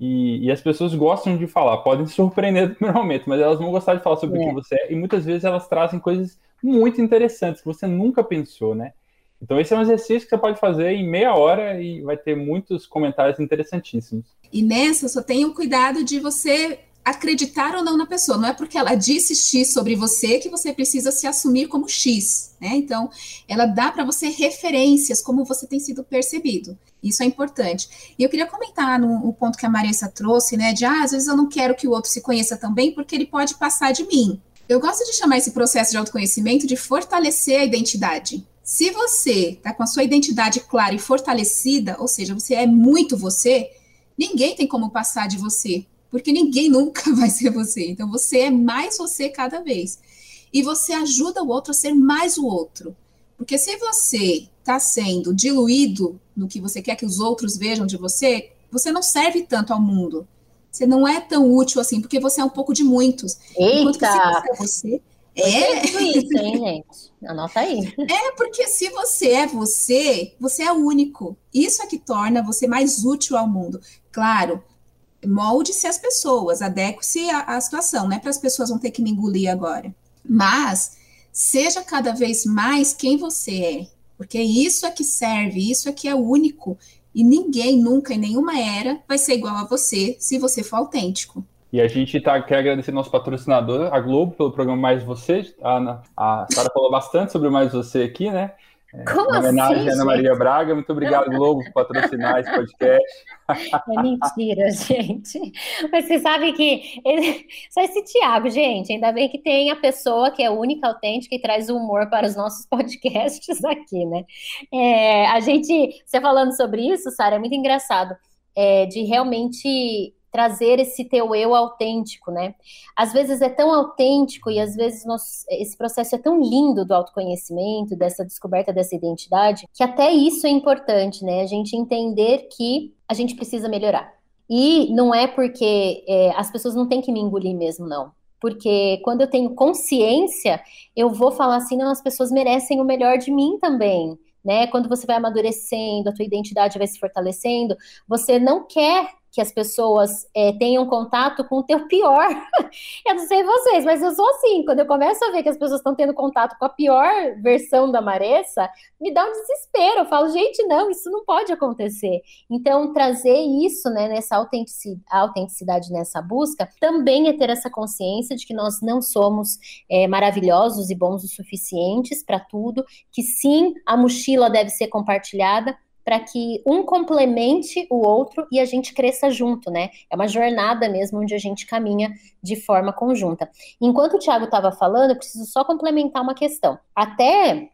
E, 0.00 0.46
e, 0.46 0.50
as 0.50 0.60
pessoas 0.60 0.94
gostam 0.94 1.36
de 1.36 1.48
falar, 1.48 1.78
podem 1.78 2.06
se 2.06 2.14
surpreender 2.14 2.68
no 2.70 2.74
primeiro 2.76 2.98
momento, 2.98 3.24
mas 3.26 3.40
elas 3.40 3.58
vão 3.58 3.70
gostar 3.70 3.94
de 3.94 4.02
falar 4.02 4.16
sobre 4.16 4.38
é. 4.38 4.40
o 4.40 4.44
que 4.44 4.50
é. 4.50 4.54
você 4.54 4.74
é, 4.76 4.92
e 4.92 4.96
muitas 4.96 5.24
vezes 5.24 5.44
elas 5.44 5.66
trazem 5.66 5.98
coisas 5.98 6.38
muito 6.62 7.00
interessantes 7.00 7.60
que 7.60 7.66
você 7.66 7.86
nunca 7.86 8.22
pensou, 8.22 8.74
né? 8.74 8.92
Então 9.40 9.60
esse 9.60 9.72
é 9.72 9.76
um 9.76 9.82
exercício 9.82 10.28
que 10.28 10.30
você 10.30 10.38
pode 10.38 10.58
fazer 10.58 10.90
em 10.90 11.08
meia 11.08 11.34
hora 11.34 11.80
e 11.80 12.00
vai 12.02 12.16
ter 12.16 12.36
muitos 12.36 12.86
comentários 12.86 13.38
interessantíssimos. 13.38 14.26
E 14.52 14.62
nessa, 14.62 15.08
só 15.08 15.22
tenha 15.22 15.46
o 15.46 15.54
cuidado 15.54 16.04
de 16.04 16.18
você 16.18 16.80
acreditar 17.10 17.74
ou 17.76 17.84
não 17.84 17.96
na 17.96 18.06
pessoa. 18.06 18.38
Não 18.38 18.48
é 18.48 18.52
porque 18.52 18.78
ela 18.78 18.94
disse 18.94 19.34
X 19.34 19.72
sobre 19.72 19.94
você 19.94 20.38
que 20.38 20.48
você 20.48 20.72
precisa 20.72 21.10
se 21.10 21.26
assumir 21.26 21.66
como 21.66 21.88
X, 21.88 22.54
né? 22.60 22.70
Então, 22.74 23.10
ela 23.46 23.66
dá 23.66 23.90
para 23.90 24.04
você 24.04 24.28
referências 24.28 25.22
como 25.22 25.44
você 25.44 25.66
tem 25.66 25.80
sido 25.80 26.02
percebido. 26.04 26.78
Isso 27.02 27.22
é 27.22 27.26
importante. 27.26 28.14
E 28.18 28.22
eu 28.22 28.28
queria 28.28 28.46
comentar 28.46 28.98
no, 28.98 29.20
no, 29.20 29.32
ponto 29.32 29.58
que 29.58 29.66
a 29.66 29.70
Marissa 29.70 30.08
trouxe, 30.08 30.56
né? 30.56 30.72
De 30.72 30.84
ah, 30.84 31.02
às 31.02 31.12
vezes 31.12 31.28
eu 31.28 31.36
não 31.36 31.48
quero 31.48 31.74
que 31.74 31.86
o 31.86 31.90
outro 31.92 32.10
se 32.10 32.20
conheça 32.20 32.56
também, 32.56 32.92
porque 32.92 33.14
ele 33.14 33.26
pode 33.26 33.54
passar 33.54 33.92
de 33.92 34.04
mim. 34.04 34.40
Eu 34.68 34.80
gosto 34.80 35.04
de 35.04 35.14
chamar 35.14 35.38
esse 35.38 35.52
processo 35.52 35.92
de 35.92 35.96
autoconhecimento 35.96 36.66
de 36.66 36.76
fortalecer 36.76 37.60
a 37.60 37.64
identidade. 37.64 38.46
Se 38.62 38.90
você 38.90 39.52
está 39.52 39.72
com 39.72 39.82
a 39.82 39.86
sua 39.86 40.04
identidade 40.04 40.60
clara 40.60 40.94
e 40.94 40.98
fortalecida, 40.98 41.96
ou 41.98 42.06
seja, 42.06 42.34
você 42.34 42.54
é 42.54 42.66
muito 42.66 43.16
você, 43.16 43.70
ninguém 44.18 44.54
tem 44.54 44.66
como 44.66 44.90
passar 44.90 45.26
de 45.26 45.38
você, 45.38 45.86
porque 46.10 46.32
ninguém 46.32 46.68
nunca 46.70 47.14
vai 47.14 47.30
ser 47.30 47.50
você. 47.50 47.88
Então 47.88 48.10
você 48.10 48.40
é 48.40 48.50
mais 48.50 48.98
você 48.98 49.28
cada 49.28 49.60
vez. 49.60 49.98
E 50.52 50.62
você 50.62 50.92
ajuda 50.92 51.42
o 51.42 51.48
outro 51.48 51.72
a 51.72 51.74
ser 51.74 51.92
mais 51.92 52.38
o 52.38 52.46
outro. 52.46 52.96
Porque 53.36 53.58
se 53.58 53.76
você 53.76 54.48
está 54.58 54.78
sendo 54.80 55.34
diluído 55.34 56.20
no 56.36 56.48
que 56.48 56.60
você 56.60 56.82
quer 56.82 56.96
que 56.96 57.06
os 57.06 57.20
outros 57.20 57.56
vejam 57.56 57.86
de 57.86 57.96
você, 57.96 58.50
você 58.70 58.90
não 58.90 59.02
serve 59.02 59.42
tanto 59.42 59.72
ao 59.72 59.80
mundo. 59.80 60.26
Você 60.70 60.86
não 60.86 61.06
é 61.06 61.20
tão 61.20 61.54
útil 61.54 61.80
assim, 61.80 62.00
porque 62.00 62.20
você 62.20 62.40
é 62.40 62.44
um 62.44 62.50
pouco 62.50 62.72
de 62.72 62.84
muitos. 62.84 63.38
Eita! 63.56 63.80
Enquanto 63.80 63.98
que 63.98 64.06
se 64.06 64.56
você 64.56 64.94
é 64.94 65.00
você, 65.00 65.02
É 65.34 65.86
isso, 66.02 66.38
hein, 66.38 66.58
gente? 66.58 67.12
Anota 67.26 67.60
aí. 67.60 67.94
É 68.10 68.32
porque 68.36 68.66
se 68.66 68.88
você 68.90 69.28
é 69.30 69.46
você, 69.46 70.34
você 70.38 70.62
é 70.64 70.72
único. 70.72 71.36
Isso 71.52 71.82
é 71.82 71.86
que 71.86 71.98
torna 71.98 72.42
você 72.42 72.66
mais 72.66 73.04
útil 73.04 73.36
ao 73.36 73.48
mundo. 73.48 73.80
Claro, 74.10 74.62
molde-se 75.26 75.86
as 75.86 75.98
pessoas, 75.98 76.62
adeque-se 76.62 77.28
à, 77.30 77.60
situação, 77.60 78.08
não 78.08 78.16
é 78.16 78.18
para 78.18 78.30
as 78.30 78.38
pessoas 78.38 78.68
vão 78.68 78.78
ter 78.78 78.90
que 78.90 79.02
me 79.02 79.10
engolir 79.10 79.50
agora. 79.50 79.94
Mas 80.28 80.96
seja 81.32 81.82
cada 81.82 82.12
vez 82.12 82.44
mais 82.44 82.92
quem 82.92 83.16
você 83.16 83.62
é, 83.62 83.86
porque 84.16 84.40
isso 84.40 84.86
é 84.86 84.90
que 84.90 85.04
serve, 85.04 85.70
isso 85.70 85.88
é 85.88 85.92
que 85.92 86.08
é 86.08 86.14
único. 86.14 86.78
E 87.14 87.24
ninguém 87.24 87.78
nunca, 87.78 88.14
em 88.14 88.18
nenhuma 88.18 88.58
era, 88.58 89.00
vai 89.08 89.18
ser 89.18 89.34
igual 89.34 89.56
a 89.56 89.64
você 89.64 90.16
se 90.18 90.38
você 90.38 90.62
for 90.62 90.76
autêntico. 90.76 91.44
E 91.72 91.80
a 91.80 91.88
gente 91.88 92.18
tá, 92.20 92.40
quer 92.40 92.58
agradecer 92.58 92.92
nosso 92.92 93.10
patrocinador, 93.10 93.92
a 93.92 94.00
Globo, 94.00 94.32
pelo 94.32 94.52
programa 94.52 94.80
Mais 94.80 95.02
Você. 95.02 95.54
A, 95.62 96.00
a 96.16 96.46
Sara 96.50 96.70
falou 96.72 96.90
bastante 96.90 97.30
sobre 97.30 97.50
Mais 97.50 97.72
Você 97.72 98.02
aqui, 98.02 98.30
né? 98.30 98.52
É, 98.94 99.04
Como 99.04 99.34
em 99.34 99.38
homenagem 99.38 99.80
assim, 99.80 99.90
a 99.90 99.92
Ana 99.92 100.04
Maria 100.04 100.34
Braga. 100.34 100.74
Muito 100.74 100.90
obrigado, 100.90 101.30
Globo, 101.30 101.62
por 101.64 101.72
patrocinar 101.72 102.40
esse 102.40 102.50
podcast. 102.50 103.24
É 103.48 104.02
mentira, 104.02 104.70
gente. 104.72 105.52
Mas 105.92 106.06
você 106.06 106.18
sabe 106.18 106.52
que 106.54 107.00
ele... 107.04 107.46
só 107.70 107.82
esse 107.82 108.02
Tiago, 108.04 108.48
gente. 108.48 108.92
Ainda 108.92 109.12
bem 109.12 109.28
que 109.28 109.38
tem 109.38 109.70
a 109.70 109.76
pessoa 109.76 110.30
que 110.30 110.42
é 110.42 110.50
única, 110.50 110.88
autêntica 110.88 111.34
e 111.34 111.40
traz 111.40 111.68
o 111.68 111.76
humor 111.76 112.08
para 112.08 112.26
os 112.26 112.34
nossos 112.34 112.64
podcasts 112.70 113.62
aqui, 113.64 114.06
né? 114.06 114.24
É, 114.72 115.26
a 115.26 115.40
gente, 115.40 116.02
você 116.04 116.20
falando 116.20 116.56
sobre 116.56 116.82
isso, 116.82 117.10
Sara, 117.10 117.36
é 117.36 117.38
muito 117.38 117.54
engraçado. 117.54 118.16
É, 118.56 118.86
de 118.86 119.04
realmente 119.04 120.14
trazer 120.30 120.78
esse 120.78 121.04
teu 121.04 121.34
eu 121.34 121.54
autêntico, 121.54 122.30
né? 122.30 122.54
Às 122.96 123.12
vezes 123.12 123.40
é 123.40 123.48
tão 123.48 123.72
autêntico 123.72 124.50
e 124.50 124.60
às 124.60 124.74
vezes 124.76 125.04
nós, 125.04 125.44
esse 125.48 125.76
processo 125.76 126.14
é 126.14 126.18
tão 126.18 126.40
lindo 126.40 126.84
do 126.84 126.94
autoconhecimento, 126.94 127.96
dessa 127.96 128.24
descoberta 128.24 128.72
dessa 128.72 128.94
identidade, 128.94 129.66
que 129.72 129.82
até 129.82 130.12
isso 130.12 130.46
é 130.46 130.50
importante, 130.50 131.24
né? 131.24 131.42
A 131.42 131.46
gente 131.46 131.76
entender 131.76 132.48
que 132.56 132.94
a 133.08 133.14
gente 133.14 133.34
precisa 133.34 133.68
melhorar. 133.68 134.12
E 134.48 134.92
não 134.94 135.14
é 135.14 135.26
porque 135.26 136.04
é, 136.08 136.30
as 136.36 136.50
pessoas 136.50 136.74
não 136.74 136.88
têm 136.88 137.00
que 137.00 137.12
me 137.12 137.20
engolir 137.20 137.54
mesmo, 137.54 137.86
não. 137.86 138.12
Porque 138.40 139.00
quando 139.02 139.20
eu 139.20 139.26
tenho 139.28 139.54
consciência, 139.54 140.60
eu 140.96 141.10
vou 141.10 141.30
falar 141.32 141.56
assim, 141.56 141.76
não, 141.76 141.90
as 141.90 142.00
pessoas 142.00 142.30
merecem 142.30 142.80
o 142.80 142.84
melhor 142.84 143.18
de 143.18 143.30
mim 143.30 143.58
também. 143.60 144.18
Né? 144.44 144.66
Quando 144.68 144.88
você 144.88 145.06
vai 145.06 145.16
amadurecendo, 145.16 146.08
a 146.08 146.12
tua 146.14 146.24
identidade 146.24 146.78
vai 146.78 146.86
se 146.86 146.98
fortalecendo, 146.98 147.76
você 148.06 148.38
não 148.38 148.66
quer 148.66 149.10
que 149.38 149.42
as 149.42 149.52
pessoas 149.52 150.26
é, 150.34 150.52
tenham 150.54 150.84
contato 150.88 151.44
com 151.44 151.58
o 151.58 151.62
teu 151.62 151.86
pior. 151.86 152.28
eu 153.06 153.14
não 153.14 153.24
sei 153.24 153.44
vocês, 153.44 153.84
mas 153.84 154.02
eu 154.02 154.10
sou 154.10 154.28
assim. 154.30 154.64
Quando 154.64 154.80
eu 154.80 154.86
começo 154.86 155.24
a 155.24 155.30
ver 155.30 155.44
que 155.44 155.48
as 155.48 155.56
pessoas 155.56 155.78
estão 155.78 155.94
tendo 155.94 156.12
contato 156.12 156.58
com 156.58 156.64
a 156.64 156.68
pior 156.68 157.08
versão 157.40 157.88
da 157.88 158.00
Maressa, 158.00 158.68
me 159.00 159.14
dá 159.14 159.24
um 159.24 159.30
desespero. 159.30 160.00
Eu 160.00 160.06
falo, 160.06 160.28
gente, 160.30 160.60
não, 160.64 160.90
isso 160.90 161.08
não 161.08 161.24
pode 161.24 161.52
acontecer. 161.52 162.20
Então, 162.50 162.92
trazer 162.92 163.38
isso, 163.38 163.88
né, 163.90 164.08
nessa 164.08 164.34
autenticidade, 164.34 165.92
nessa 165.92 166.20
busca, 166.20 166.68
também 166.80 167.28
é 167.28 167.32
ter 167.32 167.48
essa 167.48 167.70
consciência 167.70 168.34
de 168.34 168.44
que 168.44 168.52
nós 168.52 168.80
não 168.82 169.00
somos 169.00 169.50
é, 169.88 170.08
maravilhosos 170.08 170.90
e 170.90 170.96
bons 170.96 171.22
o 171.22 171.28
suficientes 171.28 172.24
para 172.24 172.40
tudo, 172.40 172.84
que 173.12 173.22
sim, 173.22 173.72
a 173.86 173.96
mochila 173.96 174.50
deve 174.50 174.70
ser 174.70 174.88
compartilhada, 174.88 175.78
para 176.08 176.20
que 176.20 176.62
um 176.64 176.84
complemente 176.84 177.86
o 177.90 177.96
outro 177.96 178.46
e 178.50 178.58
a 178.58 178.64
gente 178.64 178.94
cresça 178.94 179.30
junto, 179.30 179.70
né? 179.70 179.90
É 180.08 180.16
uma 180.16 180.26
jornada 180.26 180.88
mesmo 180.88 181.20
onde 181.20 181.34
a 181.34 181.38
gente 181.38 181.66
caminha 181.66 182.10
de 182.42 182.56
forma 182.56 182.94
conjunta. 182.94 183.46
Enquanto 183.78 184.14
o 184.14 184.18
Thiago 184.18 184.46
estava 184.46 184.72
falando, 184.72 185.10
eu 185.10 185.16
preciso 185.16 185.44
só 185.44 185.62
complementar 185.66 186.22
uma 186.22 186.32
questão. 186.32 186.78
Até 186.96 187.68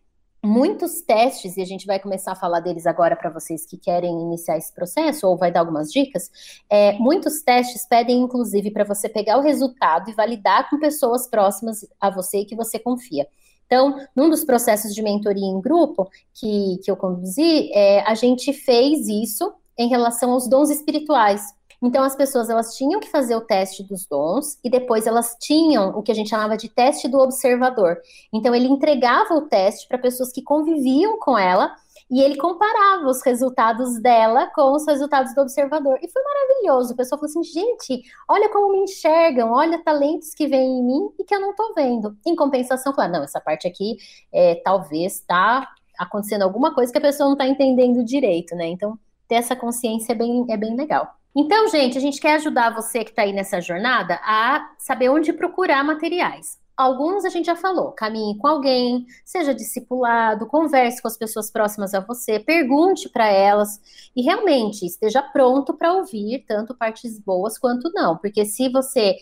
muitos 0.44 1.00
testes, 1.02 1.56
e 1.56 1.62
a 1.62 1.64
gente 1.64 1.86
vai 1.86 2.00
começar 2.00 2.32
a 2.32 2.34
falar 2.34 2.58
deles 2.58 2.88
agora 2.88 3.14
para 3.14 3.30
vocês 3.30 3.64
que 3.64 3.78
querem 3.78 4.10
iniciar 4.22 4.58
esse 4.58 4.74
processo, 4.74 5.28
ou 5.28 5.36
vai 5.36 5.52
dar 5.52 5.60
algumas 5.60 5.92
dicas. 5.92 6.28
É, 6.68 6.94
muitos 6.94 7.40
testes 7.40 7.86
pedem, 7.86 8.18
inclusive, 8.18 8.68
para 8.72 8.82
você 8.82 9.08
pegar 9.08 9.38
o 9.38 9.42
resultado 9.42 10.10
e 10.10 10.12
validar 10.12 10.68
com 10.68 10.80
pessoas 10.80 11.28
próximas 11.28 11.86
a 12.00 12.10
você 12.10 12.44
que 12.44 12.56
você 12.56 12.80
confia. 12.80 13.28
Então, 13.74 13.96
num 14.14 14.30
dos 14.30 14.44
processos 14.44 14.94
de 14.94 15.02
mentoria 15.02 15.44
em 15.44 15.60
grupo 15.60 16.08
que, 16.32 16.78
que 16.84 16.88
eu 16.88 16.96
conduzi, 16.96 17.72
é, 17.72 18.08
a 18.08 18.14
gente 18.14 18.52
fez 18.52 19.08
isso 19.08 19.52
em 19.76 19.88
relação 19.88 20.30
aos 20.30 20.48
dons 20.48 20.70
espirituais. 20.70 21.42
Então, 21.82 22.04
as 22.04 22.14
pessoas 22.14 22.48
elas 22.48 22.76
tinham 22.76 23.00
que 23.00 23.10
fazer 23.10 23.34
o 23.34 23.40
teste 23.40 23.82
dos 23.82 24.06
dons 24.06 24.58
e 24.62 24.70
depois 24.70 25.08
elas 25.08 25.36
tinham 25.40 25.88
o 25.88 26.04
que 26.04 26.12
a 26.12 26.14
gente 26.14 26.30
chamava 26.30 26.56
de 26.56 26.68
teste 26.68 27.08
do 27.08 27.18
observador. 27.18 27.98
Então, 28.32 28.54
ele 28.54 28.68
entregava 28.68 29.34
o 29.34 29.48
teste 29.48 29.88
para 29.88 29.98
pessoas 29.98 30.30
que 30.30 30.40
conviviam 30.40 31.18
com 31.18 31.36
ela 31.36 31.74
e 32.10 32.20
ele 32.20 32.36
comparava 32.36 33.06
os 33.06 33.22
resultados 33.22 34.00
dela 34.00 34.46
com 34.54 34.72
os 34.72 34.86
resultados 34.86 35.34
do 35.34 35.40
observador. 35.40 35.98
E 36.02 36.08
foi 36.10 36.22
maravilhoso. 36.22 36.92
O 36.92 36.96
pessoal 36.96 37.18
falou 37.18 37.30
assim: 37.30 37.42
gente, 37.42 38.02
olha 38.28 38.48
como 38.50 38.72
me 38.72 38.84
enxergam, 38.84 39.52
olha 39.52 39.82
talentos 39.82 40.34
que 40.34 40.46
vêm 40.46 40.78
em 40.78 40.82
mim 40.82 41.10
e 41.18 41.24
que 41.24 41.34
eu 41.34 41.40
não 41.40 41.50
estou 41.50 41.74
vendo. 41.74 42.16
Em 42.26 42.36
compensação, 42.36 42.94
falar, 42.94 43.08
não, 43.08 43.22
essa 43.22 43.40
parte 43.40 43.66
aqui 43.66 43.96
é, 44.32 44.56
talvez 44.56 45.14
está 45.14 45.68
acontecendo 45.98 46.42
alguma 46.42 46.74
coisa 46.74 46.92
que 46.92 46.98
a 46.98 47.00
pessoa 47.00 47.26
não 47.26 47.34
está 47.34 47.46
entendendo 47.46 48.04
direito, 48.04 48.54
né? 48.54 48.66
Então, 48.66 48.98
ter 49.28 49.36
essa 49.36 49.56
consciência 49.56 50.12
é 50.12 50.16
bem, 50.16 50.44
é 50.48 50.56
bem 50.56 50.76
legal. 50.76 51.14
Então, 51.36 51.68
gente, 51.68 51.98
a 51.98 52.00
gente 52.00 52.20
quer 52.20 52.34
ajudar 52.34 52.74
você 52.74 53.02
que 53.02 53.10
está 53.10 53.22
aí 53.22 53.32
nessa 53.32 53.60
jornada 53.60 54.20
a 54.22 54.70
saber 54.78 55.08
onde 55.08 55.32
procurar 55.32 55.82
materiais. 55.82 56.58
Alguns 56.76 57.24
a 57.24 57.28
gente 57.28 57.46
já 57.46 57.54
falou, 57.54 57.92
caminhe 57.92 58.36
com 58.38 58.48
alguém, 58.48 59.06
seja 59.24 59.54
discipulado, 59.54 60.46
converse 60.46 61.00
com 61.00 61.06
as 61.06 61.16
pessoas 61.16 61.50
próximas 61.50 61.94
a 61.94 62.00
você, 62.00 62.40
pergunte 62.40 63.08
para 63.08 63.28
elas 63.28 63.80
e 64.14 64.22
realmente 64.22 64.84
esteja 64.84 65.22
pronto 65.22 65.72
para 65.74 65.92
ouvir 65.92 66.44
tanto 66.48 66.74
partes 66.74 67.20
boas 67.20 67.56
quanto 67.58 67.92
não, 67.94 68.16
porque 68.16 68.44
se 68.44 68.68
você 68.68 69.16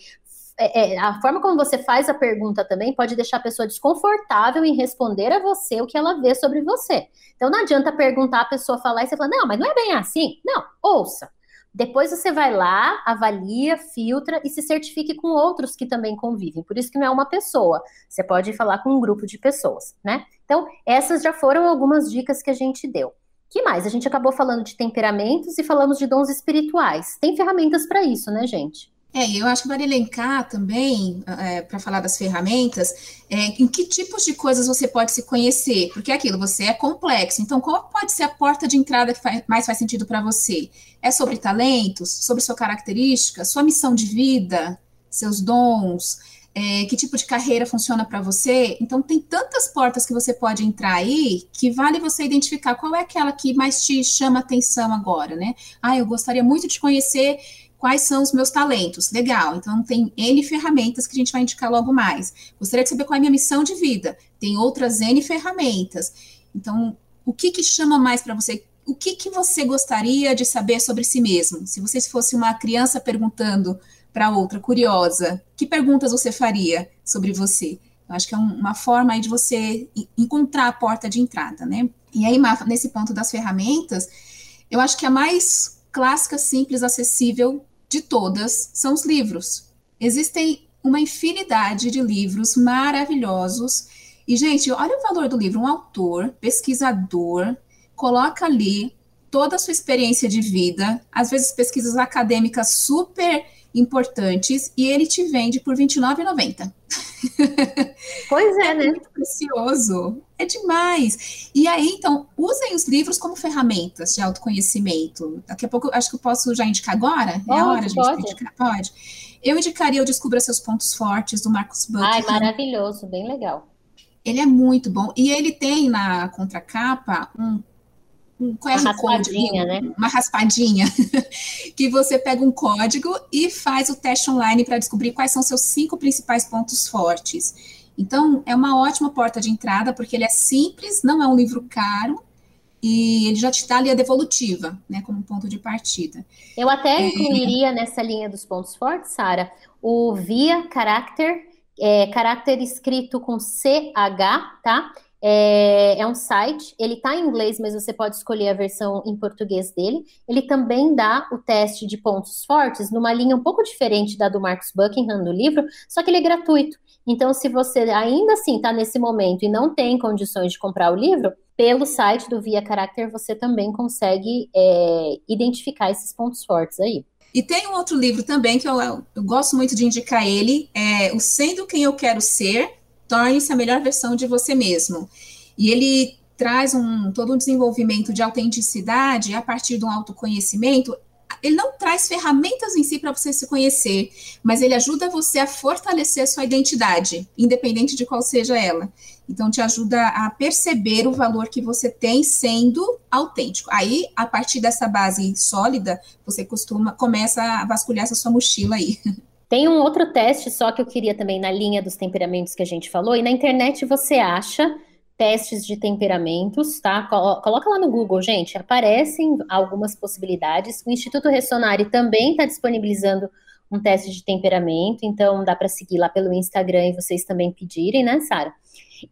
é, 0.59 0.94
é, 0.94 0.98
a 0.98 1.20
forma 1.20 1.40
como 1.40 1.57
você 1.57 1.78
faz 1.78 2.09
a 2.09 2.14
pergunta 2.14 2.64
também 2.64 2.94
pode 2.94 3.16
deixar 3.16 3.38
a 3.38 3.40
pessoa 3.40 3.66
desconfortável 3.66 4.64
em 4.64 4.74
responder 4.74 5.32
a 5.32 5.42
você 5.42 5.80
o 5.80 5.86
que 5.86 5.96
ela 5.96 6.20
vê 6.20 6.34
sobre 6.34 6.62
você. 6.62 7.09
Então 7.34 7.50
não 7.50 7.61
adianta 7.61 7.90
perguntar 7.90 8.42
a 8.42 8.46
pessoa 8.46 8.78
falar 8.78 9.05
e 9.05 9.07
você 9.09 9.16
falar, 9.16 9.30
não, 9.30 9.46
mas 9.46 9.59
não 9.59 9.70
é 9.70 9.74
bem 9.74 9.92
assim. 9.92 10.36
Não, 10.44 10.64
ouça. 10.82 11.30
Depois 11.75 12.11
você 12.11 12.31
vai 12.31 12.55
lá, 12.55 13.03
avalia, 13.07 13.79
filtra 13.79 14.41
e 14.45 14.51
se 14.51 14.61
certifique 14.61 15.14
com 15.14 15.29
outros 15.29 15.75
que 15.75 15.87
também 15.87 16.14
convivem. 16.14 16.62
Por 16.62 16.77
isso 16.77 16.91
que 16.91 16.99
não 16.99 17.07
é 17.07 17.11
uma 17.11 17.25
pessoa. 17.25 17.83
Você 18.09 18.23
pode 18.23 18.53
falar 18.53 18.83
com 18.83 18.91
um 18.91 19.01
grupo 19.01 19.27
de 19.27 19.39
pessoas, 19.39 19.97
né? 20.05 20.27
Então, 20.45 20.66
essas 20.85 21.23
já 21.23 21.33
foram 21.33 21.66
algumas 21.66 22.11
dicas 22.11 22.43
que 22.43 22.51
a 22.51 22.55
gente 22.55 22.87
deu. 22.87 23.14
Que 23.49 23.62
mais? 23.62 23.87
A 23.87 23.89
gente 23.89 24.09
acabou 24.09 24.33
falando 24.33 24.64
de 24.64 24.77
temperamentos 24.77 25.59
e 25.59 25.62
falamos 25.62 25.99
de 25.99 26.07
dons 26.07 26.29
espirituais. 26.29 27.16
Tem 27.20 27.37
ferramentas 27.37 27.87
para 27.87 28.03
isso, 28.03 28.31
né, 28.31 28.47
gente? 28.47 28.93
É, 29.14 29.30
eu 29.36 29.46
acho 29.46 29.62
que 29.62 29.68
vale 29.68 29.84
elencar 29.84 30.48
também, 30.48 31.22
é, 31.26 31.60
para 31.60 31.78
falar 31.78 32.00
das 32.00 32.16
ferramentas, 32.16 33.20
é, 33.28 33.48
em 33.62 33.66
que 33.66 33.84
tipos 33.84 34.24
de 34.24 34.32
coisas 34.32 34.66
você 34.66 34.88
pode 34.88 35.12
se 35.12 35.24
conhecer, 35.24 35.90
porque 35.92 36.10
é 36.10 36.14
aquilo, 36.14 36.38
você 36.38 36.64
é 36.64 36.72
complexo, 36.72 37.42
então 37.42 37.60
qual 37.60 37.90
pode 37.90 38.10
ser 38.10 38.22
a 38.22 38.28
porta 38.28 38.66
de 38.66 38.78
entrada 38.78 39.12
que 39.12 39.20
faz, 39.20 39.42
mais 39.46 39.66
faz 39.66 39.76
sentido 39.76 40.06
para 40.06 40.22
você? 40.22 40.70
É 41.02 41.10
sobre 41.10 41.36
talentos, 41.36 42.10
sobre 42.10 42.42
sua 42.42 42.54
característica, 42.54 43.44
sua 43.44 43.62
missão 43.62 43.94
de 43.94 44.06
vida, 44.06 44.80
seus 45.10 45.42
dons, 45.42 46.18
é, 46.54 46.84
que 46.84 46.96
tipo 46.96 47.16
de 47.16 47.24
carreira 47.24 47.64
funciona 47.64 48.04
para 48.04 48.20
você? 48.20 48.76
Então, 48.80 49.00
tem 49.00 49.20
tantas 49.20 49.68
portas 49.68 50.04
que 50.04 50.12
você 50.12 50.34
pode 50.34 50.62
entrar 50.64 50.94
aí 50.94 51.46
que 51.52 51.70
vale 51.70 51.98
você 51.98 52.24
identificar 52.24 52.74
qual 52.74 52.94
é 52.94 53.00
aquela 53.00 53.32
que 53.32 53.54
mais 53.54 53.84
te 53.84 54.04
chama 54.04 54.40
atenção 54.40 54.92
agora, 54.92 55.34
né? 55.34 55.54
Ah, 55.80 55.96
eu 55.96 56.04
gostaria 56.04 56.44
muito 56.44 56.68
de 56.68 56.78
conhecer 56.78 57.38
quais 57.83 58.03
são 58.03 58.22
os 58.22 58.30
meus 58.30 58.49
talentos. 58.49 59.11
Legal, 59.11 59.57
então 59.57 59.83
tem 59.83 60.12
N 60.16 60.41
ferramentas 60.45 61.05
que 61.05 61.16
a 61.16 61.18
gente 61.18 61.33
vai 61.33 61.43
indicar 61.43 61.68
logo 61.68 61.93
mais. 61.93 62.33
Gostaria 62.57 62.85
de 62.85 62.91
saber 62.91 63.03
qual 63.03 63.16
é 63.16 63.16
a 63.16 63.20
minha 63.20 63.33
missão 63.33 63.64
de 63.64 63.74
vida. 63.74 64.16
Tem 64.39 64.57
outras 64.57 65.01
N 65.01 65.20
ferramentas. 65.20 66.12
Então, 66.55 66.97
o 67.24 67.33
que, 67.33 67.51
que 67.51 67.61
chama 67.61 67.99
mais 67.99 68.22
para 68.22 68.37
você? 68.37 68.64
O 68.87 68.95
que, 68.95 69.16
que 69.16 69.30
você 69.30 69.64
gostaria 69.64 70.33
de 70.33 70.45
saber 70.45 70.78
sobre 70.78 71.03
si 71.03 71.20
mesmo? 71.20 71.66
Se 71.66 71.80
você 71.80 72.01
fosse 72.03 72.37
uma 72.37 72.55
criança 72.55 73.01
perguntando 73.01 73.76
para 74.12 74.30
outra, 74.30 74.61
curiosa, 74.61 75.43
que 75.57 75.66
perguntas 75.66 76.12
você 76.12 76.30
faria 76.30 76.89
sobre 77.05 77.33
você? 77.33 77.80
Eu 78.09 78.14
acho 78.14 78.28
que 78.28 78.35
é 78.37 78.39
um, 78.39 78.61
uma 78.61 78.76
forma 78.76 79.14
aí 79.14 79.20
de 79.20 79.28
você 79.28 79.89
encontrar 80.16 80.68
a 80.68 80.72
porta 80.72 81.11
de 81.11 81.20
entrada, 81.20 81.66
né? 81.66 81.91
E 82.14 82.24
aí, 82.26 82.41
nesse 82.64 82.91
ponto 82.91 83.12
das 83.12 83.28
ferramentas, 83.28 84.09
eu 84.70 84.78
acho 84.78 84.97
que 84.97 85.05
a 85.05 85.11
mais 85.11 85.80
clássica, 85.91 86.39
simples, 86.39 86.85
acessível 86.85 87.66
de 87.93 88.01
todas 88.01 88.70
são 88.72 88.95
os 88.95 89.05
livros. 89.05 89.68
Existem 90.01 90.66
uma 90.82 90.99
infinidade 90.99 91.90
de 91.90 92.01
livros 92.01 92.57
maravilhosos. 92.57 93.86
E, 94.26 94.34
gente, 94.34 94.72
olha 94.72 94.99
o 94.99 95.03
valor 95.03 95.28
do 95.28 95.36
livro. 95.36 95.61
Um 95.61 95.66
autor, 95.66 96.30
pesquisador, 96.40 97.55
coloca 97.95 98.47
ali 98.47 98.95
toda 99.30 99.57
a 99.57 99.59
sua 99.59 99.72
experiência 99.72 100.26
de 100.26 100.40
vida, 100.40 101.01
às 101.12 101.30
vezes 101.30 101.53
pesquisas 101.53 101.97
acadêmicas 101.97 102.74
super 102.74 103.45
importantes, 103.74 104.72
e 104.76 104.88
ele 104.88 105.07
te 105.07 105.24
vende 105.24 105.61
por 105.61 105.74
R$29,90. 105.76 106.72
Pois 108.28 108.57
é, 108.57 108.66
é 108.72 108.74
né? 108.74 108.86
muito 108.86 109.11
precioso. 109.11 110.22
É 110.43 110.47
demais. 110.47 111.51
E 111.55 111.68
aí, 111.68 111.86
então, 111.97 112.26
usem 112.36 112.74
os 112.74 112.88
livros 112.88 113.16
como 113.16 113.36
ferramentas 113.36 114.14
de 114.14 114.20
autoconhecimento. 114.20 115.43
Daqui 115.47 115.64
a 115.64 115.68
pouco, 115.68 115.88
acho 115.93 116.11
que 116.11 116.16
eu 116.16 116.20
posso 116.20 116.53
já 116.55 116.64
indicar 116.64 116.95
agora? 116.95 117.40
Pode, 117.47 117.59
é 117.59 117.62
a 117.62 117.66
hora 117.66 117.86
de 117.86 117.95
pode. 117.95 118.22
indicar? 118.22 118.53
Pode. 118.57 118.93
Eu 119.43 119.57
indicaria 119.57 120.03
o 120.03 120.05
Descubra 120.05 120.40
Seus 120.40 120.59
Pontos 120.59 120.95
Fortes, 120.95 121.40
do 121.43 121.51
Marcos 121.51 121.86
Buckingham. 121.86 122.11
Ai, 122.12 122.22
maravilhoso, 122.22 123.07
bem 123.07 123.28
legal. 123.28 123.68
Ele 124.24 124.40
é 124.40 124.47
muito 124.47 124.90
bom. 124.90 125.12
E 125.16 125.30
ele 125.30 125.53
tem 125.53 125.88
na 125.88 126.28
contracapa 126.28 127.28
um, 127.38 127.62
um 128.40 128.57
Uma 128.61 128.76
raspadinha, 128.76 129.64
né? 129.64 129.80
uma 129.97 130.09
raspadinha, 130.09 130.86
que 131.76 131.88
você 131.88 132.18
pega 132.18 132.43
um 132.43 132.51
código 132.51 133.16
e 133.32 133.49
faz 133.49 133.88
o 133.88 133.95
teste 133.95 134.28
online 134.28 134.64
para 134.64 134.78
descobrir 134.78 135.12
quais 135.12 135.30
são 135.30 135.43
seus 135.43 135.62
cinco 135.62 135.97
principais 135.97 136.45
pontos 136.45 136.88
fortes. 136.88 137.82
Então, 137.97 138.43
é 138.47 138.55
uma 138.55 138.80
ótima 138.80 139.11
porta 139.11 139.40
de 139.40 139.51
entrada, 139.51 139.93
porque 139.93 140.16
ele 140.16 140.24
é 140.24 140.28
simples, 140.28 141.03
não 141.03 141.22
é 141.22 141.26
um 141.26 141.36
livro 141.36 141.64
caro, 141.68 142.22
e 142.82 143.28
ele 143.28 143.36
já 143.36 143.51
te 143.51 143.66
dá 143.68 143.76
ali 143.76 143.90
a 143.90 143.95
devolutiva, 143.95 144.76
né, 144.88 145.03
como 145.03 145.22
ponto 145.22 145.49
de 145.49 145.59
partida. 145.59 146.24
Eu 146.57 146.68
até 146.68 147.01
incluiria 147.01 147.70
nessa 147.70 148.03
linha 148.03 148.28
dos 148.28 148.45
pontos 148.45 148.74
fortes, 148.74 149.12
Sara, 149.12 149.51
o 149.80 150.14
Via 150.14 150.68
Character, 150.72 151.47
é, 151.80 152.09
caráter 152.09 152.61
escrito 152.61 153.20
com 153.20 153.38
CH, 153.38 154.61
tá? 154.62 154.93
É, 155.24 156.01
é 156.01 156.07
um 156.07 156.16
site, 156.16 156.74
ele 156.76 156.97
tá 156.97 157.14
em 157.14 157.24
inglês, 157.24 157.61
mas 157.61 157.74
você 157.74 157.93
pode 157.93 158.16
escolher 158.16 158.49
a 158.49 158.55
versão 158.55 159.05
em 159.07 159.16
português 159.16 159.70
dele. 159.70 160.05
Ele 160.28 160.43
também 160.43 160.97
dá 160.97 161.28
o 161.30 161.38
teste 161.38 161.86
de 161.86 161.97
pontos 161.97 162.45
fortes 162.45 162.90
numa 162.90 163.12
linha 163.12 163.36
um 163.36 163.43
pouco 163.43 163.62
diferente 163.62 164.18
da 164.18 164.28
do 164.28 164.40
Marcus 164.40 164.72
Buckingham 164.74 165.22
do 165.22 165.30
livro, 165.30 165.64
só 165.88 166.03
que 166.03 166.11
ele 166.11 166.16
é 166.16 166.22
gratuito. 166.22 166.76
Então, 167.07 167.34
se 167.34 167.48
você 167.48 167.80
ainda 167.80 168.34
assim 168.34 168.57
está 168.57 168.72
nesse 168.72 168.98
momento 168.98 169.44
e 169.44 169.48
não 169.48 169.74
tem 169.74 169.98
condições 169.98 170.53
de 170.53 170.59
comprar 170.59 170.92
o 170.92 170.96
livro, 170.96 171.32
pelo 171.57 171.84
site 171.84 172.28
do 172.28 172.40
Via 172.40 172.64
Character 172.64 173.11
você 173.11 173.34
também 173.34 173.72
consegue 173.72 174.48
é, 174.55 175.18
identificar 175.28 175.90
esses 175.90 176.12
pontos 176.12 176.44
fortes 176.44 176.80
aí. 176.80 177.05
E 177.34 177.42
tem 177.42 177.66
um 177.66 177.74
outro 177.74 177.96
livro 177.96 178.22
também 178.22 178.59
que 178.59 178.68
eu, 178.68 178.80
eu 178.80 179.22
gosto 179.24 179.57
muito 179.57 179.74
de 179.74 179.84
indicar 179.84 180.26
ele, 180.26 180.68
é 180.74 181.12
O 181.14 181.20
Sendo 181.20 181.66
Quem 181.66 181.82
Eu 181.82 181.94
Quero 181.94 182.20
Ser, 182.20 182.70
Torne-se 183.09 183.53
a 183.53 183.57
Melhor 183.57 183.80
Versão 183.82 184.14
de 184.14 184.26
Você 184.26 184.55
Mesmo. 184.55 185.09
E 185.57 185.70
ele 185.70 186.16
traz 186.36 186.74
um, 186.74 187.12
todo 187.12 187.32
um 187.32 187.36
desenvolvimento 187.36 188.12
de 188.12 188.22
autenticidade 188.22 189.34
a 189.34 189.42
partir 189.42 189.78
de 189.78 189.84
um 189.84 189.90
autoconhecimento 189.90 190.96
ele 191.43 191.57
não 191.57 191.72
traz 191.72 192.07
ferramentas 192.07 192.76
em 192.76 192.84
si 192.84 192.99
para 192.99 193.12
você 193.12 193.32
se 193.32 193.47
conhecer, 193.47 194.11
mas 194.43 194.62
ele 194.62 194.74
ajuda 194.74 195.11
você 195.11 195.40
a 195.40 195.47
fortalecer 195.47 196.22
a 196.22 196.26
sua 196.26 196.45
identidade, 196.45 197.28
independente 197.36 197.97
de 197.97 198.07
qual 198.07 198.22
seja 198.22 198.57
ela. 198.59 198.93
Então, 199.28 199.51
te 199.51 199.61
ajuda 199.61 200.09
a 200.09 200.30
perceber 200.30 201.07
o 201.07 201.12
valor 201.12 201.49
que 201.49 201.61
você 201.61 201.88
tem 201.88 202.22
sendo 202.22 202.99
autêntico. 203.11 203.70
Aí, 203.72 204.07
a 204.14 204.26
partir 204.26 204.61
dessa 204.61 204.86
base 204.86 205.34
sólida, 205.36 206.01
você 206.24 206.45
costuma 206.45 206.93
começa 206.93 207.43
a 207.43 207.64
vasculhar 207.64 208.05
essa 208.05 208.14
sua 208.14 208.30
mochila 208.30 208.76
aí. 208.76 208.99
Tem 209.49 209.68
um 209.68 209.80
outro 209.80 210.11
teste 210.14 210.51
só 210.51 210.72
que 210.72 210.80
eu 210.80 210.86
queria 210.86 211.14
também 211.14 211.38
na 211.38 211.53
linha 211.53 211.82
dos 211.82 211.95
temperamentos 211.95 212.55
que 212.55 212.62
a 212.62 212.66
gente 212.66 212.88
falou, 212.88 213.14
e 213.14 213.20
na 213.20 213.30
internet 213.30 213.84
você 213.84 214.14
acha 214.14 214.74
testes 215.16 215.64
de 215.66 215.76
temperamentos, 215.76 216.80
tá? 216.80 217.02
Coloca 217.04 217.70
lá 217.70 217.78
no 217.78 217.90
Google, 217.90 218.20
gente, 218.20 218.56
aparecem 218.58 219.38
algumas 219.48 219.94
possibilidades. 219.94 220.82
O 220.86 220.90
Instituto 220.90 221.28
Ressonari 221.28 221.84
também 221.90 222.32
está 222.32 222.44
disponibilizando 222.44 223.30
um 223.70 223.80
teste 223.80 224.10
de 224.10 224.24
temperamento, 224.24 224.98
então 225.02 225.44
dá 225.44 225.56
para 225.56 225.68
seguir 225.68 225.98
lá 225.98 226.08
pelo 226.08 226.32
Instagram 226.32 226.88
e 226.88 226.94
vocês 226.94 227.24
também 227.24 227.52
pedirem, 227.52 228.04
né, 228.04 228.20
Sara? 228.20 228.52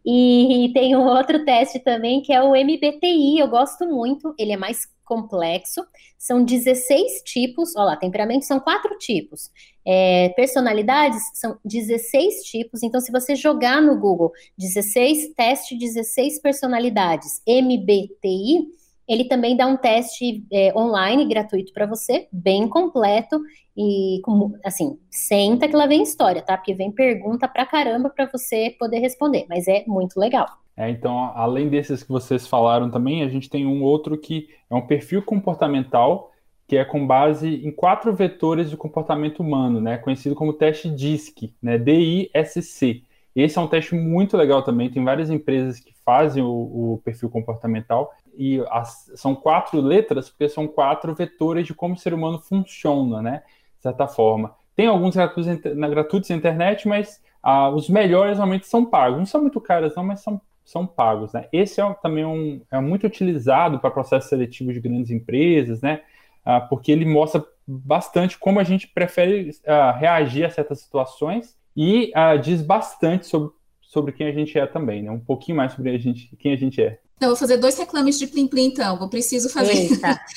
E 0.05 0.71
tem 0.73 0.95
um 0.95 1.07
outro 1.07 1.43
teste 1.45 1.79
também 1.79 2.21
que 2.21 2.33
é 2.33 2.41
o 2.41 2.55
MBTI, 2.55 3.39
eu 3.39 3.47
gosto 3.47 3.85
muito, 3.85 4.33
ele 4.37 4.51
é 4.51 4.57
mais 4.57 4.87
complexo, 5.03 5.85
são 6.17 6.43
16 6.43 7.21
tipos, 7.25 7.75
olha 7.75 7.85
lá, 7.85 7.95
temperamentos 7.97 8.47
são 8.47 8.61
quatro 8.61 8.97
tipos, 8.97 9.51
é, 9.85 10.29
personalidades 10.29 11.21
são 11.33 11.57
16 11.65 12.43
tipos, 12.43 12.81
então 12.81 13.01
se 13.01 13.11
você 13.11 13.35
jogar 13.35 13.81
no 13.81 13.99
Google 13.99 14.31
16, 14.57 15.33
teste 15.35 15.77
16 15.77 16.39
personalidades, 16.39 17.41
MBTI, 17.45 18.69
ele 19.11 19.25
também 19.25 19.57
dá 19.57 19.67
um 19.67 19.75
teste 19.75 20.45
é, 20.49 20.71
online 20.73 21.25
gratuito 21.25 21.73
para 21.73 21.85
você, 21.85 22.29
bem 22.31 22.65
completo 22.69 23.41
e 23.75 24.21
assim, 24.63 24.97
senta 25.09 25.67
que 25.67 25.75
lá 25.75 25.85
vem 25.85 26.01
história, 26.01 26.41
tá? 26.41 26.55
Porque 26.55 26.73
vem 26.73 26.91
pergunta 26.91 27.45
pra 27.45 27.65
caramba 27.65 28.09
para 28.09 28.25
você 28.31 28.73
poder 28.79 28.99
responder, 28.99 29.45
mas 29.49 29.67
é 29.67 29.83
muito 29.85 30.17
legal. 30.17 30.47
É, 30.77 30.89
então, 30.89 31.31
além 31.35 31.67
desses 31.67 32.03
que 32.03 32.09
vocês 32.09 32.47
falaram 32.47 32.89
também, 32.89 33.21
a 33.21 33.27
gente 33.27 33.49
tem 33.49 33.65
um 33.65 33.83
outro 33.83 34.17
que 34.17 34.47
é 34.69 34.75
um 34.75 34.87
perfil 34.87 35.21
comportamental 35.21 36.31
que 36.65 36.77
é 36.77 36.85
com 36.85 37.05
base 37.05 37.49
em 37.67 37.69
quatro 37.69 38.15
vetores 38.15 38.69
de 38.69 38.77
comportamento 38.77 39.41
humano, 39.41 39.81
né, 39.81 39.97
conhecido 39.97 40.33
como 40.33 40.53
teste 40.53 40.89
DISC, 40.89 41.53
né, 41.61 41.77
D-I-S-C. 41.77 43.03
Esse 43.35 43.57
é 43.57 43.61
um 43.61 43.67
teste 43.67 43.93
muito 43.93 44.37
legal 44.37 44.63
também, 44.63 44.89
tem 44.89 45.03
várias 45.03 45.29
empresas 45.29 45.81
que 45.81 45.93
fazem 46.05 46.41
o, 46.41 46.93
o 46.93 47.01
perfil 47.03 47.29
comportamental 47.29 48.13
e 48.37 48.63
as, 48.69 49.11
são 49.15 49.35
quatro 49.35 49.79
letras 49.81 50.29
porque 50.29 50.49
são 50.49 50.67
quatro 50.67 51.13
vetores 51.13 51.65
de 51.65 51.73
como 51.73 51.95
o 51.95 51.97
ser 51.97 52.13
humano 52.13 52.39
funciona, 52.39 53.21
né, 53.21 53.43
de 53.77 53.83
certa 53.83 54.07
forma. 54.07 54.55
Tem 54.75 54.87
alguns 54.87 55.15
gratuitos, 55.15 55.73
gratuitos 55.73 56.29
na 56.29 56.35
internet, 56.35 56.87
mas 56.87 57.21
ah, 57.43 57.69
os 57.69 57.89
melhores 57.89 58.37
realmente 58.37 58.67
são 58.67 58.85
pagos. 58.85 59.19
Não 59.19 59.25
são 59.25 59.41
muito 59.41 59.59
caros 59.59 59.95
não, 59.95 60.03
mas 60.03 60.21
são 60.21 60.39
são 60.63 60.85
pagos. 60.85 61.33
Né? 61.33 61.47
Esse 61.51 61.81
é 61.81 61.93
também 62.01 62.25
um, 62.25 62.61
é 62.71 62.79
muito 62.79 63.05
utilizado 63.05 63.79
para 63.79 63.91
processos 63.91 64.29
seletivos 64.29 64.73
de 64.73 64.79
grandes 64.79 65.11
empresas, 65.11 65.81
né? 65.81 66.01
Ah, 66.43 66.61
porque 66.61 66.91
ele 66.91 67.05
mostra 67.05 67.43
bastante 67.67 68.37
como 68.37 68.59
a 68.59 68.63
gente 68.63 68.87
prefere 68.87 69.51
ah, 69.67 69.91
reagir 69.91 70.45
a 70.45 70.49
certas 70.49 70.81
situações 70.81 71.55
e 71.75 72.11
ah, 72.15 72.35
diz 72.35 72.61
bastante 72.61 73.27
sobre, 73.27 73.51
sobre 73.81 74.11
quem 74.11 74.27
a 74.27 74.31
gente 74.31 74.57
é 74.57 74.65
também, 74.65 75.03
né? 75.03 75.11
um 75.11 75.19
pouquinho 75.19 75.57
mais 75.57 75.73
sobre 75.73 75.91
a 75.91 75.97
gente, 75.97 76.35
quem 76.37 76.53
a 76.53 76.55
gente 76.55 76.81
é. 76.81 76.99
Então, 77.21 77.29
vou 77.29 77.37
fazer 77.37 77.57
dois 77.57 77.77
reclames 77.77 78.17
de 78.17 78.25
Plim 78.25 78.47
Plim, 78.47 78.65
então. 78.69 78.97
Vou 78.97 79.07
preciso 79.07 79.47
fazer. 79.47 79.89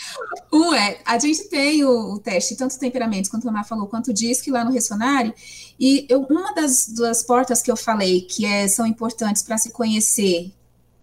um 0.52 0.74
é, 0.74 1.00
a 1.06 1.18
gente 1.18 1.48
tem 1.48 1.82
o, 1.82 2.12
o 2.12 2.18
teste, 2.18 2.56
tanto 2.56 2.78
temperamentos, 2.78 3.30
quanto 3.30 3.48
a 3.48 3.50
Má 3.50 3.64
falou, 3.64 3.86
quanto 3.86 4.12
diz 4.12 4.42
que 4.42 4.50
lá 4.50 4.62
no 4.62 4.70
Ressonari, 4.70 5.32
e 5.80 6.04
eu, 6.10 6.20
uma 6.28 6.52
das 6.52 6.86
duas 6.86 7.22
portas 7.22 7.62
que 7.62 7.70
eu 7.70 7.76
falei 7.76 8.20
que 8.20 8.44
é, 8.44 8.68
são 8.68 8.86
importantes 8.86 9.42
para 9.42 9.56
se 9.56 9.72
conhecer, 9.72 10.52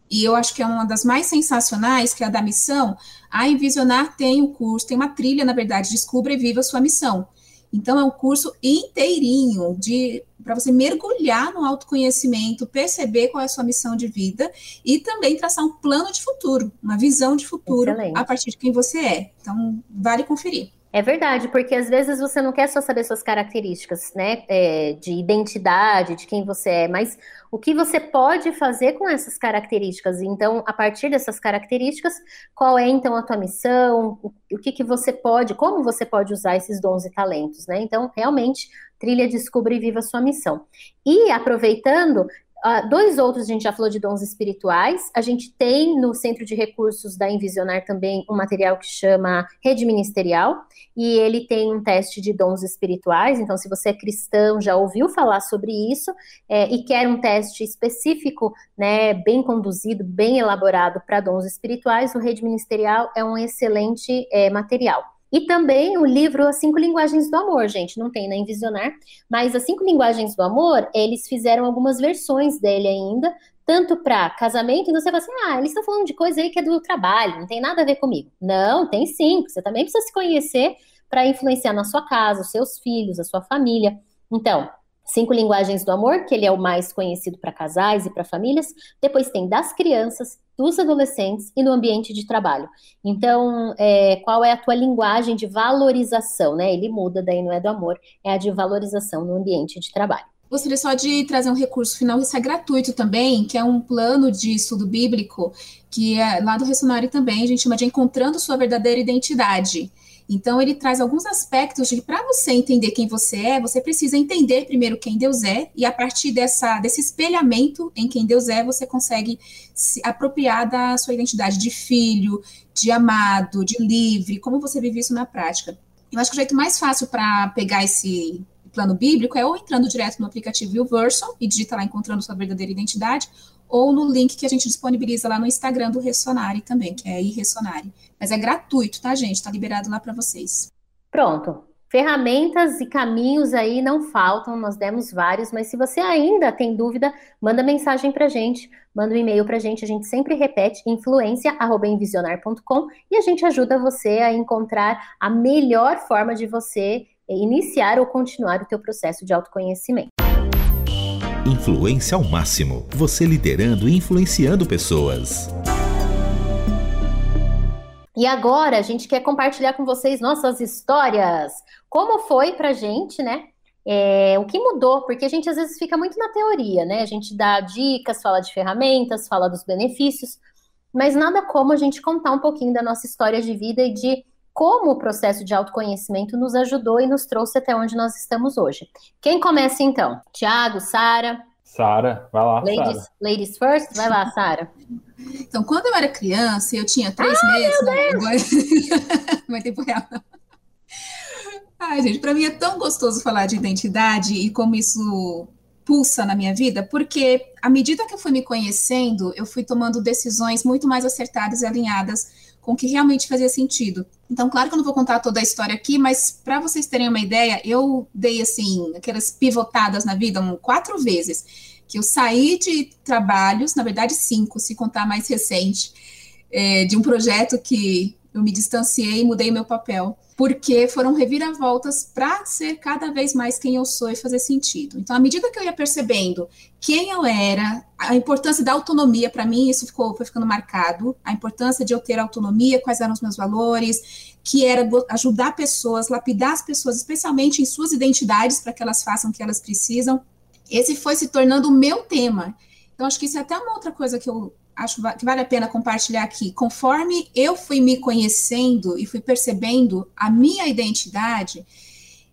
e 0.08 0.24
eu 0.24 0.36
acho 0.36 0.54
que 0.54 0.62
é 0.62 0.68
uma 0.68 0.86
das 0.86 1.04
mais 1.04 1.26
sensacionais, 1.26 2.14
que 2.14 2.24
é 2.24 2.28
a 2.28 2.30
da 2.30 2.44
missão, 2.44 2.96
a 3.32 3.48
Envisionar 3.48 4.16
tem 4.16 4.40
um 4.40 4.54
curso, 4.54 4.86
tem 4.86 4.96
uma 4.96 5.10
trilha, 5.10 5.44
na 5.44 5.54
verdade, 5.54 5.90
Descubra 5.90 6.32
e 6.32 6.38
Viva 6.38 6.60
a 6.60 6.64
Sua 6.64 6.80
Missão. 6.80 7.28
Então, 7.74 8.00
é 8.00 8.04
um 8.04 8.12
curso 8.12 8.54
inteirinho 8.62 9.76
de 9.78 10.24
para 10.44 10.56
você 10.56 10.72
mergulhar 10.72 11.54
no 11.54 11.64
autoconhecimento, 11.64 12.66
perceber 12.66 13.28
qual 13.28 13.42
é 13.42 13.46
a 13.46 13.48
sua 13.48 13.64
missão 13.64 13.96
de 13.96 14.08
vida 14.08 14.52
e 14.84 15.00
também 15.00 15.38
traçar 15.38 15.64
um 15.64 15.74
plano 15.74 16.12
de 16.12 16.22
futuro, 16.22 16.72
uma 16.82 16.98
visão 16.98 17.36
de 17.36 17.48
futuro 17.48 17.92
Excelente. 17.92 18.18
a 18.18 18.24
partir 18.24 18.50
de 18.50 18.58
quem 18.58 18.72
você 18.72 19.00
é. 19.00 19.32
Então, 19.40 19.82
vale 19.88 20.24
conferir. 20.24 20.72
É 20.94 21.02
verdade, 21.02 21.48
porque 21.48 21.74
às 21.74 21.88
vezes 21.88 22.20
você 22.20 22.42
não 22.42 22.52
quer 22.52 22.68
só 22.68 22.82
saber 22.82 23.06
suas 23.06 23.24
características, 23.24 24.12
né, 24.14 24.44
é, 24.50 24.94
de 24.94 25.14
identidade, 25.14 26.16
de 26.16 26.28
quem 26.28 26.44
você 26.44 26.70
é, 26.70 26.88
mas 26.90 27.18
o 27.52 27.60
que 27.60 27.74
você 27.74 28.00
pode 28.00 28.54
fazer 28.54 28.94
com 28.94 29.10
essas 29.10 29.38
características. 29.38 30.22
Então, 30.22 30.64
a 30.66 30.72
partir 30.72 31.10
dessas 31.10 31.38
características, 31.38 32.14
qual 32.56 32.80
é 32.80 32.88
então 32.88 33.14
a 33.14 33.22
tua 33.22 33.36
missão, 33.36 34.18
o, 34.24 34.58
que, 34.58 34.72
que 34.72 34.84
você 34.84 35.12
pode, 35.12 35.54
como 35.54 35.84
você 35.84 36.06
pode 36.06 36.32
usar 36.32 36.56
esses 36.56 36.80
dons 36.80 37.06
e 37.06 37.12
talentos, 37.12 37.68
né? 37.68 37.82
Então, 37.82 38.10
realmente, 38.16 38.70
trilha 38.98 39.28
Descubra 39.28 39.74
e 39.74 39.80
Viva 39.80 40.02
Sua 40.02 40.22
Missão. 40.22 40.66
E 41.06 41.30
aproveitando, 41.30 42.26
Uh, 42.64 42.88
dois 42.90 43.18
outros, 43.18 43.46
a 43.46 43.48
gente 43.48 43.64
já 43.64 43.74
falou 43.74 43.90
de 43.90 44.00
dons 44.00 44.22
espirituais. 44.22 45.10
A 45.16 45.22
gente 45.22 45.52
tem 45.58 46.00
no 46.00 46.14
Centro 46.14 46.46
de 46.46 46.54
Recursos 46.54 47.18
da 47.18 47.28
Envisionar 47.28 47.84
também 47.86 48.24
um 48.30 48.36
material 48.36 48.78
que 48.78 48.86
chama 48.86 49.48
Rede 49.64 49.84
Ministerial, 49.84 50.58
e 50.96 51.18
ele 51.18 51.48
tem 51.48 51.74
um 51.74 51.82
teste 51.82 52.22
de 52.22 52.32
dons 52.32 52.62
espirituais. 52.62 53.40
Então, 53.40 53.58
se 53.58 53.68
você 53.68 53.90
é 53.90 53.94
cristão, 53.94 54.62
já 54.62 54.76
ouviu 54.76 55.10
falar 55.10 55.42
sobre 55.42 55.72
isso 55.92 56.14
é, 56.48 56.70
e 56.70 56.84
quer 56.84 57.08
um 57.08 57.20
teste 57.20 57.64
específico, 57.64 58.54
né, 58.78 59.16
bem 59.16 59.42
conduzido, 59.42 60.04
bem 60.04 60.38
elaborado 60.38 61.02
para 61.06 61.20
dons 61.20 61.46
espirituais, 61.46 62.14
o 62.14 62.20
Rede 62.20 62.44
Ministerial 62.44 63.10
é 63.16 63.24
um 63.24 63.38
excelente 63.38 64.28
é, 64.32 64.52
material. 64.52 65.04
E 65.32 65.42
também 65.42 65.98
o 65.98 66.06
livro 66.06 66.48
As 66.48 66.58
Cinco 66.58 66.78
Linguagens 66.78 67.30
do 67.32 67.38
Amor, 67.38 67.68
gente, 67.68 67.98
não 67.98 68.12
tem 68.12 68.28
na 68.28 68.36
Envisionar, 68.36 68.94
mas 69.30 69.56
As 69.56 69.64
Cinco 69.64 69.84
Linguagens 69.84 70.36
do 70.36 70.44
Amor, 70.44 70.90
eles 70.94 71.28
fizeram 71.28 71.66
algumas 71.66 72.00
versões 72.00 72.60
dele 72.60 72.88
ainda, 72.88 73.34
tanto 73.66 73.96
para 73.98 74.30
casamento, 74.32 74.90
e 74.90 74.94
você 74.94 75.06
fala 75.06 75.20
assim, 75.20 75.32
ah, 75.46 75.58
eles 75.58 75.70
estão 75.70 75.84
falando 75.84 76.06
de 76.06 76.14
coisa 76.14 76.42
aí 76.42 76.50
que 76.50 76.60
é 76.60 76.62
do 76.62 76.82
trabalho, 76.82 77.40
não 77.40 77.48
tem 77.48 77.62
nada 77.62 77.82
a 77.82 77.86
ver 77.86 77.96
comigo. 77.96 78.30
Não, 78.42 78.90
tem 78.90 79.06
sim, 79.06 79.44
você 79.48 79.62
também 79.62 79.84
precisa 79.84 80.06
se 80.06 80.12
conhecer 80.12 80.76
para 81.10 81.26
influenciar 81.26 81.74
na 81.74 81.84
sua 81.84 82.06
casa, 82.06 82.42
os 82.42 82.52
seus 82.52 82.80
filhos, 82.80 83.20
a 83.20 83.24
sua 83.24 83.42
família. 83.42 83.98
Então, 84.32 84.70
Cinco 85.06 85.34
linguagens 85.34 85.84
do 85.84 85.92
amor, 85.92 86.26
que 86.26 86.34
ele 86.34 86.46
é 86.46 86.52
o 86.52 86.58
mais 86.58 86.94
conhecido 86.94 87.38
para 87.38 87.52
casais 87.52 88.06
e 88.06 88.10
para 88.10 88.24
famílias. 88.24 88.68
Depois 89.02 89.30
tem 89.30 89.48
das 89.48 89.74
crianças, 89.74 90.40
dos 90.58 90.78
adolescentes 90.80 91.52
e 91.56 91.64
no 91.64 91.72
ambiente 91.72 92.14
de 92.14 92.26
trabalho. 92.26 92.70
Então, 93.04 93.74
é, 93.78 94.18
qual 94.18 94.44
é 94.44 94.52
a 94.52 94.58
tua 94.58 94.76
linguagem 94.76 95.36
de 95.36 95.48
valorização, 95.48 96.56
né? 96.56 96.74
Ele 96.74 96.88
muda, 96.88 97.22
daí 97.22 97.42
não 97.42 97.52
é 97.52 97.60
do 97.60 97.68
amor, 97.68 98.00
é 98.24 98.34
a 98.34 98.38
de 98.38 98.52
valorização 98.52 99.26
no 99.26 99.36
ambiente 99.36 99.80
de 99.80 99.92
trabalho. 99.92 100.26
Gostaria 100.52 100.76
só 100.76 100.94
de 100.94 101.24
trazer 101.24 101.50
um 101.50 101.56
recurso 101.56 101.98
final, 101.98 102.20
isso 102.20 102.36
é 102.36 102.40
gratuito 102.42 102.92
também, 102.92 103.46
que 103.46 103.58
é 103.58 103.64
um 103.64 103.80
plano 103.80 104.30
de 104.30 104.54
estudo 104.54 104.86
bíblico, 104.86 105.54
que 105.90 106.20
é 106.20 106.42
lá 106.42 106.58
do 106.58 106.66
Ressonário 106.66 107.10
também, 107.10 107.42
a 107.42 107.48
gente 107.48 107.62
chama 107.62 107.78
de 107.78 107.86
Encontrando 107.86 108.38
Sua 108.38 108.58
Verdadeira 108.58 109.00
Identidade. 109.00 109.90
Então, 110.34 110.62
ele 110.62 110.74
traz 110.74 111.02
alguns 111.02 111.26
aspectos 111.26 111.90
de 111.90 112.02
para 112.02 112.26
você 112.26 112.52
entender 112.52 112.92
quem 112.92 113.06
você 113.06 113.36
é, 113.48 113.60
você 113.60 113.82
precisa 113.82 114.16
entender 114.16 114.66
primeiro 114.66 114.98
quem 114.98 115.18
Deus 115.18 115.44
é, 115.44 115.70
e 115.76 115.84
a 115.84 115.92
partir 115.92 116.32
dessa, 116.32 116.80
desse 116.80 117.02
espelhamento 117.02 117.92
em 117.94 118.08
quem 118.08 118.26
Deus 118.26 118.48
é, 118.48 118.64
você 118.64 118.88
consegue 118.88 119.38
se 119.76 120.00
apropriar 120.06 120.70
da 120.70 120.98
sua 120.98 121.14
identidade 121.14 121.58
de 121.58 121.70
filho, 121.70 122.42
de 122.74 122.90
amado, 122.92 123.66
de 123.66 123.76
livre, 123.78 124.40
como 124.40 124.62
você 124.62 124.80
vive 124.80 125.02
isso 125.02 125.14
na 125.14 125.26
prática. 125.26 125.78
Eu 126.10 126.18
acho 126.18 126.32
que 126.32 126.38
o 126.38 126.40
jeito 126.40 126.56
mais 126.56 126.80
fácil 126.80 127.08
para 127.08 127.50
pegar 127.50 127.84
esse 127.84 128.42
plano 128.72 128.96
bíblico 128.96 129.38
é 129.38 129.46
ou 129.46 129.58
entrando 129.58 129.90
direto 129.90 130.20
no 130.20 130.28
aplicativo 130.28 130.78
YouVersion 130.78 131.34
e 131.42 131.48
digita 131.48 131.76
lá 131.76 131.84
encontrando 131.84 132.22
sua 132.22 132.36
verdadeira 132.36 132.72
identidade, 132.72 133.28
ou 133.72 133.94
no 133.94 134.12
link 134.12 134.36
que 134.36 134.46
a 134.46 134.50
gente 134.50 134.68
disponibiliza 134.68 135.30
lá 135.30 135.40
no 135.40 135.48
Instagram 135.48 135.90
do 135.90 136.00
Ressonare 136.00 136.62
também, 136.62 136.94
que 136.94 137.10
é 137.10 137.22
iRessonare. 137.22 137.92
Mas 138.20 138.32
é 138.32 138.38
gratuito, 138.38 139.02
tá, 139.02 139.16
gente? 139.16 139.42
Tá 139.42 139.50
liberado 139.50 139.90
lá 139.90 140.00
para 140.00 140.14
vocês. 140.14 140.70
Pronto. 141.10 141.64
Ferramentas 141.90 142.80
e 142.80 142.86
caminhos 142.86 143.54
aí 143.54 143.82
não 143.82 144.04
faltam, 144.04 144.56
nós 144.56 144.78
demos 144.78 145.12
vários, 145.12 145.52
mas 145.52 145.68
se 145.68 145.76
você 145.76 146.00
ainda 146.00 146.50
tem 146.50 146.74
dúvida, 146.74 147.14
manda 147.42 147.62
mensagem 147.62 148.14
para 148.14 148.30
gente, 148.30 148.72
manda 148.96 149.14
um 149.14 149.18
e-mail 149.18 149.44
para 149.44 149.60
gente, 149.60 149.84
a 149.84 149.88
gente 149.88 150.08
sempre 150.08 150.36
repete 150.36 150.82
influência@envisionar.com 150.88 152.88
e 153.12 153.18
a 153.18 153.22
gente 153.22 153.46
ajuda 153.46 153.78
você 153.78 154.20
a 154.20 154.32
encontrar 154.32 155.16
a 155.20 155.30
melhor 155.30 155.98
forma 156.08 156.34
de 156.34 156.48
você 156.48 157.08
iniciar 157.28 158.00
ou 158.00 158.06
continuar 158.06 158.62
o 158.62 158.66
teu 158.66 158.80
processo 158.80 159.26
de 159.26 159.34
autoconhecimento. 159.34 160.21
Influência 161.44 162.16
ao 162.16 162.24
máximo, 162.24 162.86
você 162.92 163.26
liderando 163.26 163.90
e 163.90 163.98
influenciando 163.98 164.64
pessoas. 164.64 165.48
E 168.16 168.28
agora 168.28 168.78
a 168.78 168.82
gente 168.84 169.08
quer 169.08 169.22
compartilhar 169.22 169.74
com 169.74 169.84
vocês 169.84 170.22
nossas 170.22 170.62
histórias. 170.62 171.52
Como 171.90 172.28
foi 172.28 172.52
pra 172.52 172.74
gente, 172.74 173.24
né? 173.24 173.46
É, 173.84 174.38
o 174.38 174.46
que 174.46 174.60
mudou? 174.60 175.02
Porque 175.02 175.26
a 175.26 175.30
gente 175.30 175.50
às 175.50 175.56
vezes 175.56 175.80
fica 175.80 175.98
muito 175.98 176.16
na 176.16 176.30
teoria, 176.30 176.86
né? 176.86 177.02
A 177.02 177.08
gente 177.08 177.36
dá 177.36 177.60
dicas, 177.60 178.22
fala 178.22 178.40
de 178.40 178.54
ferramentas, 178.54 179.28
fala 179.28 179.50
dos 179.50 179.64
benefícios, 179.64 180.38
mas 180.94 181.16
nada 181.16 181.42
como 181.42 181.74
a 181.74 181.76
gente 181.76 182.04
contar 182.04 182.34
um 182.34 182.40
pouquinho 182.40 182.72
da 182.72 182.84
nossa 182.84 183.08
história 183.08 183.42
de 183.42 183.56
vida 183.56 183.82
e 183.82 183.92
de 183.92 184.24
como 184.62 184.92
o 184.92 184.96
processo 184.96 185.44
de 185.44 185.56
autoconhecimento 185.56 186.38
nos 186.38 186.54
ajudou 186.54 187.02
e 187.02 187.08
nos 187.08 187.26
trouxe 187.26 187.58
até 187.58 187.76
onde 187.76 187.96
nós 187.96 188.16
estamos 188.16 188.60
hoje. 188.60 188.88
Quem 189.20 189.40
começa 189.40 189.82
então? 189.82 190.22
Tiago, 190.32 190.80
Sara? 190.80 191.42
Sara, 191.64 192.30
vai 192.32 192.46
lá. 192.46 192.60
Ladies, 192.60 192.78
Sarah. 192.78 193.12
ladies 193.20 193.58
first, 193.58 193.96
vai 193.96 194.08
lá, 194.08 194.30
Sara. 194.30 194.72
Então, 195.18 195.64
quando 195.64 195.88
eu 195.88 195.96
era 195.96 196.08
criança, 196.08 196.76
eu 196.76 196.86
tinha 196.86 197.12
três 197.12 197.40
ah, 197.42 197.54
meses. 197.54 197.82
Meu 197.82 198.20
Deus. 198.20 199.42
Não 199.50 199.58
é 199.58 199.62
tempo 199.64 199.82
real. 199.82 200.04
Ai, 201.80 202.04
gente, 202.04 202.20
para 202.20 202.36
mim 202.36 202.44
é 202.44 202.52
tão 202.52 202.78
gostoso 202.78 203.24
falar 203.24 203.48
de 203.48 203.56
identidade 203.56 204.36
e 204.36 204.52
como 204.52 204.76
isso 204.76 205.48
pulsa 205.84 206.24
na 206.24 206.36
minha 206.36 206.54
vida, 206.54 206.84
porque 206.84 207.52
à 207.64 207.68
medida 207.68 208.06
que 208.06 208.14
eu 208.14 208.18
fui 208.20 208.30
me 208.30 208.44
conhecendo, 208.44 209.34
eu 209.36 209.46
fui 209.48 209.64
tomando 209.64 210.04
decisões 210.04 210.64
muito 210.64 210.88
mais 210.88 211.04
acertadas 211.04 211.64
e 211.64 211.66
alinhadas 211.66 212.51
com 212.62 212.74
o 212.74 212.76
que 212.76 212.88
realmente 212.88 213.28
fazia 213.28 213.50
sentido. 213.50 214.06
Então, 214.30 214.50
claro 214.50 214.70
que 214.70 214.76
eu 214.76 214.78
não 214.78 214.86
vou 214.86 214.94
contar 214.94 215.20
toda 215.20 215.40
a 215.40 215.44
história 215.44 215.76
aqui, 215.76 215.98
mas 215.98 216.40
para 216.44 216.60
vocês 216.60 216.86
terem 216.86 217.10
uma 217.10 217.20
ideia, 217.20 217.62
eu 217.66 218.08
dei 218.14 218.42
assim 218.42 218.94
aquelas 218.96 219.32
pivotadas 219.32 220.06
na 220.06 220.16
vida 220.16 220.40
um, 220.40 220.56
quatro 220.56 220.98
vezes 221.00 221.46
que 221.88 221.98
eu 221.98 222.04
saí 222.04 222.58
de 222.58 222.92
trabalhos, 223.04 223.76
na 223.76 223.84
verdade 223.84 224.14
cinco, 224.14 224.60
se 224.60 224.76
contar 224.76 225.06
mais 225.06 225.28
recente, 225.28 225.92
é, 226.50 226.86
de 226.86 226.96
um 226.96 227.02
projeto 227.02 227.58
que 227.58 228.16
eu 228.34 228.42
me 228.42 228.52
distanciei 228.52 229.22
e 229.22 229.24
mudei 229.26 229.52
meu 229.52 229.66
papel, 229.66 230.18
porque 230.38 230.88
foram 230.88 231.14
reviravoltas 231.14 232.04
para 232.04 232.46
ser 232.46 232.76
cada 232.76 233.12
vez 233.12 233.34
mais 233.34 233.60
quem 233.60 233.76
eu 233.76 233.86
sou 233.86 234.10
e 234.10 234.16
fazer 234.16 234.40
sentido. 234.40 234.98
Então, 234.98 235.16
à 235.16 235.20
medida 235.20 235.52
que 235.52 235.60
eu 235.60 235.64
ia 235.64 235.74
percebendo 235.74 236.48
quem 236.80 237.12
eu 237.12 237.26
era, 237.26 237.86
a 237.98 238.16
importância 238.16 238.64
da 238.64 238.72
autonomia, 238.72 239.30
para 239.30 239.46
mim, 239.46 239.70
isso 239.70 239.86
ficou, 239.86 240.16
foi 240.16 240.26
ficando 240.26 240.46
marcado, 240.46 241.16
a 241.24 241.32
importância 241.32 241.86
de 241.86 241.94
eu 241.94 242.00
ter 242.00 242.18
autonomia, 242.18 242.82
quais 242.82 243.02
eram 243.02 243.14
os 243.14 243.22
meus 243.22 243.36
valores, 243.36 244.34
que 244.44 244.66
era 244.66 244.90
ajudar 245.10 245.56
pessoas, 245.56 246.10
lapidar 246.10 246.54
as 246.54 246.62
pessoas, 246.62 246.98
especialmente 246.98 247.62
em 247.62 247.66
suas 247.66 247.92
identidades, 247.92 248.60
para 248.62 248.74
que 248.74 248.82
elas 248.82 249.04
façam 249.04 249.30
o 249.30 249.34
que 249.34 249.44
elas 249.44 249.60
precisam, 249.60 250.22
esse 250.70 250.96
foi 250.96 251.16
se 251.16 251.28
tornando 251.28 251.68
o 251.68 251.72
meu 251.72 252.04
tema. 252.04 252.56
Então, 252.96 253.06
acho 253.06 253.20
que 253.20 253.26
isso 253.26 253.38
é 253.38 253.42
até 253.42 253.58
uma 253.58 253.74
outra 253.74 253.92
coisa 253.92 254.18
que 254.18 254.30
eu 254.30 254.54
acho 254.76 255.02
que 255.18 255.26
vale 255.26 255.42
a 255.42 255.46
pena 255.46 255.68
compartilhar 255.68 256.24
aqui. 256.24 256.52
Conforme 256.52 257.30
eu 257.36 257.56
fui 257.56 257.80
me 257.80 257.98
conhecendo 257.98 258.98
e 258.98 259.06
fui 259.06 259.20
percebendo 259.20 260.10
a 260.16 260.30
minha 260.30 260.68
identidade, 260.68 261.66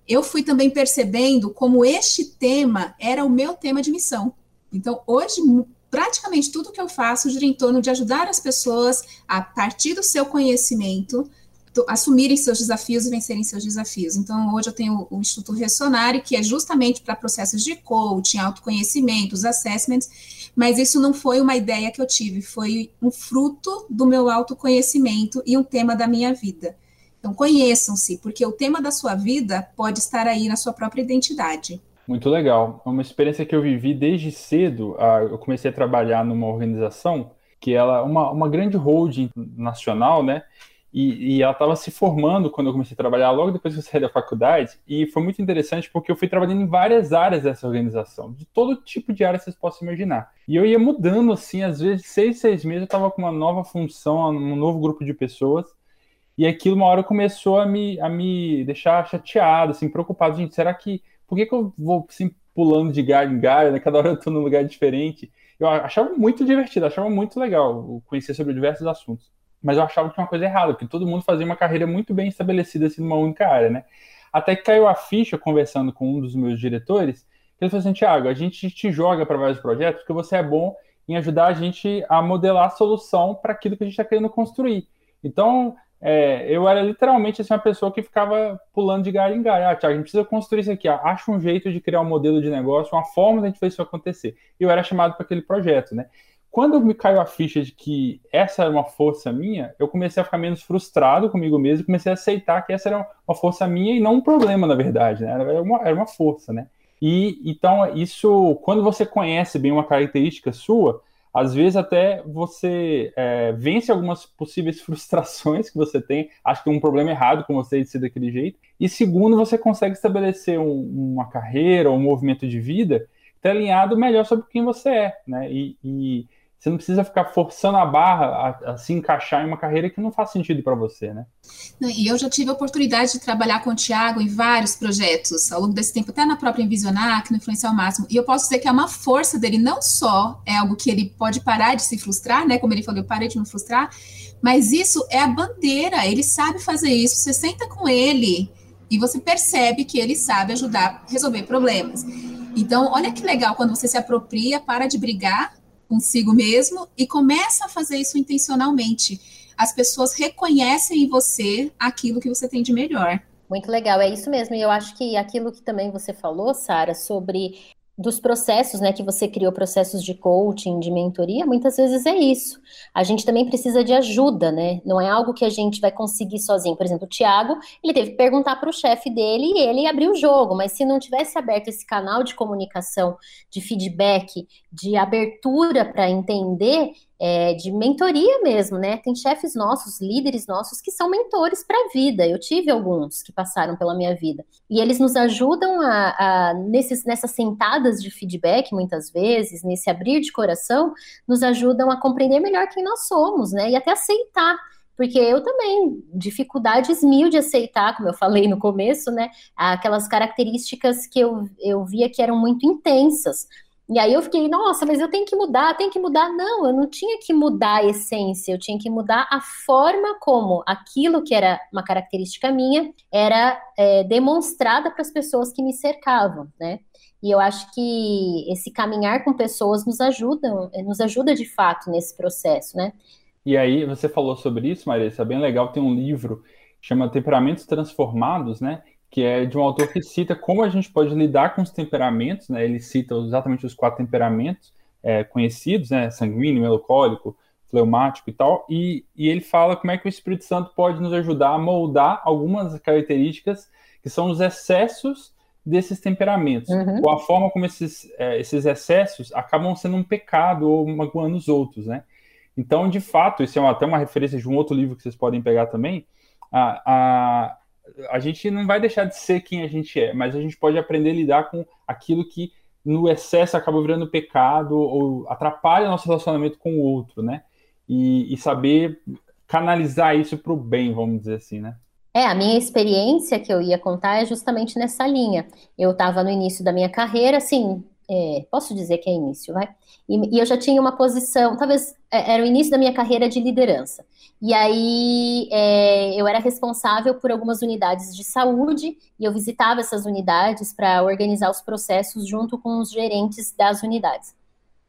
eu 0.06 0.22
fui 0.22 0.42
também 0.42 0.70
percebendo 0.70 1.50
como 1.50 1.84
este 1.84 2.24
tema 2.24 2.94
era 2.98 3.24
o 3.24 3.30
meu 3.30 3.54
tema 3.54 3.82
de 3.82 3.90
missão. 3.90 4.32
Então, 4.72 5.00
hoje, 5.06 5.42
praticamente 5.90 6.50
tudo 6.50 6.72
que 6.72 6.80
eu 6.80 6.88
faço 6.88 7.30
gira 7.30 7.44
em 7.44 7.52
torno 7.52 7.80
de 7.80 7.90
ajudar 7.90 8.28
as 8.28 8.40
pessoas 8.40 9.02
a 9.26 9.40
partir 9.40 9.94
do 9.94 10.02
seu 10.02 10.24
conhecimento 10.26 11.28
assumirem 11.88 12.36
seus 12.36 12.58
desafios 12.58 13.06
e 13.06 13.10
vencerem 13.10 13.44
seus 13.44 13.64
desafios. 13.64 14.16
Então, 14.16 14.54
hoje 14.54 14.68
eu 14.68 14.72
tenho 14.72 15.06
o 15.10 15.20
Instituto 15.20 15.52
Ressonare, 15.52 16.22
que 16.22 16.36
é 16.36 16.42
justamente 16.42 17.02
para 17.02 17.14
processos 17.14 17.62
de 17.62 17.76
coaching, 17.76 18.38
autoconhecimento, 18.38 19.34
os 19.34 19.44
assessments, 19.44 20.50
mas 20.56 20.78
isso 20.78 21.00
não 21.00 21.12
foi 21.12 21.40
uma 21.40 21.54
ideia 21.56 21.90
que 21.90 22.00
eu 22.00 22.06
tive, 22.06 22.42
foi 22.42 22.90
um 23.00 23.10
fruto 23.10 23.86
do 23.88 24.06
meu 24.06 24.30
autoconhecimento 24.30 25.42
e 25.46 25.56
um 25.56 25.62
tema 25.62 25.94
da 25.94 26.06
minha 26.06 26.32
vida. 26.34 26.76
Então, 27.18 27.34
conheçam-se, 27.34 28.18
porque 28.18 28.44
o 28.46 28.52
tema 28.52 28.80
da 28.80 28.90
sua 28.90 29.14
vida 29.14 29.68
pode 29.76 29.98
estar 29.98 30.26
aí 30.26 30.48
na 30.48 30.56
sua 30.56 30.72
própria 30.72 31.02
identidade. 31.02 31.80
Muito 32.06 32.30
legal. 32.30 32.82
É 32.86 32.88
uma 32.88 33.02
experiência 33.02 33.44
que 33.44 33.54
eu 33.54 33.60
vivi 33.60 33.92
desde 33.92 34.32
cedo. 34.32 34.96
Ah, 34.98 35.18
eu 35.20 35.36
comecei 35.36 35.70
a 35.70 35.74
trabalhar 35.74 36.24
numa 36.24 36.46
organização 36.46 37.32
que 37.60 37.74
ela 37.74 38.02
uma, 38.02 38.30
uma 38.30 38.48
grande 38.48 38.76
holding 38.76 39.30
nacional, 39.36 40.22
né? 40.22 40.42
E, 40.92 41.36
e 41.36 41.42
ela 41.42 41.52
estava 41.52 41.76
se 41.76 41.90
formando 41.90 42.50
quando 42.50 42.68
eu 42.68 42.72
comecei 42.72 42.94
a 42.94 42.96
trabalhar, 42.96 43.30
logo 43.30 43.50
depois 43.50 43.74
que 43.74 43.80
eu 43.80 43.84
saí 43.84 44.00
da 44.00 44.08
faculdade, 44.08 44.78
e 44.88 45.06
foi 45.06 45.22
muito 45.22 45.40
interessante 45.42 45.90
porque 45.90 46.10
eu 46.10 46.16
fui 46.16 46.28
trabalhando 46.28 46.62
em 46.62 46.66
várias 46.66 47.12
áreas 47.12 47.42
dessa 47.42 47.66
organização, 47.66 48.32
de 48.32 48.46
todo 48.46 48.76
tipo 48.76 49.12
de 49.12 49.22
área 49.22 49.38
que 49.38 49.44
vocês 49.44 49.56
possam 49.56 49.86
imaginar. 49.86 50.32
E 50.46 50.56
eu 50.56 50.64
ia 50.64 50.78
mudando, 50.78 51.32
assim, 51.32 51.62
às 51.62 51.80
vezes, 51.80 52.06
seis, 52.06 52.40
seis 52.40 52.64
meses 52.64 52.82
eu 52.82 52.84
estava 52.86 53.10
com 53.10 53.20
uma 53.20 53.32
nova 53.32 53.64
função, 53.64 54.30
um 54.30 54.56
novo 54.56 54.80
grupo 54.80 55.04
de 55.04 55.12
pessoas, 55.12 55.66
e 56.38 56.46
aquilo 56.46 56.76
uma 56.76 56.86
hora 56.86 57.02
começou 57.02 57.58
a 57.58 57.66
me, 57.66 58.00
a 58.00 58.08
me 58.08 58.64
deixar 58.64 59.06
chateado, 59.08 59.72
assim, 59.72 59.88
preocupado. 59.88 60.36
Gente, 60.36 60.54
será 60.54 60.72
que. 60.72 61.02
Por 61.26 61.36
que, 61.36 61.46
que 61.46 61.54
eu 61.54 61.74
vou 61.76 62.06
assim, 62.08 62.30
pulando 62.54 62.92
de 62.92 63.02
galho 63.02 63.32
em 63.32 63.40
galho, 63.40 63.72
né? 63.72 63.80
Cada 63.80 63.98
hora 63.98 64.08
eu 64.10 64.14
estou 64.14 64.32
num 64.32 64.40
lugar 64.40 64.64
diferente. 64.64 65.30
Eu 65.58 65.68
achava 65.68 66.14
muito 66.14 66.44
divertido, 66.44 66.86
achava 66.86 67.10
muito 67.10 67.40
legal 67.40 68.00
conhecer 68.06 68.34
sobre 68.34 68.54
diversos 68.54 68.86
assuntos 68.86 69.28
mas 69.62 69.76
eu 69.76 69.82
achava 69.82 70.08
que 70.08 70.14
tinha 70.14 70.24
uma 70.24 70.28
coisa 70.28 70.44
errada, 70.44 70.72
porque 70.72 70.86
todo 70.86 71.06
mundo 71.06 71.22
fazia 71.22 71.44
uma 71.44 71.56
carreira 71.56 71.86
muito 71.86 72.14
bem 72.14 72.28
estabelecida 72.28 72.86
assim, 72.86 73.02
numa 73.02 73.16
única 73.16 73.48
área, 73.48 73.70
né? 73.70 73.84
Até 74.32 74.54
que 74.54 74.62
caiu 74.62 74.86
a 74.86 74.94
ficha 74.94 75.38
conversando 75.38 75.92
com 75.92 76.16
um 76.16 76.20
dos 76.20 76.34
meus 76.34 76.60
diretores, 76.60 77.26
que 77.56 77.64
ele 77.64 77.70
falou 77.70 77.80
assim, 77.80 77.92
Tiago, 77.92 78.28
a 78.28 78.34
gente 78.34 78.70
te 78.70 78.90
joga 78.92 79.26
para 79.26 79.36
vários 79.36 79.58
projetos 79.58 80.02
porque 80.02 80.12
você 80.12 80.36
é 80.36 80.42
bom 80.42 80.76
em 81.08 81.16
ajudar 81.16 81.46
a 81.46 81.52
gente 81.52 82.04
a 82.08 82.20
modelar 82.20 82.66
a 82.66 82.70
solução 82.70 83.34
para 83.34 83.52
aquilo 83.52 83.76
que 83.76 83.82
a 83.82 83.86
gente 83.86 83.94
está 83.94 84.04
querendo 84.04 84.28
construir. 84.28 84.86
Então, 85.24 85.74
é, 86.00 86.46
eu 86.48 86.68
era 86.68 86.80
literalmente 86.82 87.40
assim, 87.40 87.52
uma 87.52 87.58
pessoa 87.58 87.90
que 87.90 88.02
ficava 88.02 88.60
pulando 88.72 89.04
de 89.04 89.10
galho 89.10 89.34
em 89.34 89.42
galho. 89.42 89.66
Ah, 89.66 89.74
Tiago, 89.74 89.94
a 89.94 89.96
gente 89.96 90.04
precisa 90.04 90.24
construir 90.24 90.60
isso 90.60 90.70
aqui. 90.70 90.86
Ah, 90.86 91.00
acha 91.02 91.30
um 91.30 91.40
jeito 91.40 91.72
de 91.72 91.80
criar 91.80 92.00
um 92.00 92.04
modelo 92.04 92.40
de 92.40 92.50
negócio, 92.50 92.94
uma 92.94 93.04
forma 93.04 93.40
de 93.40 93.46
a 93.46 93.48
gente 93.48 93.58
fazer 93.58 93.72
isso 93.72 93.82
acontecer. 93.82 94.36
E 94.60 94.62
eu 94.62 94.70
era 94.70 94.82
chamado 94.82 95.14
para 95.14 95.24
aquele 95.24 95.42
projeto, 95.42 95.94
né? 95.94 96.06
Quando 96.50 96.80
me 96.80 96.94
caiu 96.94 97.20
a 97.20 97.26
ficha 97.26 97.62
de 97.62 97.72
que 97.72 98.20
essa 98.32 98.62
era 98.62 98.70
uma 98.70 98.84
força 98.84 99.32
minha, 99.32 99.74
eu 99.78 99.86
comecei 99.86 100.20
a 100.20 100.24
ficar 100.24 100.38
menos 100.38 100.62
frustrado 100.62 101.30
comigo 101.30 101.58
mesmo, 101.58 101.86
comecei 101.86 102.10
a 102.10 102.14
aceitar 102.14 102.62
que 102.62 102.72
essa 102.72 102.88
era 102.88 103.06
uma 103.26 103.34
força 103.34 103.66
minha 103.66 103.94
e 103.94 104.00
não 104.00 104.14
um 104.14 104.20
problema, 104.20 104.66
na 104.66 104.74
verdade, 104.74 105.24
né? 105.24 105.30
Era 105.30 105.62
uma, 105.62 105.78
era 105.80 105.94
uma 105.94 106.06
força, 106.06 106.52
né? 106.52 106.68
E 107.00 107.40
então 107.44 107.94
isso, 107.94 108.56
quando 108.62 108.82
você 108.82 109.06
conhece 109.06 109.58
bem 109.58 109.70
uma 109.70 109.84
característica 109.84 110.52
sua, 110.52 111.02
às 111.32 111.54
vezes 111.54 111.76
até 111.76 112.22
você 112.22 113.12
é, 113.16 113.52
vence 113.52 113.92
algumas 113.92 114.26
possíveis 114.26 114.80
frustrações 114.82 115.70
que 115.70 115.76
você 115.76 116.00
tem, 116.00 116.30
acho 116.44 116.62
que 116.62 116.70
tem 116.70 116.76
um 116.76 116.80
problema 116.80 117.10
errado 117.10 117.44
com 117.44 117.54
você 117.54 117.80
de 117.80 117.88
ser 117.88 118.00
daquele 118.00 118.32
jeito, 118.32 118.58
e 118.80 118.88
segundo, 118.88 119.36
você 119.36 119.56
consegue 119.58 119.94
estabelecer 119.94 120.58
um, 120.58 121.12
uma 121.14 121.28
carreira 121.28 121.90
ou 121.90 121.96
um 121.96 122.02
movimento 122.02 122.46
de 122.46 122.58
vida 122.58 123.00
que 123.00 123.36
está 123.36 123.50
alinhado 123.50 123.96
melhor 123.96 124.24
sobre 124.24 124.46
quem 124.50 124.64
você 124.64 124.88
é, 124.88 125.16
né? 125.26 125.50
E, 125.50 125.76
e 125.84 126.26
você 126.58 126.70
não 126.70 126.76
precisa 126.76 127.04
ficar 127.04 127.26
forçando 127.26 127.78
a 127.78 127.86
barra 127.86 128.26
a, 128.26 128.72
a 128.72 128.76
se 128.76 128.92
encaixar 128.92 129.44
em 129.44 129.46
uma 129.46 129.56
carreira 129.56 129.88
que 129.88 130.00
não 130.00 130.10
faz 130.10 130.32
sentido 130.32 130.60
para 130.60 130.74
você, 130.74 131.14
né? 131.14 131.24
E 131.80 132.08
eu 132.08 132.18
já 132.18 132.28
tive 132.28 132.50
a 132.50 132.52
oportunidade 132.52 133.12
de 133.12 133.20
trabalhar 133.20 133.62
com 133.62 133.70
o 133.70 133.76
Tiago 133.76 134.20
em 134.20 134.26
vários 134.26 134.74
projetos 134.74 135.52
ao 135.52 135.60
longo 135.60 135.72
desse 135.72 135.94
tempo, 135.94 136.10
até 136.10 136.24
na 136.24 136.36
própria 136.36 136.64
Envisionar, 136.64 137.22
que 137.22 137.30
no 137.30 137.36
Influenciar 137.36 137.70
ao 137.70 137.76
Máximo. 137.76 138.08
E 138.10 138.16
eu 138.16 138.24
posso 138.24 138.44
dizer 138.46 138.58
que 138.58 138.66
é 138.66 138.72
uma 138.72 138.88
força 138.88 139.38
dele, 139.38 139.56
não 139.56 139.80
só 139.80 140.42
é 140.44 140.56
algo 140.56 140.74
que 140.74 140.90
ele 140.90 141.14
pode 141.16 141.40
parar 141.42 141.76
de 141.76 141.82
se 141.82 141.96
frustrar, 141.96 142.44
né? 142.44 142.58
Como 142.58 142.74
ele 142.74 142.82
falou, 142.82 143.00
eu 143.00 143.06
parei 143.06 143.28
de 143.28 143.38
me 143.38 143.46
frustrar, 143.46 143.90
mas 144.42 144.72
isso 144.72 145.06
é 145.10 145.20
a 145.20 145.28
bandeira, 145.28 146.06
ele 146.06 146.24
sabe 146.24 146.58
fazer 146.58 146.90
isso. 146.90 147.16
Você 147.16 147.32
senta 147.32 147.68
com 147.68 147.88
ele 147.88 148.50
e 148.90 148.98
você 148.98 149.20
percebe 149.20 149.84
que 149.84 150.00
ele 150.00 150.16
sabe 150.16 150.54
ajudar 150.54 151.04
a 151.06 151.10
resolver 151.12 151.44
problemas. 151.44 152.04
Então, 152.56 152.90
olha 152.92 153.12
que 153.12 153.22
legal 153.22 153.54
quando 153.54 153.76
você 153.76 153.86
se 153.86 153.96
apropria, 153.96 154.58
para 154.58 154.88
de 154.88 154.98
brigar 154.98 155.57
consigo 155.88 156.32
mesmo 156.32 156.86
e 156.96 157.06
começa 157.06 157.64
a 157.64 157.68
fazer 157.68 157.96
isso 157.96 158.18
intencionalmente. 158.18 159.20
As 159.56 159.72
pessoas 159.72 160.12
reconhecem 160.14 161.02
em 161.02 161.08
você 161.08 161.72
aquilo 161.78 162.20
que 162.20 162.28
você 162.28 162.48
tem 162.48 162.62
de 162.62 162.72
melhor. 162.72 163.20
Muito 163.48 163.70
legal, 163.70 164.00
é 164.00 164.08
isso 164.08 164.28
mesmo. 164.28 164.54
E 164.54 164.60
eu 164.60 164.70
acho 164.70 164.94
que 164.94 165.16
aquilo 165.16 165.50
que 165.50 165.62
também 165.62 165.90
você 165.90 166.12
falou, 166.12 166.52
Sara, 166.54 166.94
sobre 166.94 167.58
dos 167.98 168.20
processos, 168.20 168.80
né, 168.80 168.92
que 168.92 169.02
você 169.02 169.26
criou 169.26 169.50
processos 169.50 170.04
de 170.04 170.14
coaching, 170.14 170.78
de 170.78 170.88
mentoria, 170.88 171.44
muitas 171.44 171.76
vezes 171.76 172.06
é 172.06 172.16
isso. 172.16 172.60
A 172.94 173.02
gente 173.02 173.26
também 173.26 173.44
precisa 173.44 173.82
de 173.82 173.92
ajuda, 173.92 174.52
né? 174.52 174.80
Não 174.84 175.00
é 175.00 175.10
algo 175.10 175.34
que 175.34 175.44
a 175.44 175.50
gente 175.50 175.80
vai 175.80 175.90
conseguir 175.90 176.38
sozinho. 176.38 176.76
Por 176.76 176.86
exemplo, 176.86 177.06
o 177.06 177.08
Thiago, 177.08 177.58
ele 177.82 177.92
teve 177.92 178.10
que 178.10 178.16
perguntar 178.16 178.54
para 178.56 178.70
o 178.70 178.72
chefe 178.72 179.10
dele 179.10 179.46
e 179.46 179.58
ele 179.58 179.86
abriu 179.88 180.12
o 180.12 180.16
jogo, 180.16 180.54
mas 180.54 180.72
se 180.72 180.84
não 180.84 181.00
tivesse 181.00 181.36
aberto 181.36 181.68
esse 181.68 181.84
canal 181.84 182.22
de 182.22 182.36
comunicação, 182.36 183.16
de 183.50 183.60
feedback, 183.60 184.46
de 184.72 184.96
abertura 184.96 185.84
para 185.84 186.08
entender, 186.08 186.92
é, 187.20 187.54
de 187.54 187.72
mentoria 187.72 188.40
mesmo, 188.42 188.78
né? 188.78 188.96
Tem 188.98 189.14
chefes 189.14 189.54
nossos, 189.54 190.00
líderes 190.00 190.46
nossos, 190.46 190.80
que 190.80 190.92
são 190.92 191.10
mentores 191.10 191.64
para 191.64 191.76
a 191.76 191.88
vida. 191.92 192.26
Eu 192.26 192.38
tive 192.38 192.70
alguns 192.70 193.22
que 193.22 193.32
passaram 193.32 193.76
pela 193.76 193.96
minha 193.96 194.14
vida. 194.14 194.44
E 194.70 194.80
eles 194.80 194.98
nos 194.98 195.16
ajudam 195.16 195.80
a, 195.80 196.50
a 196.50 196.54
nesses, 196.54 197.04
nessas 197.04 197.32
sentadas 197.32 198.02
de 198.02 198.10
feedback, 198.10 198.72
muitas 198.72 199.10
vezes, 199.10 199.64
nesse 199.64 199.90
abrir 199.90 200.20
de 200.20 200.30
coração, 200.30 200.94
nos 201.26 201.42
ajudam 201.42 201.90
a 201.90 202.00
compreender 202.00 202.40
melhor 202.40 202.68
quem 202.68 202.84
nós 202.84 203.08
somos, 203.08 203.52
né? 203.52 203.70
E 203.70 203.76
até 203.76 203.92
aceitar 203.92 204.56
porque 204.98 205.16
eu 205.16 205.40
também, 205.44 206.02
dificuldades 206.12 207.04
mil 207.04 207.28
de 207.28 207.36
aceitar, 207.36 207.96
como 207.96 208.08
eu 208.08 208.14
falei 208.14 208.48
no 208.48 208.58
começo, 208.58 209.12
né, 209.12 209.30
aquelas 209.54 210.08
características 210.08 211.06
que 211.06 211.20
eu, 211.20 211.48
eu 211.60 211.84
via 211.84 212.10
que 212.10 212.20
eram 212.20 212.36
muito 212.36 212.66
intensas, 212.66 213.46
e 213.88 213.98
aí 213.98 214.12
eu 214.12 214.20
fiquei, 214.20 214.48
nossa, 214.48 214.84
mas 214.84 215.00
eu 215.00 215.08
tenho 215.08 215.24
que 215.24 215.34
mudar, 215.34 215.76
tenho 215.76 215.90
que 215.90 215.98
mudar. 215.98 216.28
Não, 216.30 216.66
eu 216.66 216.72
não 216.72 216.86
tinha 216.88 217.18
que 217.20 217.32
mudar 217.32 217.76
a 217.76 217.84
essência, 217.84 218.52
eu 218.52 218.58
tinha 218.58 218.78
que 218.78 218.90
mudar 218.90 219.26
a 219.30 219.40
forma 219.40 220.18
como 220.20 220.62
aquilo 220.66 221.22
que 221.22 221.34
era 221.34 221.58
uma 221.72 221.82
característica 221.82 222.50
minha 222.50 222.92
era 223.10 223.58
é, 223.78 224.04
demonstrada 224.04 224.90
para 224.90 225.00
as 225.00 225.10
pessoas 225.10 225.52
que 225.52 225.62
me 225.62 225.72
cercavam, 225.72 226.48
né? 226.60 226.80
E 227.22 227.30
eu 227.30 227.40
acho 227.40 227.72
que 227.74 228.50
esse 228.52 228.70
caminhar 228.70 229.24
com 229.24 229.32
pessoas 229.32 229.84
nos 229.84 230.00
ajuda, 230.00 230.70
nos 230.84 231.00
ajuda 231.00 231.34
de 231.34 231.46
fato 231.46 231.90
nesse 231.90 232.16
processo, 232.16 232.76
né? 232.76 232.92
E 233.44 233.56
aí, 233.56 233.84
você 233.86 234.08
falou 234.08 234.36
sobre 234.36 234.70
isso, 234.70 234.88
Marisa, 234.88 235.22
é 235.22 235.24
bem 235.24 235.40
legal, 235.40 235.72
tem 235.72 235.82
um 235.82 235.94
livro 235.94 236.44
chama 236.80 237.10
Temperamentos 237.10 237.66
Transformados, 237.66 238.60
né? 238.60 238.82
Que 239.10 239.22
é 239.22 239.44
de 239.44 239.56
um 239.56 239.62
autor 239.62 239.88
que 239.88 240.02
cita 240.02 240.34
como 240.34 240.62
a 240.62 240.68
gente 240.68 240.90
pode 240.90 241.14
lidar 241.14 241.54
com 241.54 241.62
os 241.62 241.70
temperamentos, 241.70 242.48
né? 242.48 242.64
Ele 242.64 242.78
cita 242.78 243.14
exatamente 243.14 243.64
os 243.64 243.74
quatro 243.74 244.04
temperamentos 244.04 244.72
é, 245.02 245.24
conhecidos, 245.24 245.90
né? 245.90 246.10
Sanguíneo, 246.10 246.62
melancólico, 246.62 247.36
fleumático 247.70 248.30
e 248.30 248.32
tal, 248.32 248.66
e, 248.68 249.04
e 249.14 249.28
ele 249.28 249.40
fala 249.40 249.76
como 249.76 249.90
é 249.90 249.98
que 249.98 250.06
o 250.06 250.08
Espírito 250.08 250.44
Santo 250.44 250.72
pode 250.74 251.00
nos 251.00 251.12
ajudar 251.12 251.50
a 251.50 251.58
moldar 251.58 252.20
algumas 252.24 252.78
características 252.80 253.68
que 254.02 254.08
são 254.08 254.30
os 254.30 254.40
excessos 254.40 255.34
desses 255.64 256.00
temperamentos, 256.00 256.70
uhum. 256.70 257.02
ou 257.02 257.10
a 257.10 257.18
forma 257.18 257.50
como 257.50 257.66
esses, 257.66 258.10
é, 258.18 258.40
esses 258.40 258.64
excessos 258.64 259.32
acabam 259.34 259.76
sendo 259.76 259.96
um 259.96 260.02
pecado 260.02 260.68
ou 260.68 260.86
magoando 260.88 261.36
os 261.36 261.46
outros, 261.46 261.86
né? 261.86 262.04
Então, 262.56 262.88
de 262.88 263.00
fato, 263.00 263.42
isso 263.42 263.58
é 263.58 263.68
até 263.68 263.84
uma 263.84 263.98
referência 263.98 264.38
de 264.38 264.48
um 264.48 264.56
outro 264.56 264.74
livro 264.74 264.96
que 264.96 265.02
vocês 265.02 265.14
podem 265.14 265.42
pegar 265.42 265.66
também, 265.66 266.06
a, 266.50 266.82
a, 266.86 267.58
a 268.10 268.18
gente 268.18 268.50
não 268.50 268.66
vai 268.66 268.80
deixar 268.80 269.04
de 269.04 269.16
ser 269.16 269.40
quem 269.40 269.62
a 269.62 269.68
gente 269.68 269.98
é, 270.00 270.12
mas 270.12 270.34
a 270.34 270.40
gente 270.40 270.56
pode 270.56 270.78
aprender 270.78 271.10
a 271.10 271.14
lidar 271.14 271.50
com 271.50 271.64
aquilo 271.86 272.28
que 272.28 272.52
no 272.84 273.08
excesso 273.08 273.56
acaba 273.56 273.80
virando 273.80 274.10
pecado 274.10 274.76
ou 274.76 275.28
atrapalha 275.28 275.88
nosso 275.88 276.06
relacionamento 276.06 276.58
com 276.58 276.74
o 276.74 276.82
outro, 276.82 277.22
né? 277.22 277.42
E, 277.88 278.32
e 278.32 278.36
saber 278.36 279.00
canalizar 279.46 280.16
isso 280.16 280.38
para 280.38 280.52
o 280.52 280.56
bem, 280.56 280.92
vamos 280.92 281.20
dizer 281.20 281.34
assim, 281.34 281.60
né? 281.60 281.76
É, 282.14 282.26
a 282.26 282.34
minha 282.34 282.58
experiência 282.58 283.38
que 283.38 283.52
eu 283.52 283.60
ia 283.60 283.78
contar 283.78 284.22
é 284.22 284.26
justamente 284.26 284.78
nessa 284.78 285.06
linha. 285.06 285.46
Eu 285.78 285.92
estava 285.92 286.24
no 286.24 286.30
início 286.30 286.64
da 286.64 286.72
minha 286.72 286.88
carreira, 286.88 287.36
assim, 287.36 287.84
é, 288.10 288.46
posso 288.50 288.74
dizer 288.74 288.98
que 288.98 289.10
é 289.10 289.12
início, 289.12 289.52
vai? 289.52 289.68
E, 290.08 290.36
e, 290.36 290.38
eu 290.38 290.46
já 290.46 290.56
tinha 290.56 290.80
uma 290.80 290.92
posição, 290.92 291.56
talvez 291.56 291.94
é, 292.10 292.34
era 292.34 292.42
o 292.42 292.46
início 292.46 292.70
da 292.70 292.78
minha 292.78 292.92
carreira 292.92 293.28
de 293.28 293.38
liderança. 293.40 294.04
E 294.40 294.54
aí 294.54 295.48
é, 295.50 296.14
eu 296.14 296.26
era 296.26 296.38
responsável 296.38 297.14
por 297.16 297.30
algumas 297.30 297.60
unidades 297.60 298.16
de 298.16 298.24
saúde 298.24 298.96
e 299.18 299.24
eu 299.24 299.32
visitava 299.32 299.80
essas 299.80 300.06
unidades 300.06 300.72
para 300.72 301.02
organizar 301.02 301.50
os 301.50 301.60
processos 301.60 302.26
junto 302.26 302.56
com 302.56 302.80
os 302.80 302.90
gerentes 302.90 303.52
das 303.56 303.82
unidades. 303.82 304.34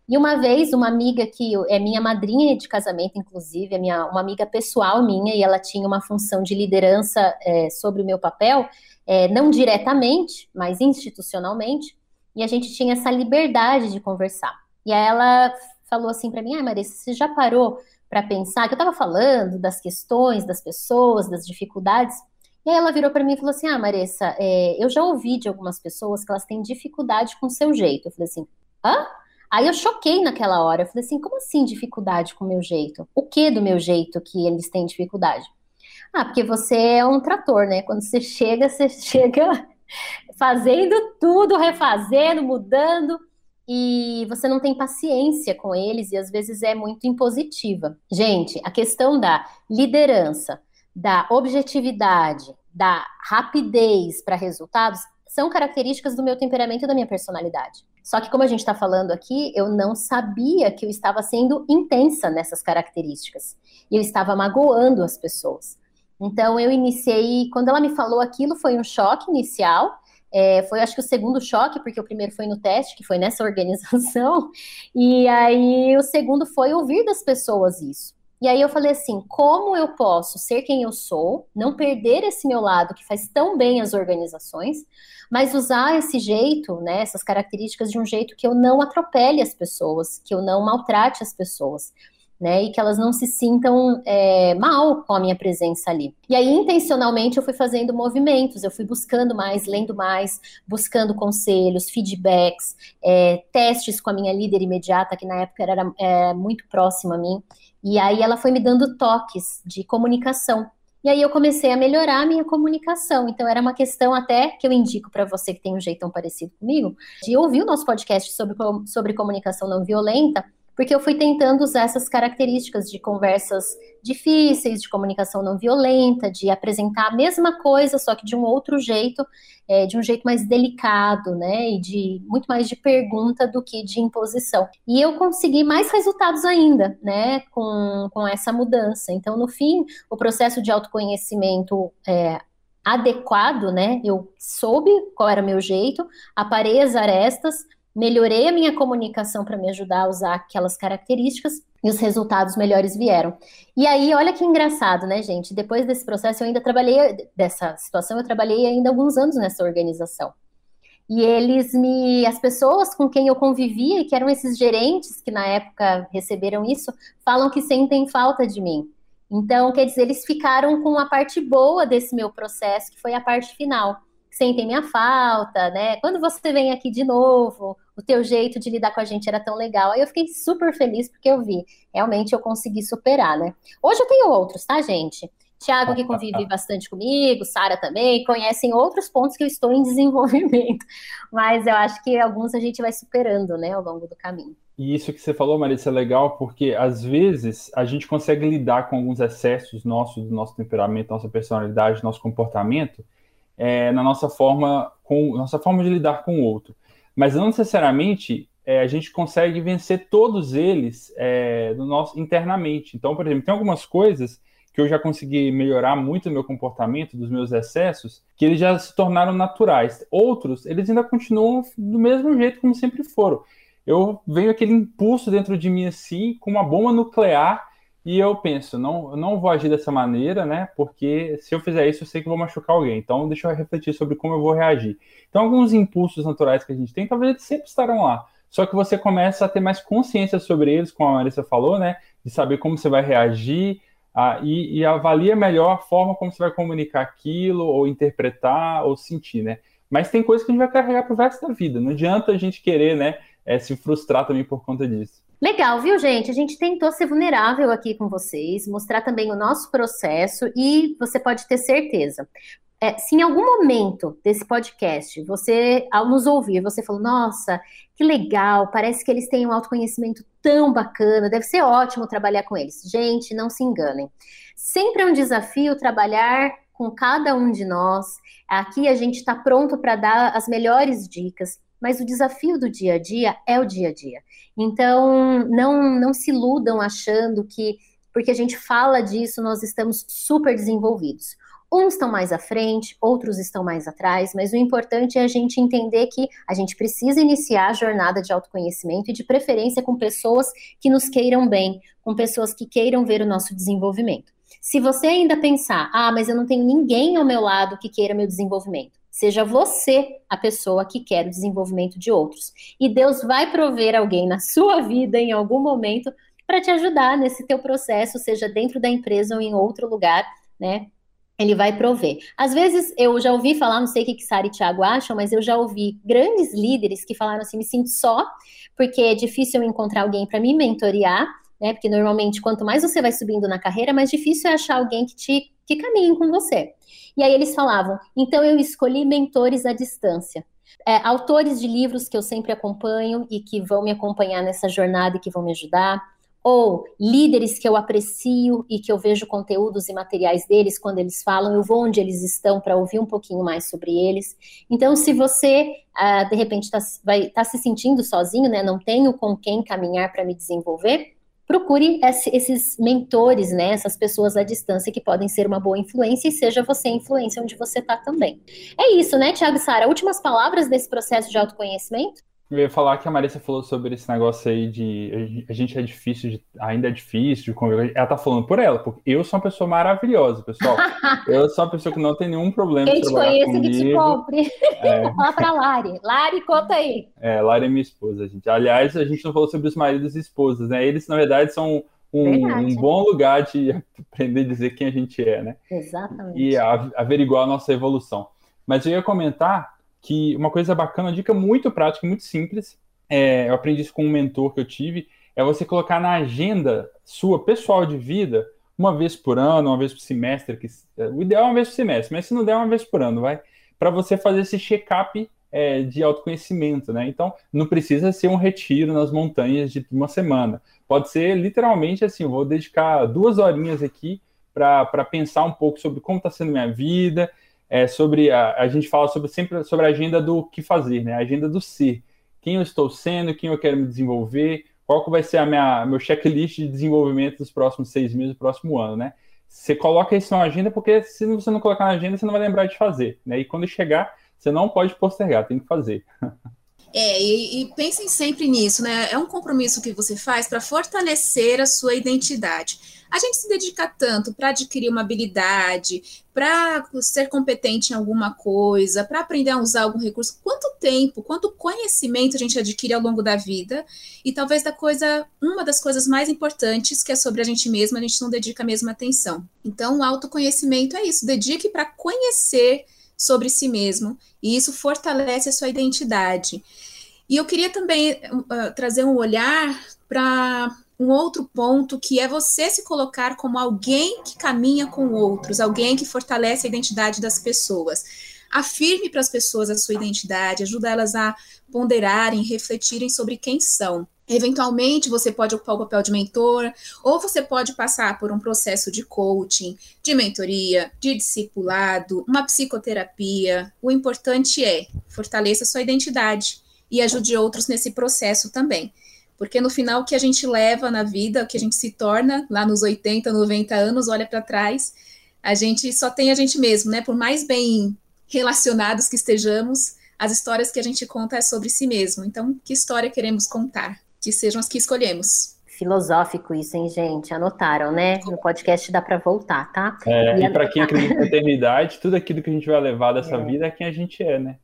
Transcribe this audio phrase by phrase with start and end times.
[0.08, 4.22] E uma vez, uma amiga que é minha madrinha de casamento, inclusive, é minha, uma
[4.22, 8.68] amiga pessoal minha, e ela tinha uma função de liderança é, sobre o meu papel,
[9.06, 11.96] é, não diretamente, mas institucionalmente,
[12.36, 14.58] e a gente tinha essa liberdade de conversar.
[14.86, 15.54] E aí ela
[15.90, 19.60] falou assim para mim: Ah, Marisa, você já parou para pensar que eu estava falando
[19.60, 22.16] das questões das pessoas, das dificuldades?
[22.66, 25.40] E aí ela virou para mim e falou assim: Ah, Marissa, é, eu já ouvi
[25.40, 28.08] de algumas pessoas que elas têm dificuldade com o seu jeito.
[28.08, 28.48] Eu falei assim:
[28.86, 29.08] hã?
[29.52, 30.84] Aí eu choquei naquela hora.
[30.84, 33.08] Eu falei assim: como assim dificuldade com o meu jeito?
[33.16, 35.46] O que do meu jeito que eles têm dificuldade?
[36.14, 37.82] Ah, porque você é um trator, né?
[37.84, 39.68] Quando você chega, você chega
[40.38, 43.20] fazendo tudo, refazendo, mudando
[43.68, 47.98] e você não tem paciência com eles e às vezes é muito impositiva.
[48.12, 50.60] Gente, a questão da liderança,
[50.96, 57.86] da objetividade, da rapidez para resultados são características do meu temperamento e da minha personalidade.
[58.04, 61.64] Só que, como a gente está falando aqui, eu não sabia que eu estava sendo
[61.70, 63.56] intensa nessas características.
[63.92, 65.78] E eu estava magoando as pessoas.
[66.20, 67.50] Então, eu iniciei.
[67.52, 70.00] Quando ela me falou aquilo, foi um choque inicial.
[70.32, 73.18] É, foi, acho que, o segundo choque, porque o primeiro foi no teste, que foi
[73.18, 74.52] nessa organização,
[74.94, 78.14] e aí o segundo foi ouvir das pessoas isso.
[78.42, 82.48] E aí eu falei assim: como eu posso ser quem eu sou, não perder esse
[82.48, 84.78] meu lado que faz tão bem as organizações,
[85.30, 89.54] mas usar esse jeito, né, essas características de um jeito que eu não atropele as
[89.54, 91.94] pessoas, que eu não maltrate as pessoas.
[92.40, 92.64] Né?
[92.64, 96.16] E que elas não se sintam é, mal com a minha presença ali.
[96.30, 101.90] E aí, intencionalmente, eu fui fazendo movimentos, eu fui buscando mais, lendo mais, buscando conselhos,
[101.90, 107.16] feedbacks, é, testes com a minha líder imediata, que na época era é, muito próxima
[107.16, 107.44] a mim.
[107.84, 110.70] E aí ela foi me dando toques de comunicação.
[111.02, 113.30] E aí eu comecei a melhorar a minha comunicação.
[113.30, 116.52] Então era uma questão até que eu indico para você que tem um jeitão parecido
[116.60, 120.44] comigo, de ouvir o nosso podcast sobre, sobre comunicação não violenta,
[120.80, 123.66] porque eu fui tentando usar essas características de conversas
[124.02, 128.80] difíceis, de comunicação não violenta, de apresentar a mesma coisa, só que de um outro
[128.80, 129.28] jeito,
[129.68, 131.70] é, de um jeito mais delicado, né?
[131.72, 134.70] E de muito mais de pergunta do que de imposição.
[134.88, 137.42] E eu consegui mais resultados ainda, né?
[137.52, 139.12] Com, com essa mudança.
[139.12, 142.40] Então, no fim, o processo de autoconhecimento é,
[142.86, 144.00] adequado, né?
[144.02, 147.66] Eu soube qual era o meu jeito, aparei as arestas,
[147.96, 152.96] melhorei a minha comunicação para me ajudar a usar aquelas características e os resultados melhores
[152.96, 153.38] vieram.
[153.76, 155.54] E aí, olha que engraçado, né, gente?
[155.54, 160.34] Depois desse processo, eu ainda trabalhei, dessa situação, eu trabalhei ainda alguns anos nessa organização.
[161.10, 165.46] E eles me, as pessoas com quem eu convivia, que eram esses gerentes que na
[165.46, 166.94] época receberam isso,
[167.26, 168.88] falam que sentem falta de mim.
[169.32, 173.22] Então, quer dizer, eles ficaram com a parte boa desse meu processo, que foi a
[173.22, 173.98] parte final
[174.40, 175.98] sentem minha falta, né?
[175.98, 179.38] Quando você vem aqui de novo, o teu jeito de lidar com a gente era
[179.38, 179.92] tão legal.
[179.92, 183.54] Aí eu fiquei super feliz porque eu vi, realmente eu consegui superar, né?
[183.84, 185.30] Hoje eu tenho outros, tá, gente?
[185.60, 190.86] Tiago, que convive bastante comigo, Sara também, conhecem outros pontos que eu estou em desenvolvimento.
[191.30, 194.56] Mas eu acho que alguns a gente vai superando, né, ao longo do caminho.
[194.78, 198.90] E isso que você falou, Marisa, é legal porque às vezes a gente consegue lidar
[198.90, 203.04] com alguns excessos nossos, do nosso temperamento, nossa personalidade, nosso comportamento,
[203.60, 206.74] é, na nossa forma, com nossa forma de lidar com o outro.
[207.14, 212.96] Mas não necessariamente é, a gente consegue vencer todos eles é, no nosso, internamente.
[212.96, 214.42] Então, por exemplo, tem algumas coisas
[214.74, 218.80] que eu já consegui melhorar muito o meu comportamento, dos meus excessos, que eles já
[218.80, 220.06] se tornaram naturais.
[220.10, 223.42] Outros, eles ainda continuam do mesmo jeito como sempre foram.
[223.86, 227.68] Eu venho aquele impulso dentro de mim assim, com uma bomba nuclear,
[228.06, 230.70] e eu penso, não, não vou agir dessa maneira, né?
[230.76, 232.98] Porque se eu fizer isso, eu sei que vou machucar alguém.
[232.98, 234.98] Então, deixa eu refletir sobre como eu vou reagir.
[235.30, 238.26] Então, alguns impulsos naturais que a gente tem, talvez eles sempre estarão lá.
[238.50, 241.98] Só que você começa a ter mais consciência sobre eles, como a Marissa falou, né?
[242.24, 243.82] De saber como você vai reagir
[244.14, 248.98] a, e, e avalia melhor a forma como você vai comunicar aquilo, ou interpretar, ou
[248.98, 249.60] sentir, né?
[249.90, 251.80] Mas tem coisas que a gente vai carregar pro resto da vida.
[251.80, 253.20] Não adianta a gente querer, né?
[253.46, 255.22] É, se frustrar também por conta disso.
[255.42, 256.30] Legal, viu, gente?
[256.30, 261.18] A gente tentou ser vulnerável aqui com vocês, mostrar também o nosso processo e você
[261.18, 262.28] pode ter certeza.
[262.82, 267.62] É, se em algum momento desse podcast você, ao nos ouvir, você falou, nossa,
[267.96, 272.58] que legal, parece que eles têm um autoconhecimento tão bacana, deve ser ótimo trabalhar com
[272.58, 272.82] eles.
[272.84, 274.10] Gente, não se enganem.
[274.56, 278.08] Sempre é um desafio trabalhar com cada um de nós.
[278.48, 282.96] Aqui a gente está pronto para dar as melhores dicas, mas o desafio do dia
[282.96, 284.22] a dia é o dia a dia.
[284.58, 287.78] Então, não, não se iludam achando que,
[288.14, 291.38] porque a gente fala disso, nós estamos super desenvolvidos.
[291.72, 295.62] Uns estão mais à frente, outros estão mais atrás, mas o importante é a gente
[295.62, 300.48] entender que a gente precisa iniciar a jornada de autoconhecimento e, de preferência, com pessoas
[300.80, 304.34] que nos queiram bem, com pessoas que queiram ver o nosso desenvolvimento.
[304.60, 308.16] Se você ainda pensar, ah, mas eu não tenho ninguém ao meu lado que queira
[308.16, 312.54] meu desenvolvimento, Seja você a pessoa que quer o desenvolvimento de outros.
[312.80, 316.10] E Deus vai prover alguém na sua vida em algum momento
[316.48, 320.26] para te ajudar nesse teu processo, seja dentro da empresa ou em outro lugar,
[320.58, 320.88] né?
[321.38, 322.20] Ele vai prover.
[322.38, 325.18] Às vezes eu já ouvi falar, não sei o que, que Sara e Thiago acham,
[325.18, 328.26] mas eu já ouvi grandes líderes que falaram assim: me sinto só,
[328.78, 331.28] porque é difícil eu encontrar alguém para me mentorear,
[331.60, 331.74] né?
[331.74, 335.16] Porque normalmente, quanto mais você vai subindo na carreira, mais difícil é achar alguém que
[335.16, 336.74] te que caminhe com você.
[337.16, 340.44] E aí eles falavam: então eu escolhi mentores à distância.
[340.88, 345.18] É, autores de livros que eu sempre acompanho e que vão me acompanhar nessa jornada
[345.18, 346.02] e que vão me ajudar,
[346.44, 351.22] ou líderes que eu aprecio e que eu vejo conteúdos e materiais deles quando eles
[351.22, 354.38] falam, eu vou onde eles estão para ouvir um pouquinho mais sobre eles.
[354.70, 356.80] Então, se você ah, de repente está
[357.34, 361.14] tá se sentindo sozinho, né, não tenho com quem caminhar para me desenvolver,
[361.50, 366.32] procure esses mentores, né, essas pessoas à distância que podem ser uma boa influência e
[366.32, 368.40] seja você a influência onde você está também.
[368.80, 369.88] É isso, né, Tiago e Sara?
[369.88, 372.22] Últimas palavras desse processo de autoconhecimento?
[372.50, 375.84] Eu ia falar que a Marissa falou sobre esse negócio aí de a gente é
[375.84, 377.92] difícil, de, ainda é difícil de conviver.
[377.94, 380.76] Ela tá falando por ela, porque eu sou uma pessoa maravilhosa, pessoal.
[381.28, 383.64] eu sou uma pessoa que não tem nenhum problema Quem te conhece comigo.
[383.66, 384.52] que te compre.
[384.82, 385.14] É.
[385.14, 386.00] Fala pra Lari.
[386.04, 387.10] Lari, conta aí.
[387.22, 388.50] É, Lari é minha esposa, gente.
[388.50, 390.84] Aliás, a gente não falou sobre os maridos e esposas, né?
[390.84, 393.72] Eles, na verdade, são um, um, bom lugar de
[394.12, 395.56] aprender a dizer quem a gente é, né?
[395.70, 396.42] Exatamente.
[396.42, 398.28] E averiguar a nossa evolução.
[398.66, 402.78] Mas eu ia comentar que uma coisa bacana, uma dica muito prática, muito simples,
[403.10, 406.90] é, eu aprendi isso com um mentor que eu tive, é você colocar na agenda
[407.04, 408.48] sua pessoal de vida
[408.78, 411.76] uma vez por ano, uma vez por semestre, que o ideal é uma vez por
[411.76, 413.42] semestre, mas se não der uma vez por ano, vai,
[413.78, 417.08] para você fazer esse check-up é, de autoconhecimento, né?
[417.08, 420.62] Então, não precisa ser um retiro nas montanhas de uma semana.
[420.88, 424.22] Pode ser literalmente assim: vou dedicar duas horinhas aqui
[424.54, 427.32] para pensar um pouco sobre como está sendo minha vida,
[427.70, 431.14] é, sobre a, a gente fala sobre, sempre sobre a agenda do que fazer, né?
[431.14, 432.04] A agenda do ser.
[432.42, 435.86] Quem eu estou sendo, quem eu quero me desenvolver, qual que vai ser a minha
[435.86, 439.14] meu checklist de desenvolvimento dos próximos seis meses, do próximo ano, né?
[439.48, 442.42] Você coloca isso na agenda, porque se você não colocar na agenda, você não vai
[442.42, 443.40] lembrar de fazer, né?
[443.40, 446.06] E quando chegar, você não pode postergar, tem que fazer.
[446.94, 449.10] É, e, e, pensem sempre nisso, né?
[449.12, 452.80] É um compromisso que você faz para fortalecer a sua identidade.
[453.12, 459.04] A gente se dedica tanto para adquirir uma habilidade, para ser competente em alguma coisa,
[459.04, 460.40] para aprender a usar algum recurso.
[460.44, 463.84] Quanto tempo, quanto conhecimento a gente adquire ao longo da vida?
[464.24, 467.98] E talvez da coisa, uma das coisas mais importantes, que é sobre a gente mesma,
[467.98, 469.44] a gente não dedica a mesma atenção.
[469.66, 472.86] Então, o autoconhecimento é isso, dedique para conhecer
[473.20, 476.64] sobre si mesmo, e isso fortalece a sua identidade.
[477.30, 482.70] E eu queria também uh, trazer um olhar para um outro ponto, que é você
[482.70, 488.06] se colocar como alguém que caminha com outros, alguém que fortalece a identidade das pessoas.
[488.50, 491.36] Afirme para as pessoas a sua identidade, ajuda elas a
[491.72, 494.08] ponderarem, refletirem sobre quem são.
[494.30, 496.72] Eventualmente, você pode ocupar o papel de mentor,
[497.04, 503.74] ou você pode passar por um processo de coaching, de mentoria, de discipulado, uma psicoterapia.
[503.82, 506.62] O importante é fortaleça sua identidade
[506.92, 508.94] e ajude outros nesse processo também.
[509.36, 511.92] Porque no final, o que a gente leva na vida, o que a gente se
[511.92, 514.94] torna lá nos 80, 90 anos, olha para trás,
[515.42, 517.02] a gente só tem a gente mesmo, né?
[517.02, 521.88] Por mais bem relacionados que estejamos, as histórias que a gente conta é sobre si
[521.88, 522.24] mesmo.
[522.26, 524.00] Então, que história queremos contar?
[524.22, 525.58] Que sejam as que escolhemos.
[525.66, 527.34] Filosófico isso, hein, gente?
[527.34, 528.20] Anotaram, né?
[528.26, 529.98] No podcast dá para voltar, tá?
[530.06, 533.14] É, e, e para quem acredita na eternidade, tudo aquilo que a gente vai levar
[533.14, 533.46] dessa é.
[533.46, 534.58] vida é quem a gente é, né?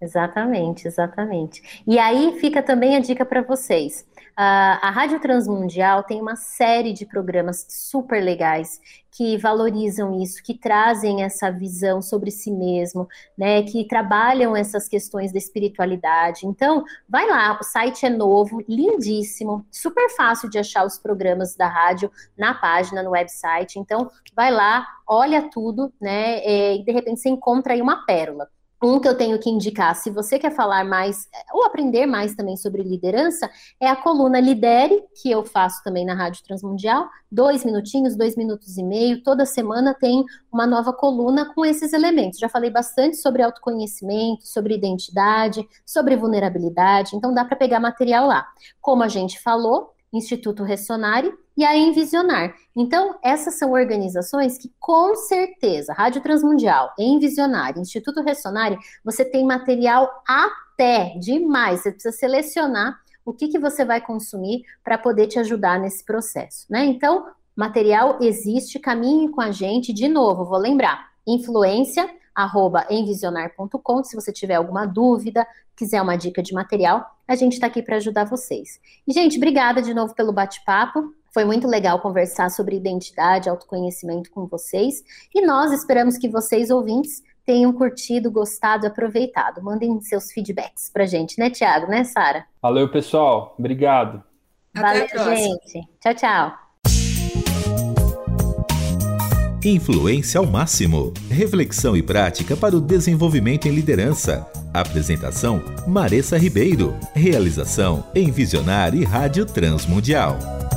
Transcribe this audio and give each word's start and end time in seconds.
Exatamente, 0.00 0.86
exatamente. 0.86 1.82
E 1.84 1.98
aí 1.98 2.38
fica 2.38 2.62
também 2.62 2.94
a 2.96 3.00
dica 3.00 3.24
para 3.24 3.42
vocês. 3.42 4.06
Uh, 4.38 4.78
a 4.80 4.90
Rádio 4.90 5.18
Transmundial 5.18 6.04
tem 6.04 6.20
uma 6.20 6.36
série 6.36 6.92
de 6.92 7.04
programas 7.04 7.66
super 7.68 8.22
legais 8.22 8.80
que 9.10 9.36
valorizam 9.36 10.22
isso, 10.22 10.40
que 10.40 10.56
trazem 10.56 11.24
essa 11.24 11.50
visão 11.50 12.00
sobre 12.00 12.30
si 12.30 12.52
mesmo, 12.52 13.08
né, 13.36 13.64
que 13.64 13.84
trabalham 13.88 14.54
essas 14.54 14.86
questões 14.86 15.32
da 15.32 15.38
espiritualidade. 15.38 16.46
Então, 16.46 16.84
vai 17.08 17.26
lá, 17.28 17.58
o 17.60 17.64
site 17.64 18.06
é 18.06 18.10
novo, 18.10 18.62
lindíssimo, 18.68 19.66
super 19.72 20.08
fácil 20.10 20.48
de 20.48 20.60
achar 20.60 20.86
os 20.86 20.96
programas 20.96 21.56
da 21.56 21.66
rádio 21.66 22.08
na 22.38 22.54
página, 22.54 23.02
no 23.02 23.10
website. 23.10 23.80
Então, 23.80 24.08
vai 24.36 24.52
lá, 24.52 24.86
olha 25.04 25.50
tudo, 25.50 25.92
né, 26.00 26.38
e 26.46 26.84
de 26.84 26.92
repente 26.92 27.18
você 27.18 27.28
encontra 27.28 27.72
aí 27.72 27.82
uma 27.82 28.06
pérola. 28.06 28.48
Um 28.82 29.00
que 29.00 29.08
eu 29.08 29.16
tenho 29.16 29.38
que 29.40 29.50
indicar, 29.50 29.96
se 29.96 30.08
você 30.08 30.38
quer 30.38 30.54
falar 30.54 30.84
mais 30.84 31.28
ou 31.52 31.64
aprender 31.64 32.06
mais 32.06 32.36
também 32.36 32.56
sobre 32.56 32.82
liderança, 32.82 33.50
é 33.80 33.88
a 33.88 33.96
coluna 33.96 34.38
Lidere, 34.38 35.02
que 35.20 35.28
eu 35.28 35.44
faço 35.44 35.82
também 35.82 36.04
na 36.04 36.14
Rádio 36.14 36.44
Transmundial. 36.44 37.08
Dois 37.30 37.64
minutinhos, 37.64 38.16
dois 38.16 38.36
minutos 38.36 38.78
e 38.78 38.82
meio. 38.84 39.22
Toda 39.24 39.44
semana 39.44 39.94
tem 39.94 40.24
uma 40.52 40.66
nova 40.66 40.92
coluna 40.92 41.52
com 41.54 41.64
esses 41.64 41.92
elementos. 41.92 42.38
Já 42.38 42.48
falei 42.48 42.70
bastante 42.70 43.16
sobre 43.16 43.42
autoconhecimento, 43.42 44.46
sobre 44.46 44.74
identidade, 44.74 45.66
sobre 45.84 46.16
vulnerabilidade, 46.16 47.16
então 47.16 47.34
dá 47.34 47.44
para 47.44 47.56
pegar 47.56 47.80
material 47.80 48.28
lá. 48.28 48.46
Como 48.80 49.02
a 49.02 49.08
gente 49.08 49.40
falou, 49.40 49.92
Instituto 50.12 50.62
Ressonare 50.62 51.32
e 51.56 51.64
a 51.64 51.76
Envisionar. 51.76 52.54
Então, 52.74 53.18
essas 53.22 53.58
são 53.58 53.72
organizações 53.72 54.56
que, 54.56 54.72
com 54.78 55.14
certeza, 55.14 55.92
Rádio 55.92 56.22
Transmundial, 56.22 56.92
Envisionar, 56.98 57.78
Instituto 57.78 58.22
Ressonare, 58.22 58.78
você 59.04 59.24
tem 59.24 59.44
material 59.44 60.08
até 60.26 61.16
demais. 61.18 61.82
Você 61.82 61.92
precisa 61.92 62.16
selecionar 62.16 62.98
o 63.24 63.32
que, 63.32 63.48
que 63.48 63.58
você 63.58 63.84
vai 63.84 64.00
consumir 64.00 64.62
para 64.82 64.96
poder 64.96 65.26
te 65.26 65.38
ajudar 65.38 65.78
nesse 65.78 66.04
processo, 66.04 66.66
né? 66.70 66.84
Então, 66.86 67.26
material 67.54 68.18
existe, 68.20 68.78
caminhe 68.78 69.28
com 69.28 69.40
a 69.40 69.50
gente. 69.50 69.92
De 69.92 70.08
novo, 70.08 70.44
vou 70.44 70.58
lembrar, 70.58 71.08
influência 71.26 72.08
arroba 72.38 72.86
envisionar.com. 72.88 74.04
Se 74.04 74.14
você 74.14 74.32
tiver 74.32 74.54
alguma 74.54 74.86
dúvida, 74.86 75.44
quiser 75.78 76.02
uma 76.02 76.16
dica 76.16 76.42
de 76.42 76.52
material, 76.52 77.06
a 77.26 77.36
gente 77.36 77.52
está 77.52 77.68
aqui 77.68 77.80
para 77.80 77.96
ajudar 77.96 78.24
vocês. 78.24 78.80
E, 79.06 79.12
gente, 79.12 79.36
obrigada 79.36 79.80
de 79.80 79.94
novo 79.94 80.14
pelo 80.14 80.32
bate-papo. 80.32 81.14
Foi 81.32 81.44
muito 81.44 81.68
legal 81.68 82.00
conversar 82.00 82.50
sobre 82.50 82.76
identidade, 82.76 83.48
autoconhecimento 83.48 84.30
com 84.30 84.46
vocês. 84.46 85.04
E 85.32 85.46
nós 85.46 85.70
esperamos 85.72 86.18
que 86.18 86.28
vocês, 86.28 86.68
ouvintes, 86.70 87.22
tenham 87.46 87.72
curtido, 87.72 88.30
gostado, 88.30 88.86
aproveitado. 88.86 89.62
Mandem 89.62 90.00
seus 90.00 90.32
feedbacks 90.32 90.90
pra 90.92 91.06
gente, 91.06 91.38
né, 91.38 91.48
Tiago, 91.48 91.86
né, 91.86 92.02
Sara? 92.02 92.44
Valeu, 92.60 92.90
pessoal. 92.90 93.54
Obrigado. 93.58 94.22
Valeu, 94.74 95.06
gente. 95.06 95.88
Tchau, 96.00 96.14
tchau. 96.14 96.52
Influência 99.64 100.38
ao 100.38 100.46
máximo. 100.46 101.12
Reflexão 101.28 101.96
e 101.96 102.02
prática 102.02 102.56
para 102.56 102.76
o 102.76 102.80
desenvolvimento 102.80 103.66
em 103.66 103.70
liderança. 103.72 104.46
Apresentação: 104.80 105.62
Maressa 105.86 106.36
Ribeiro. 106.36 106.96
Realização: 107.14 108.04
Envisionar 108.14 108.94
e 108.94 109.04
Rádio 109.04 109.44
Transmundial. 109.44 110.67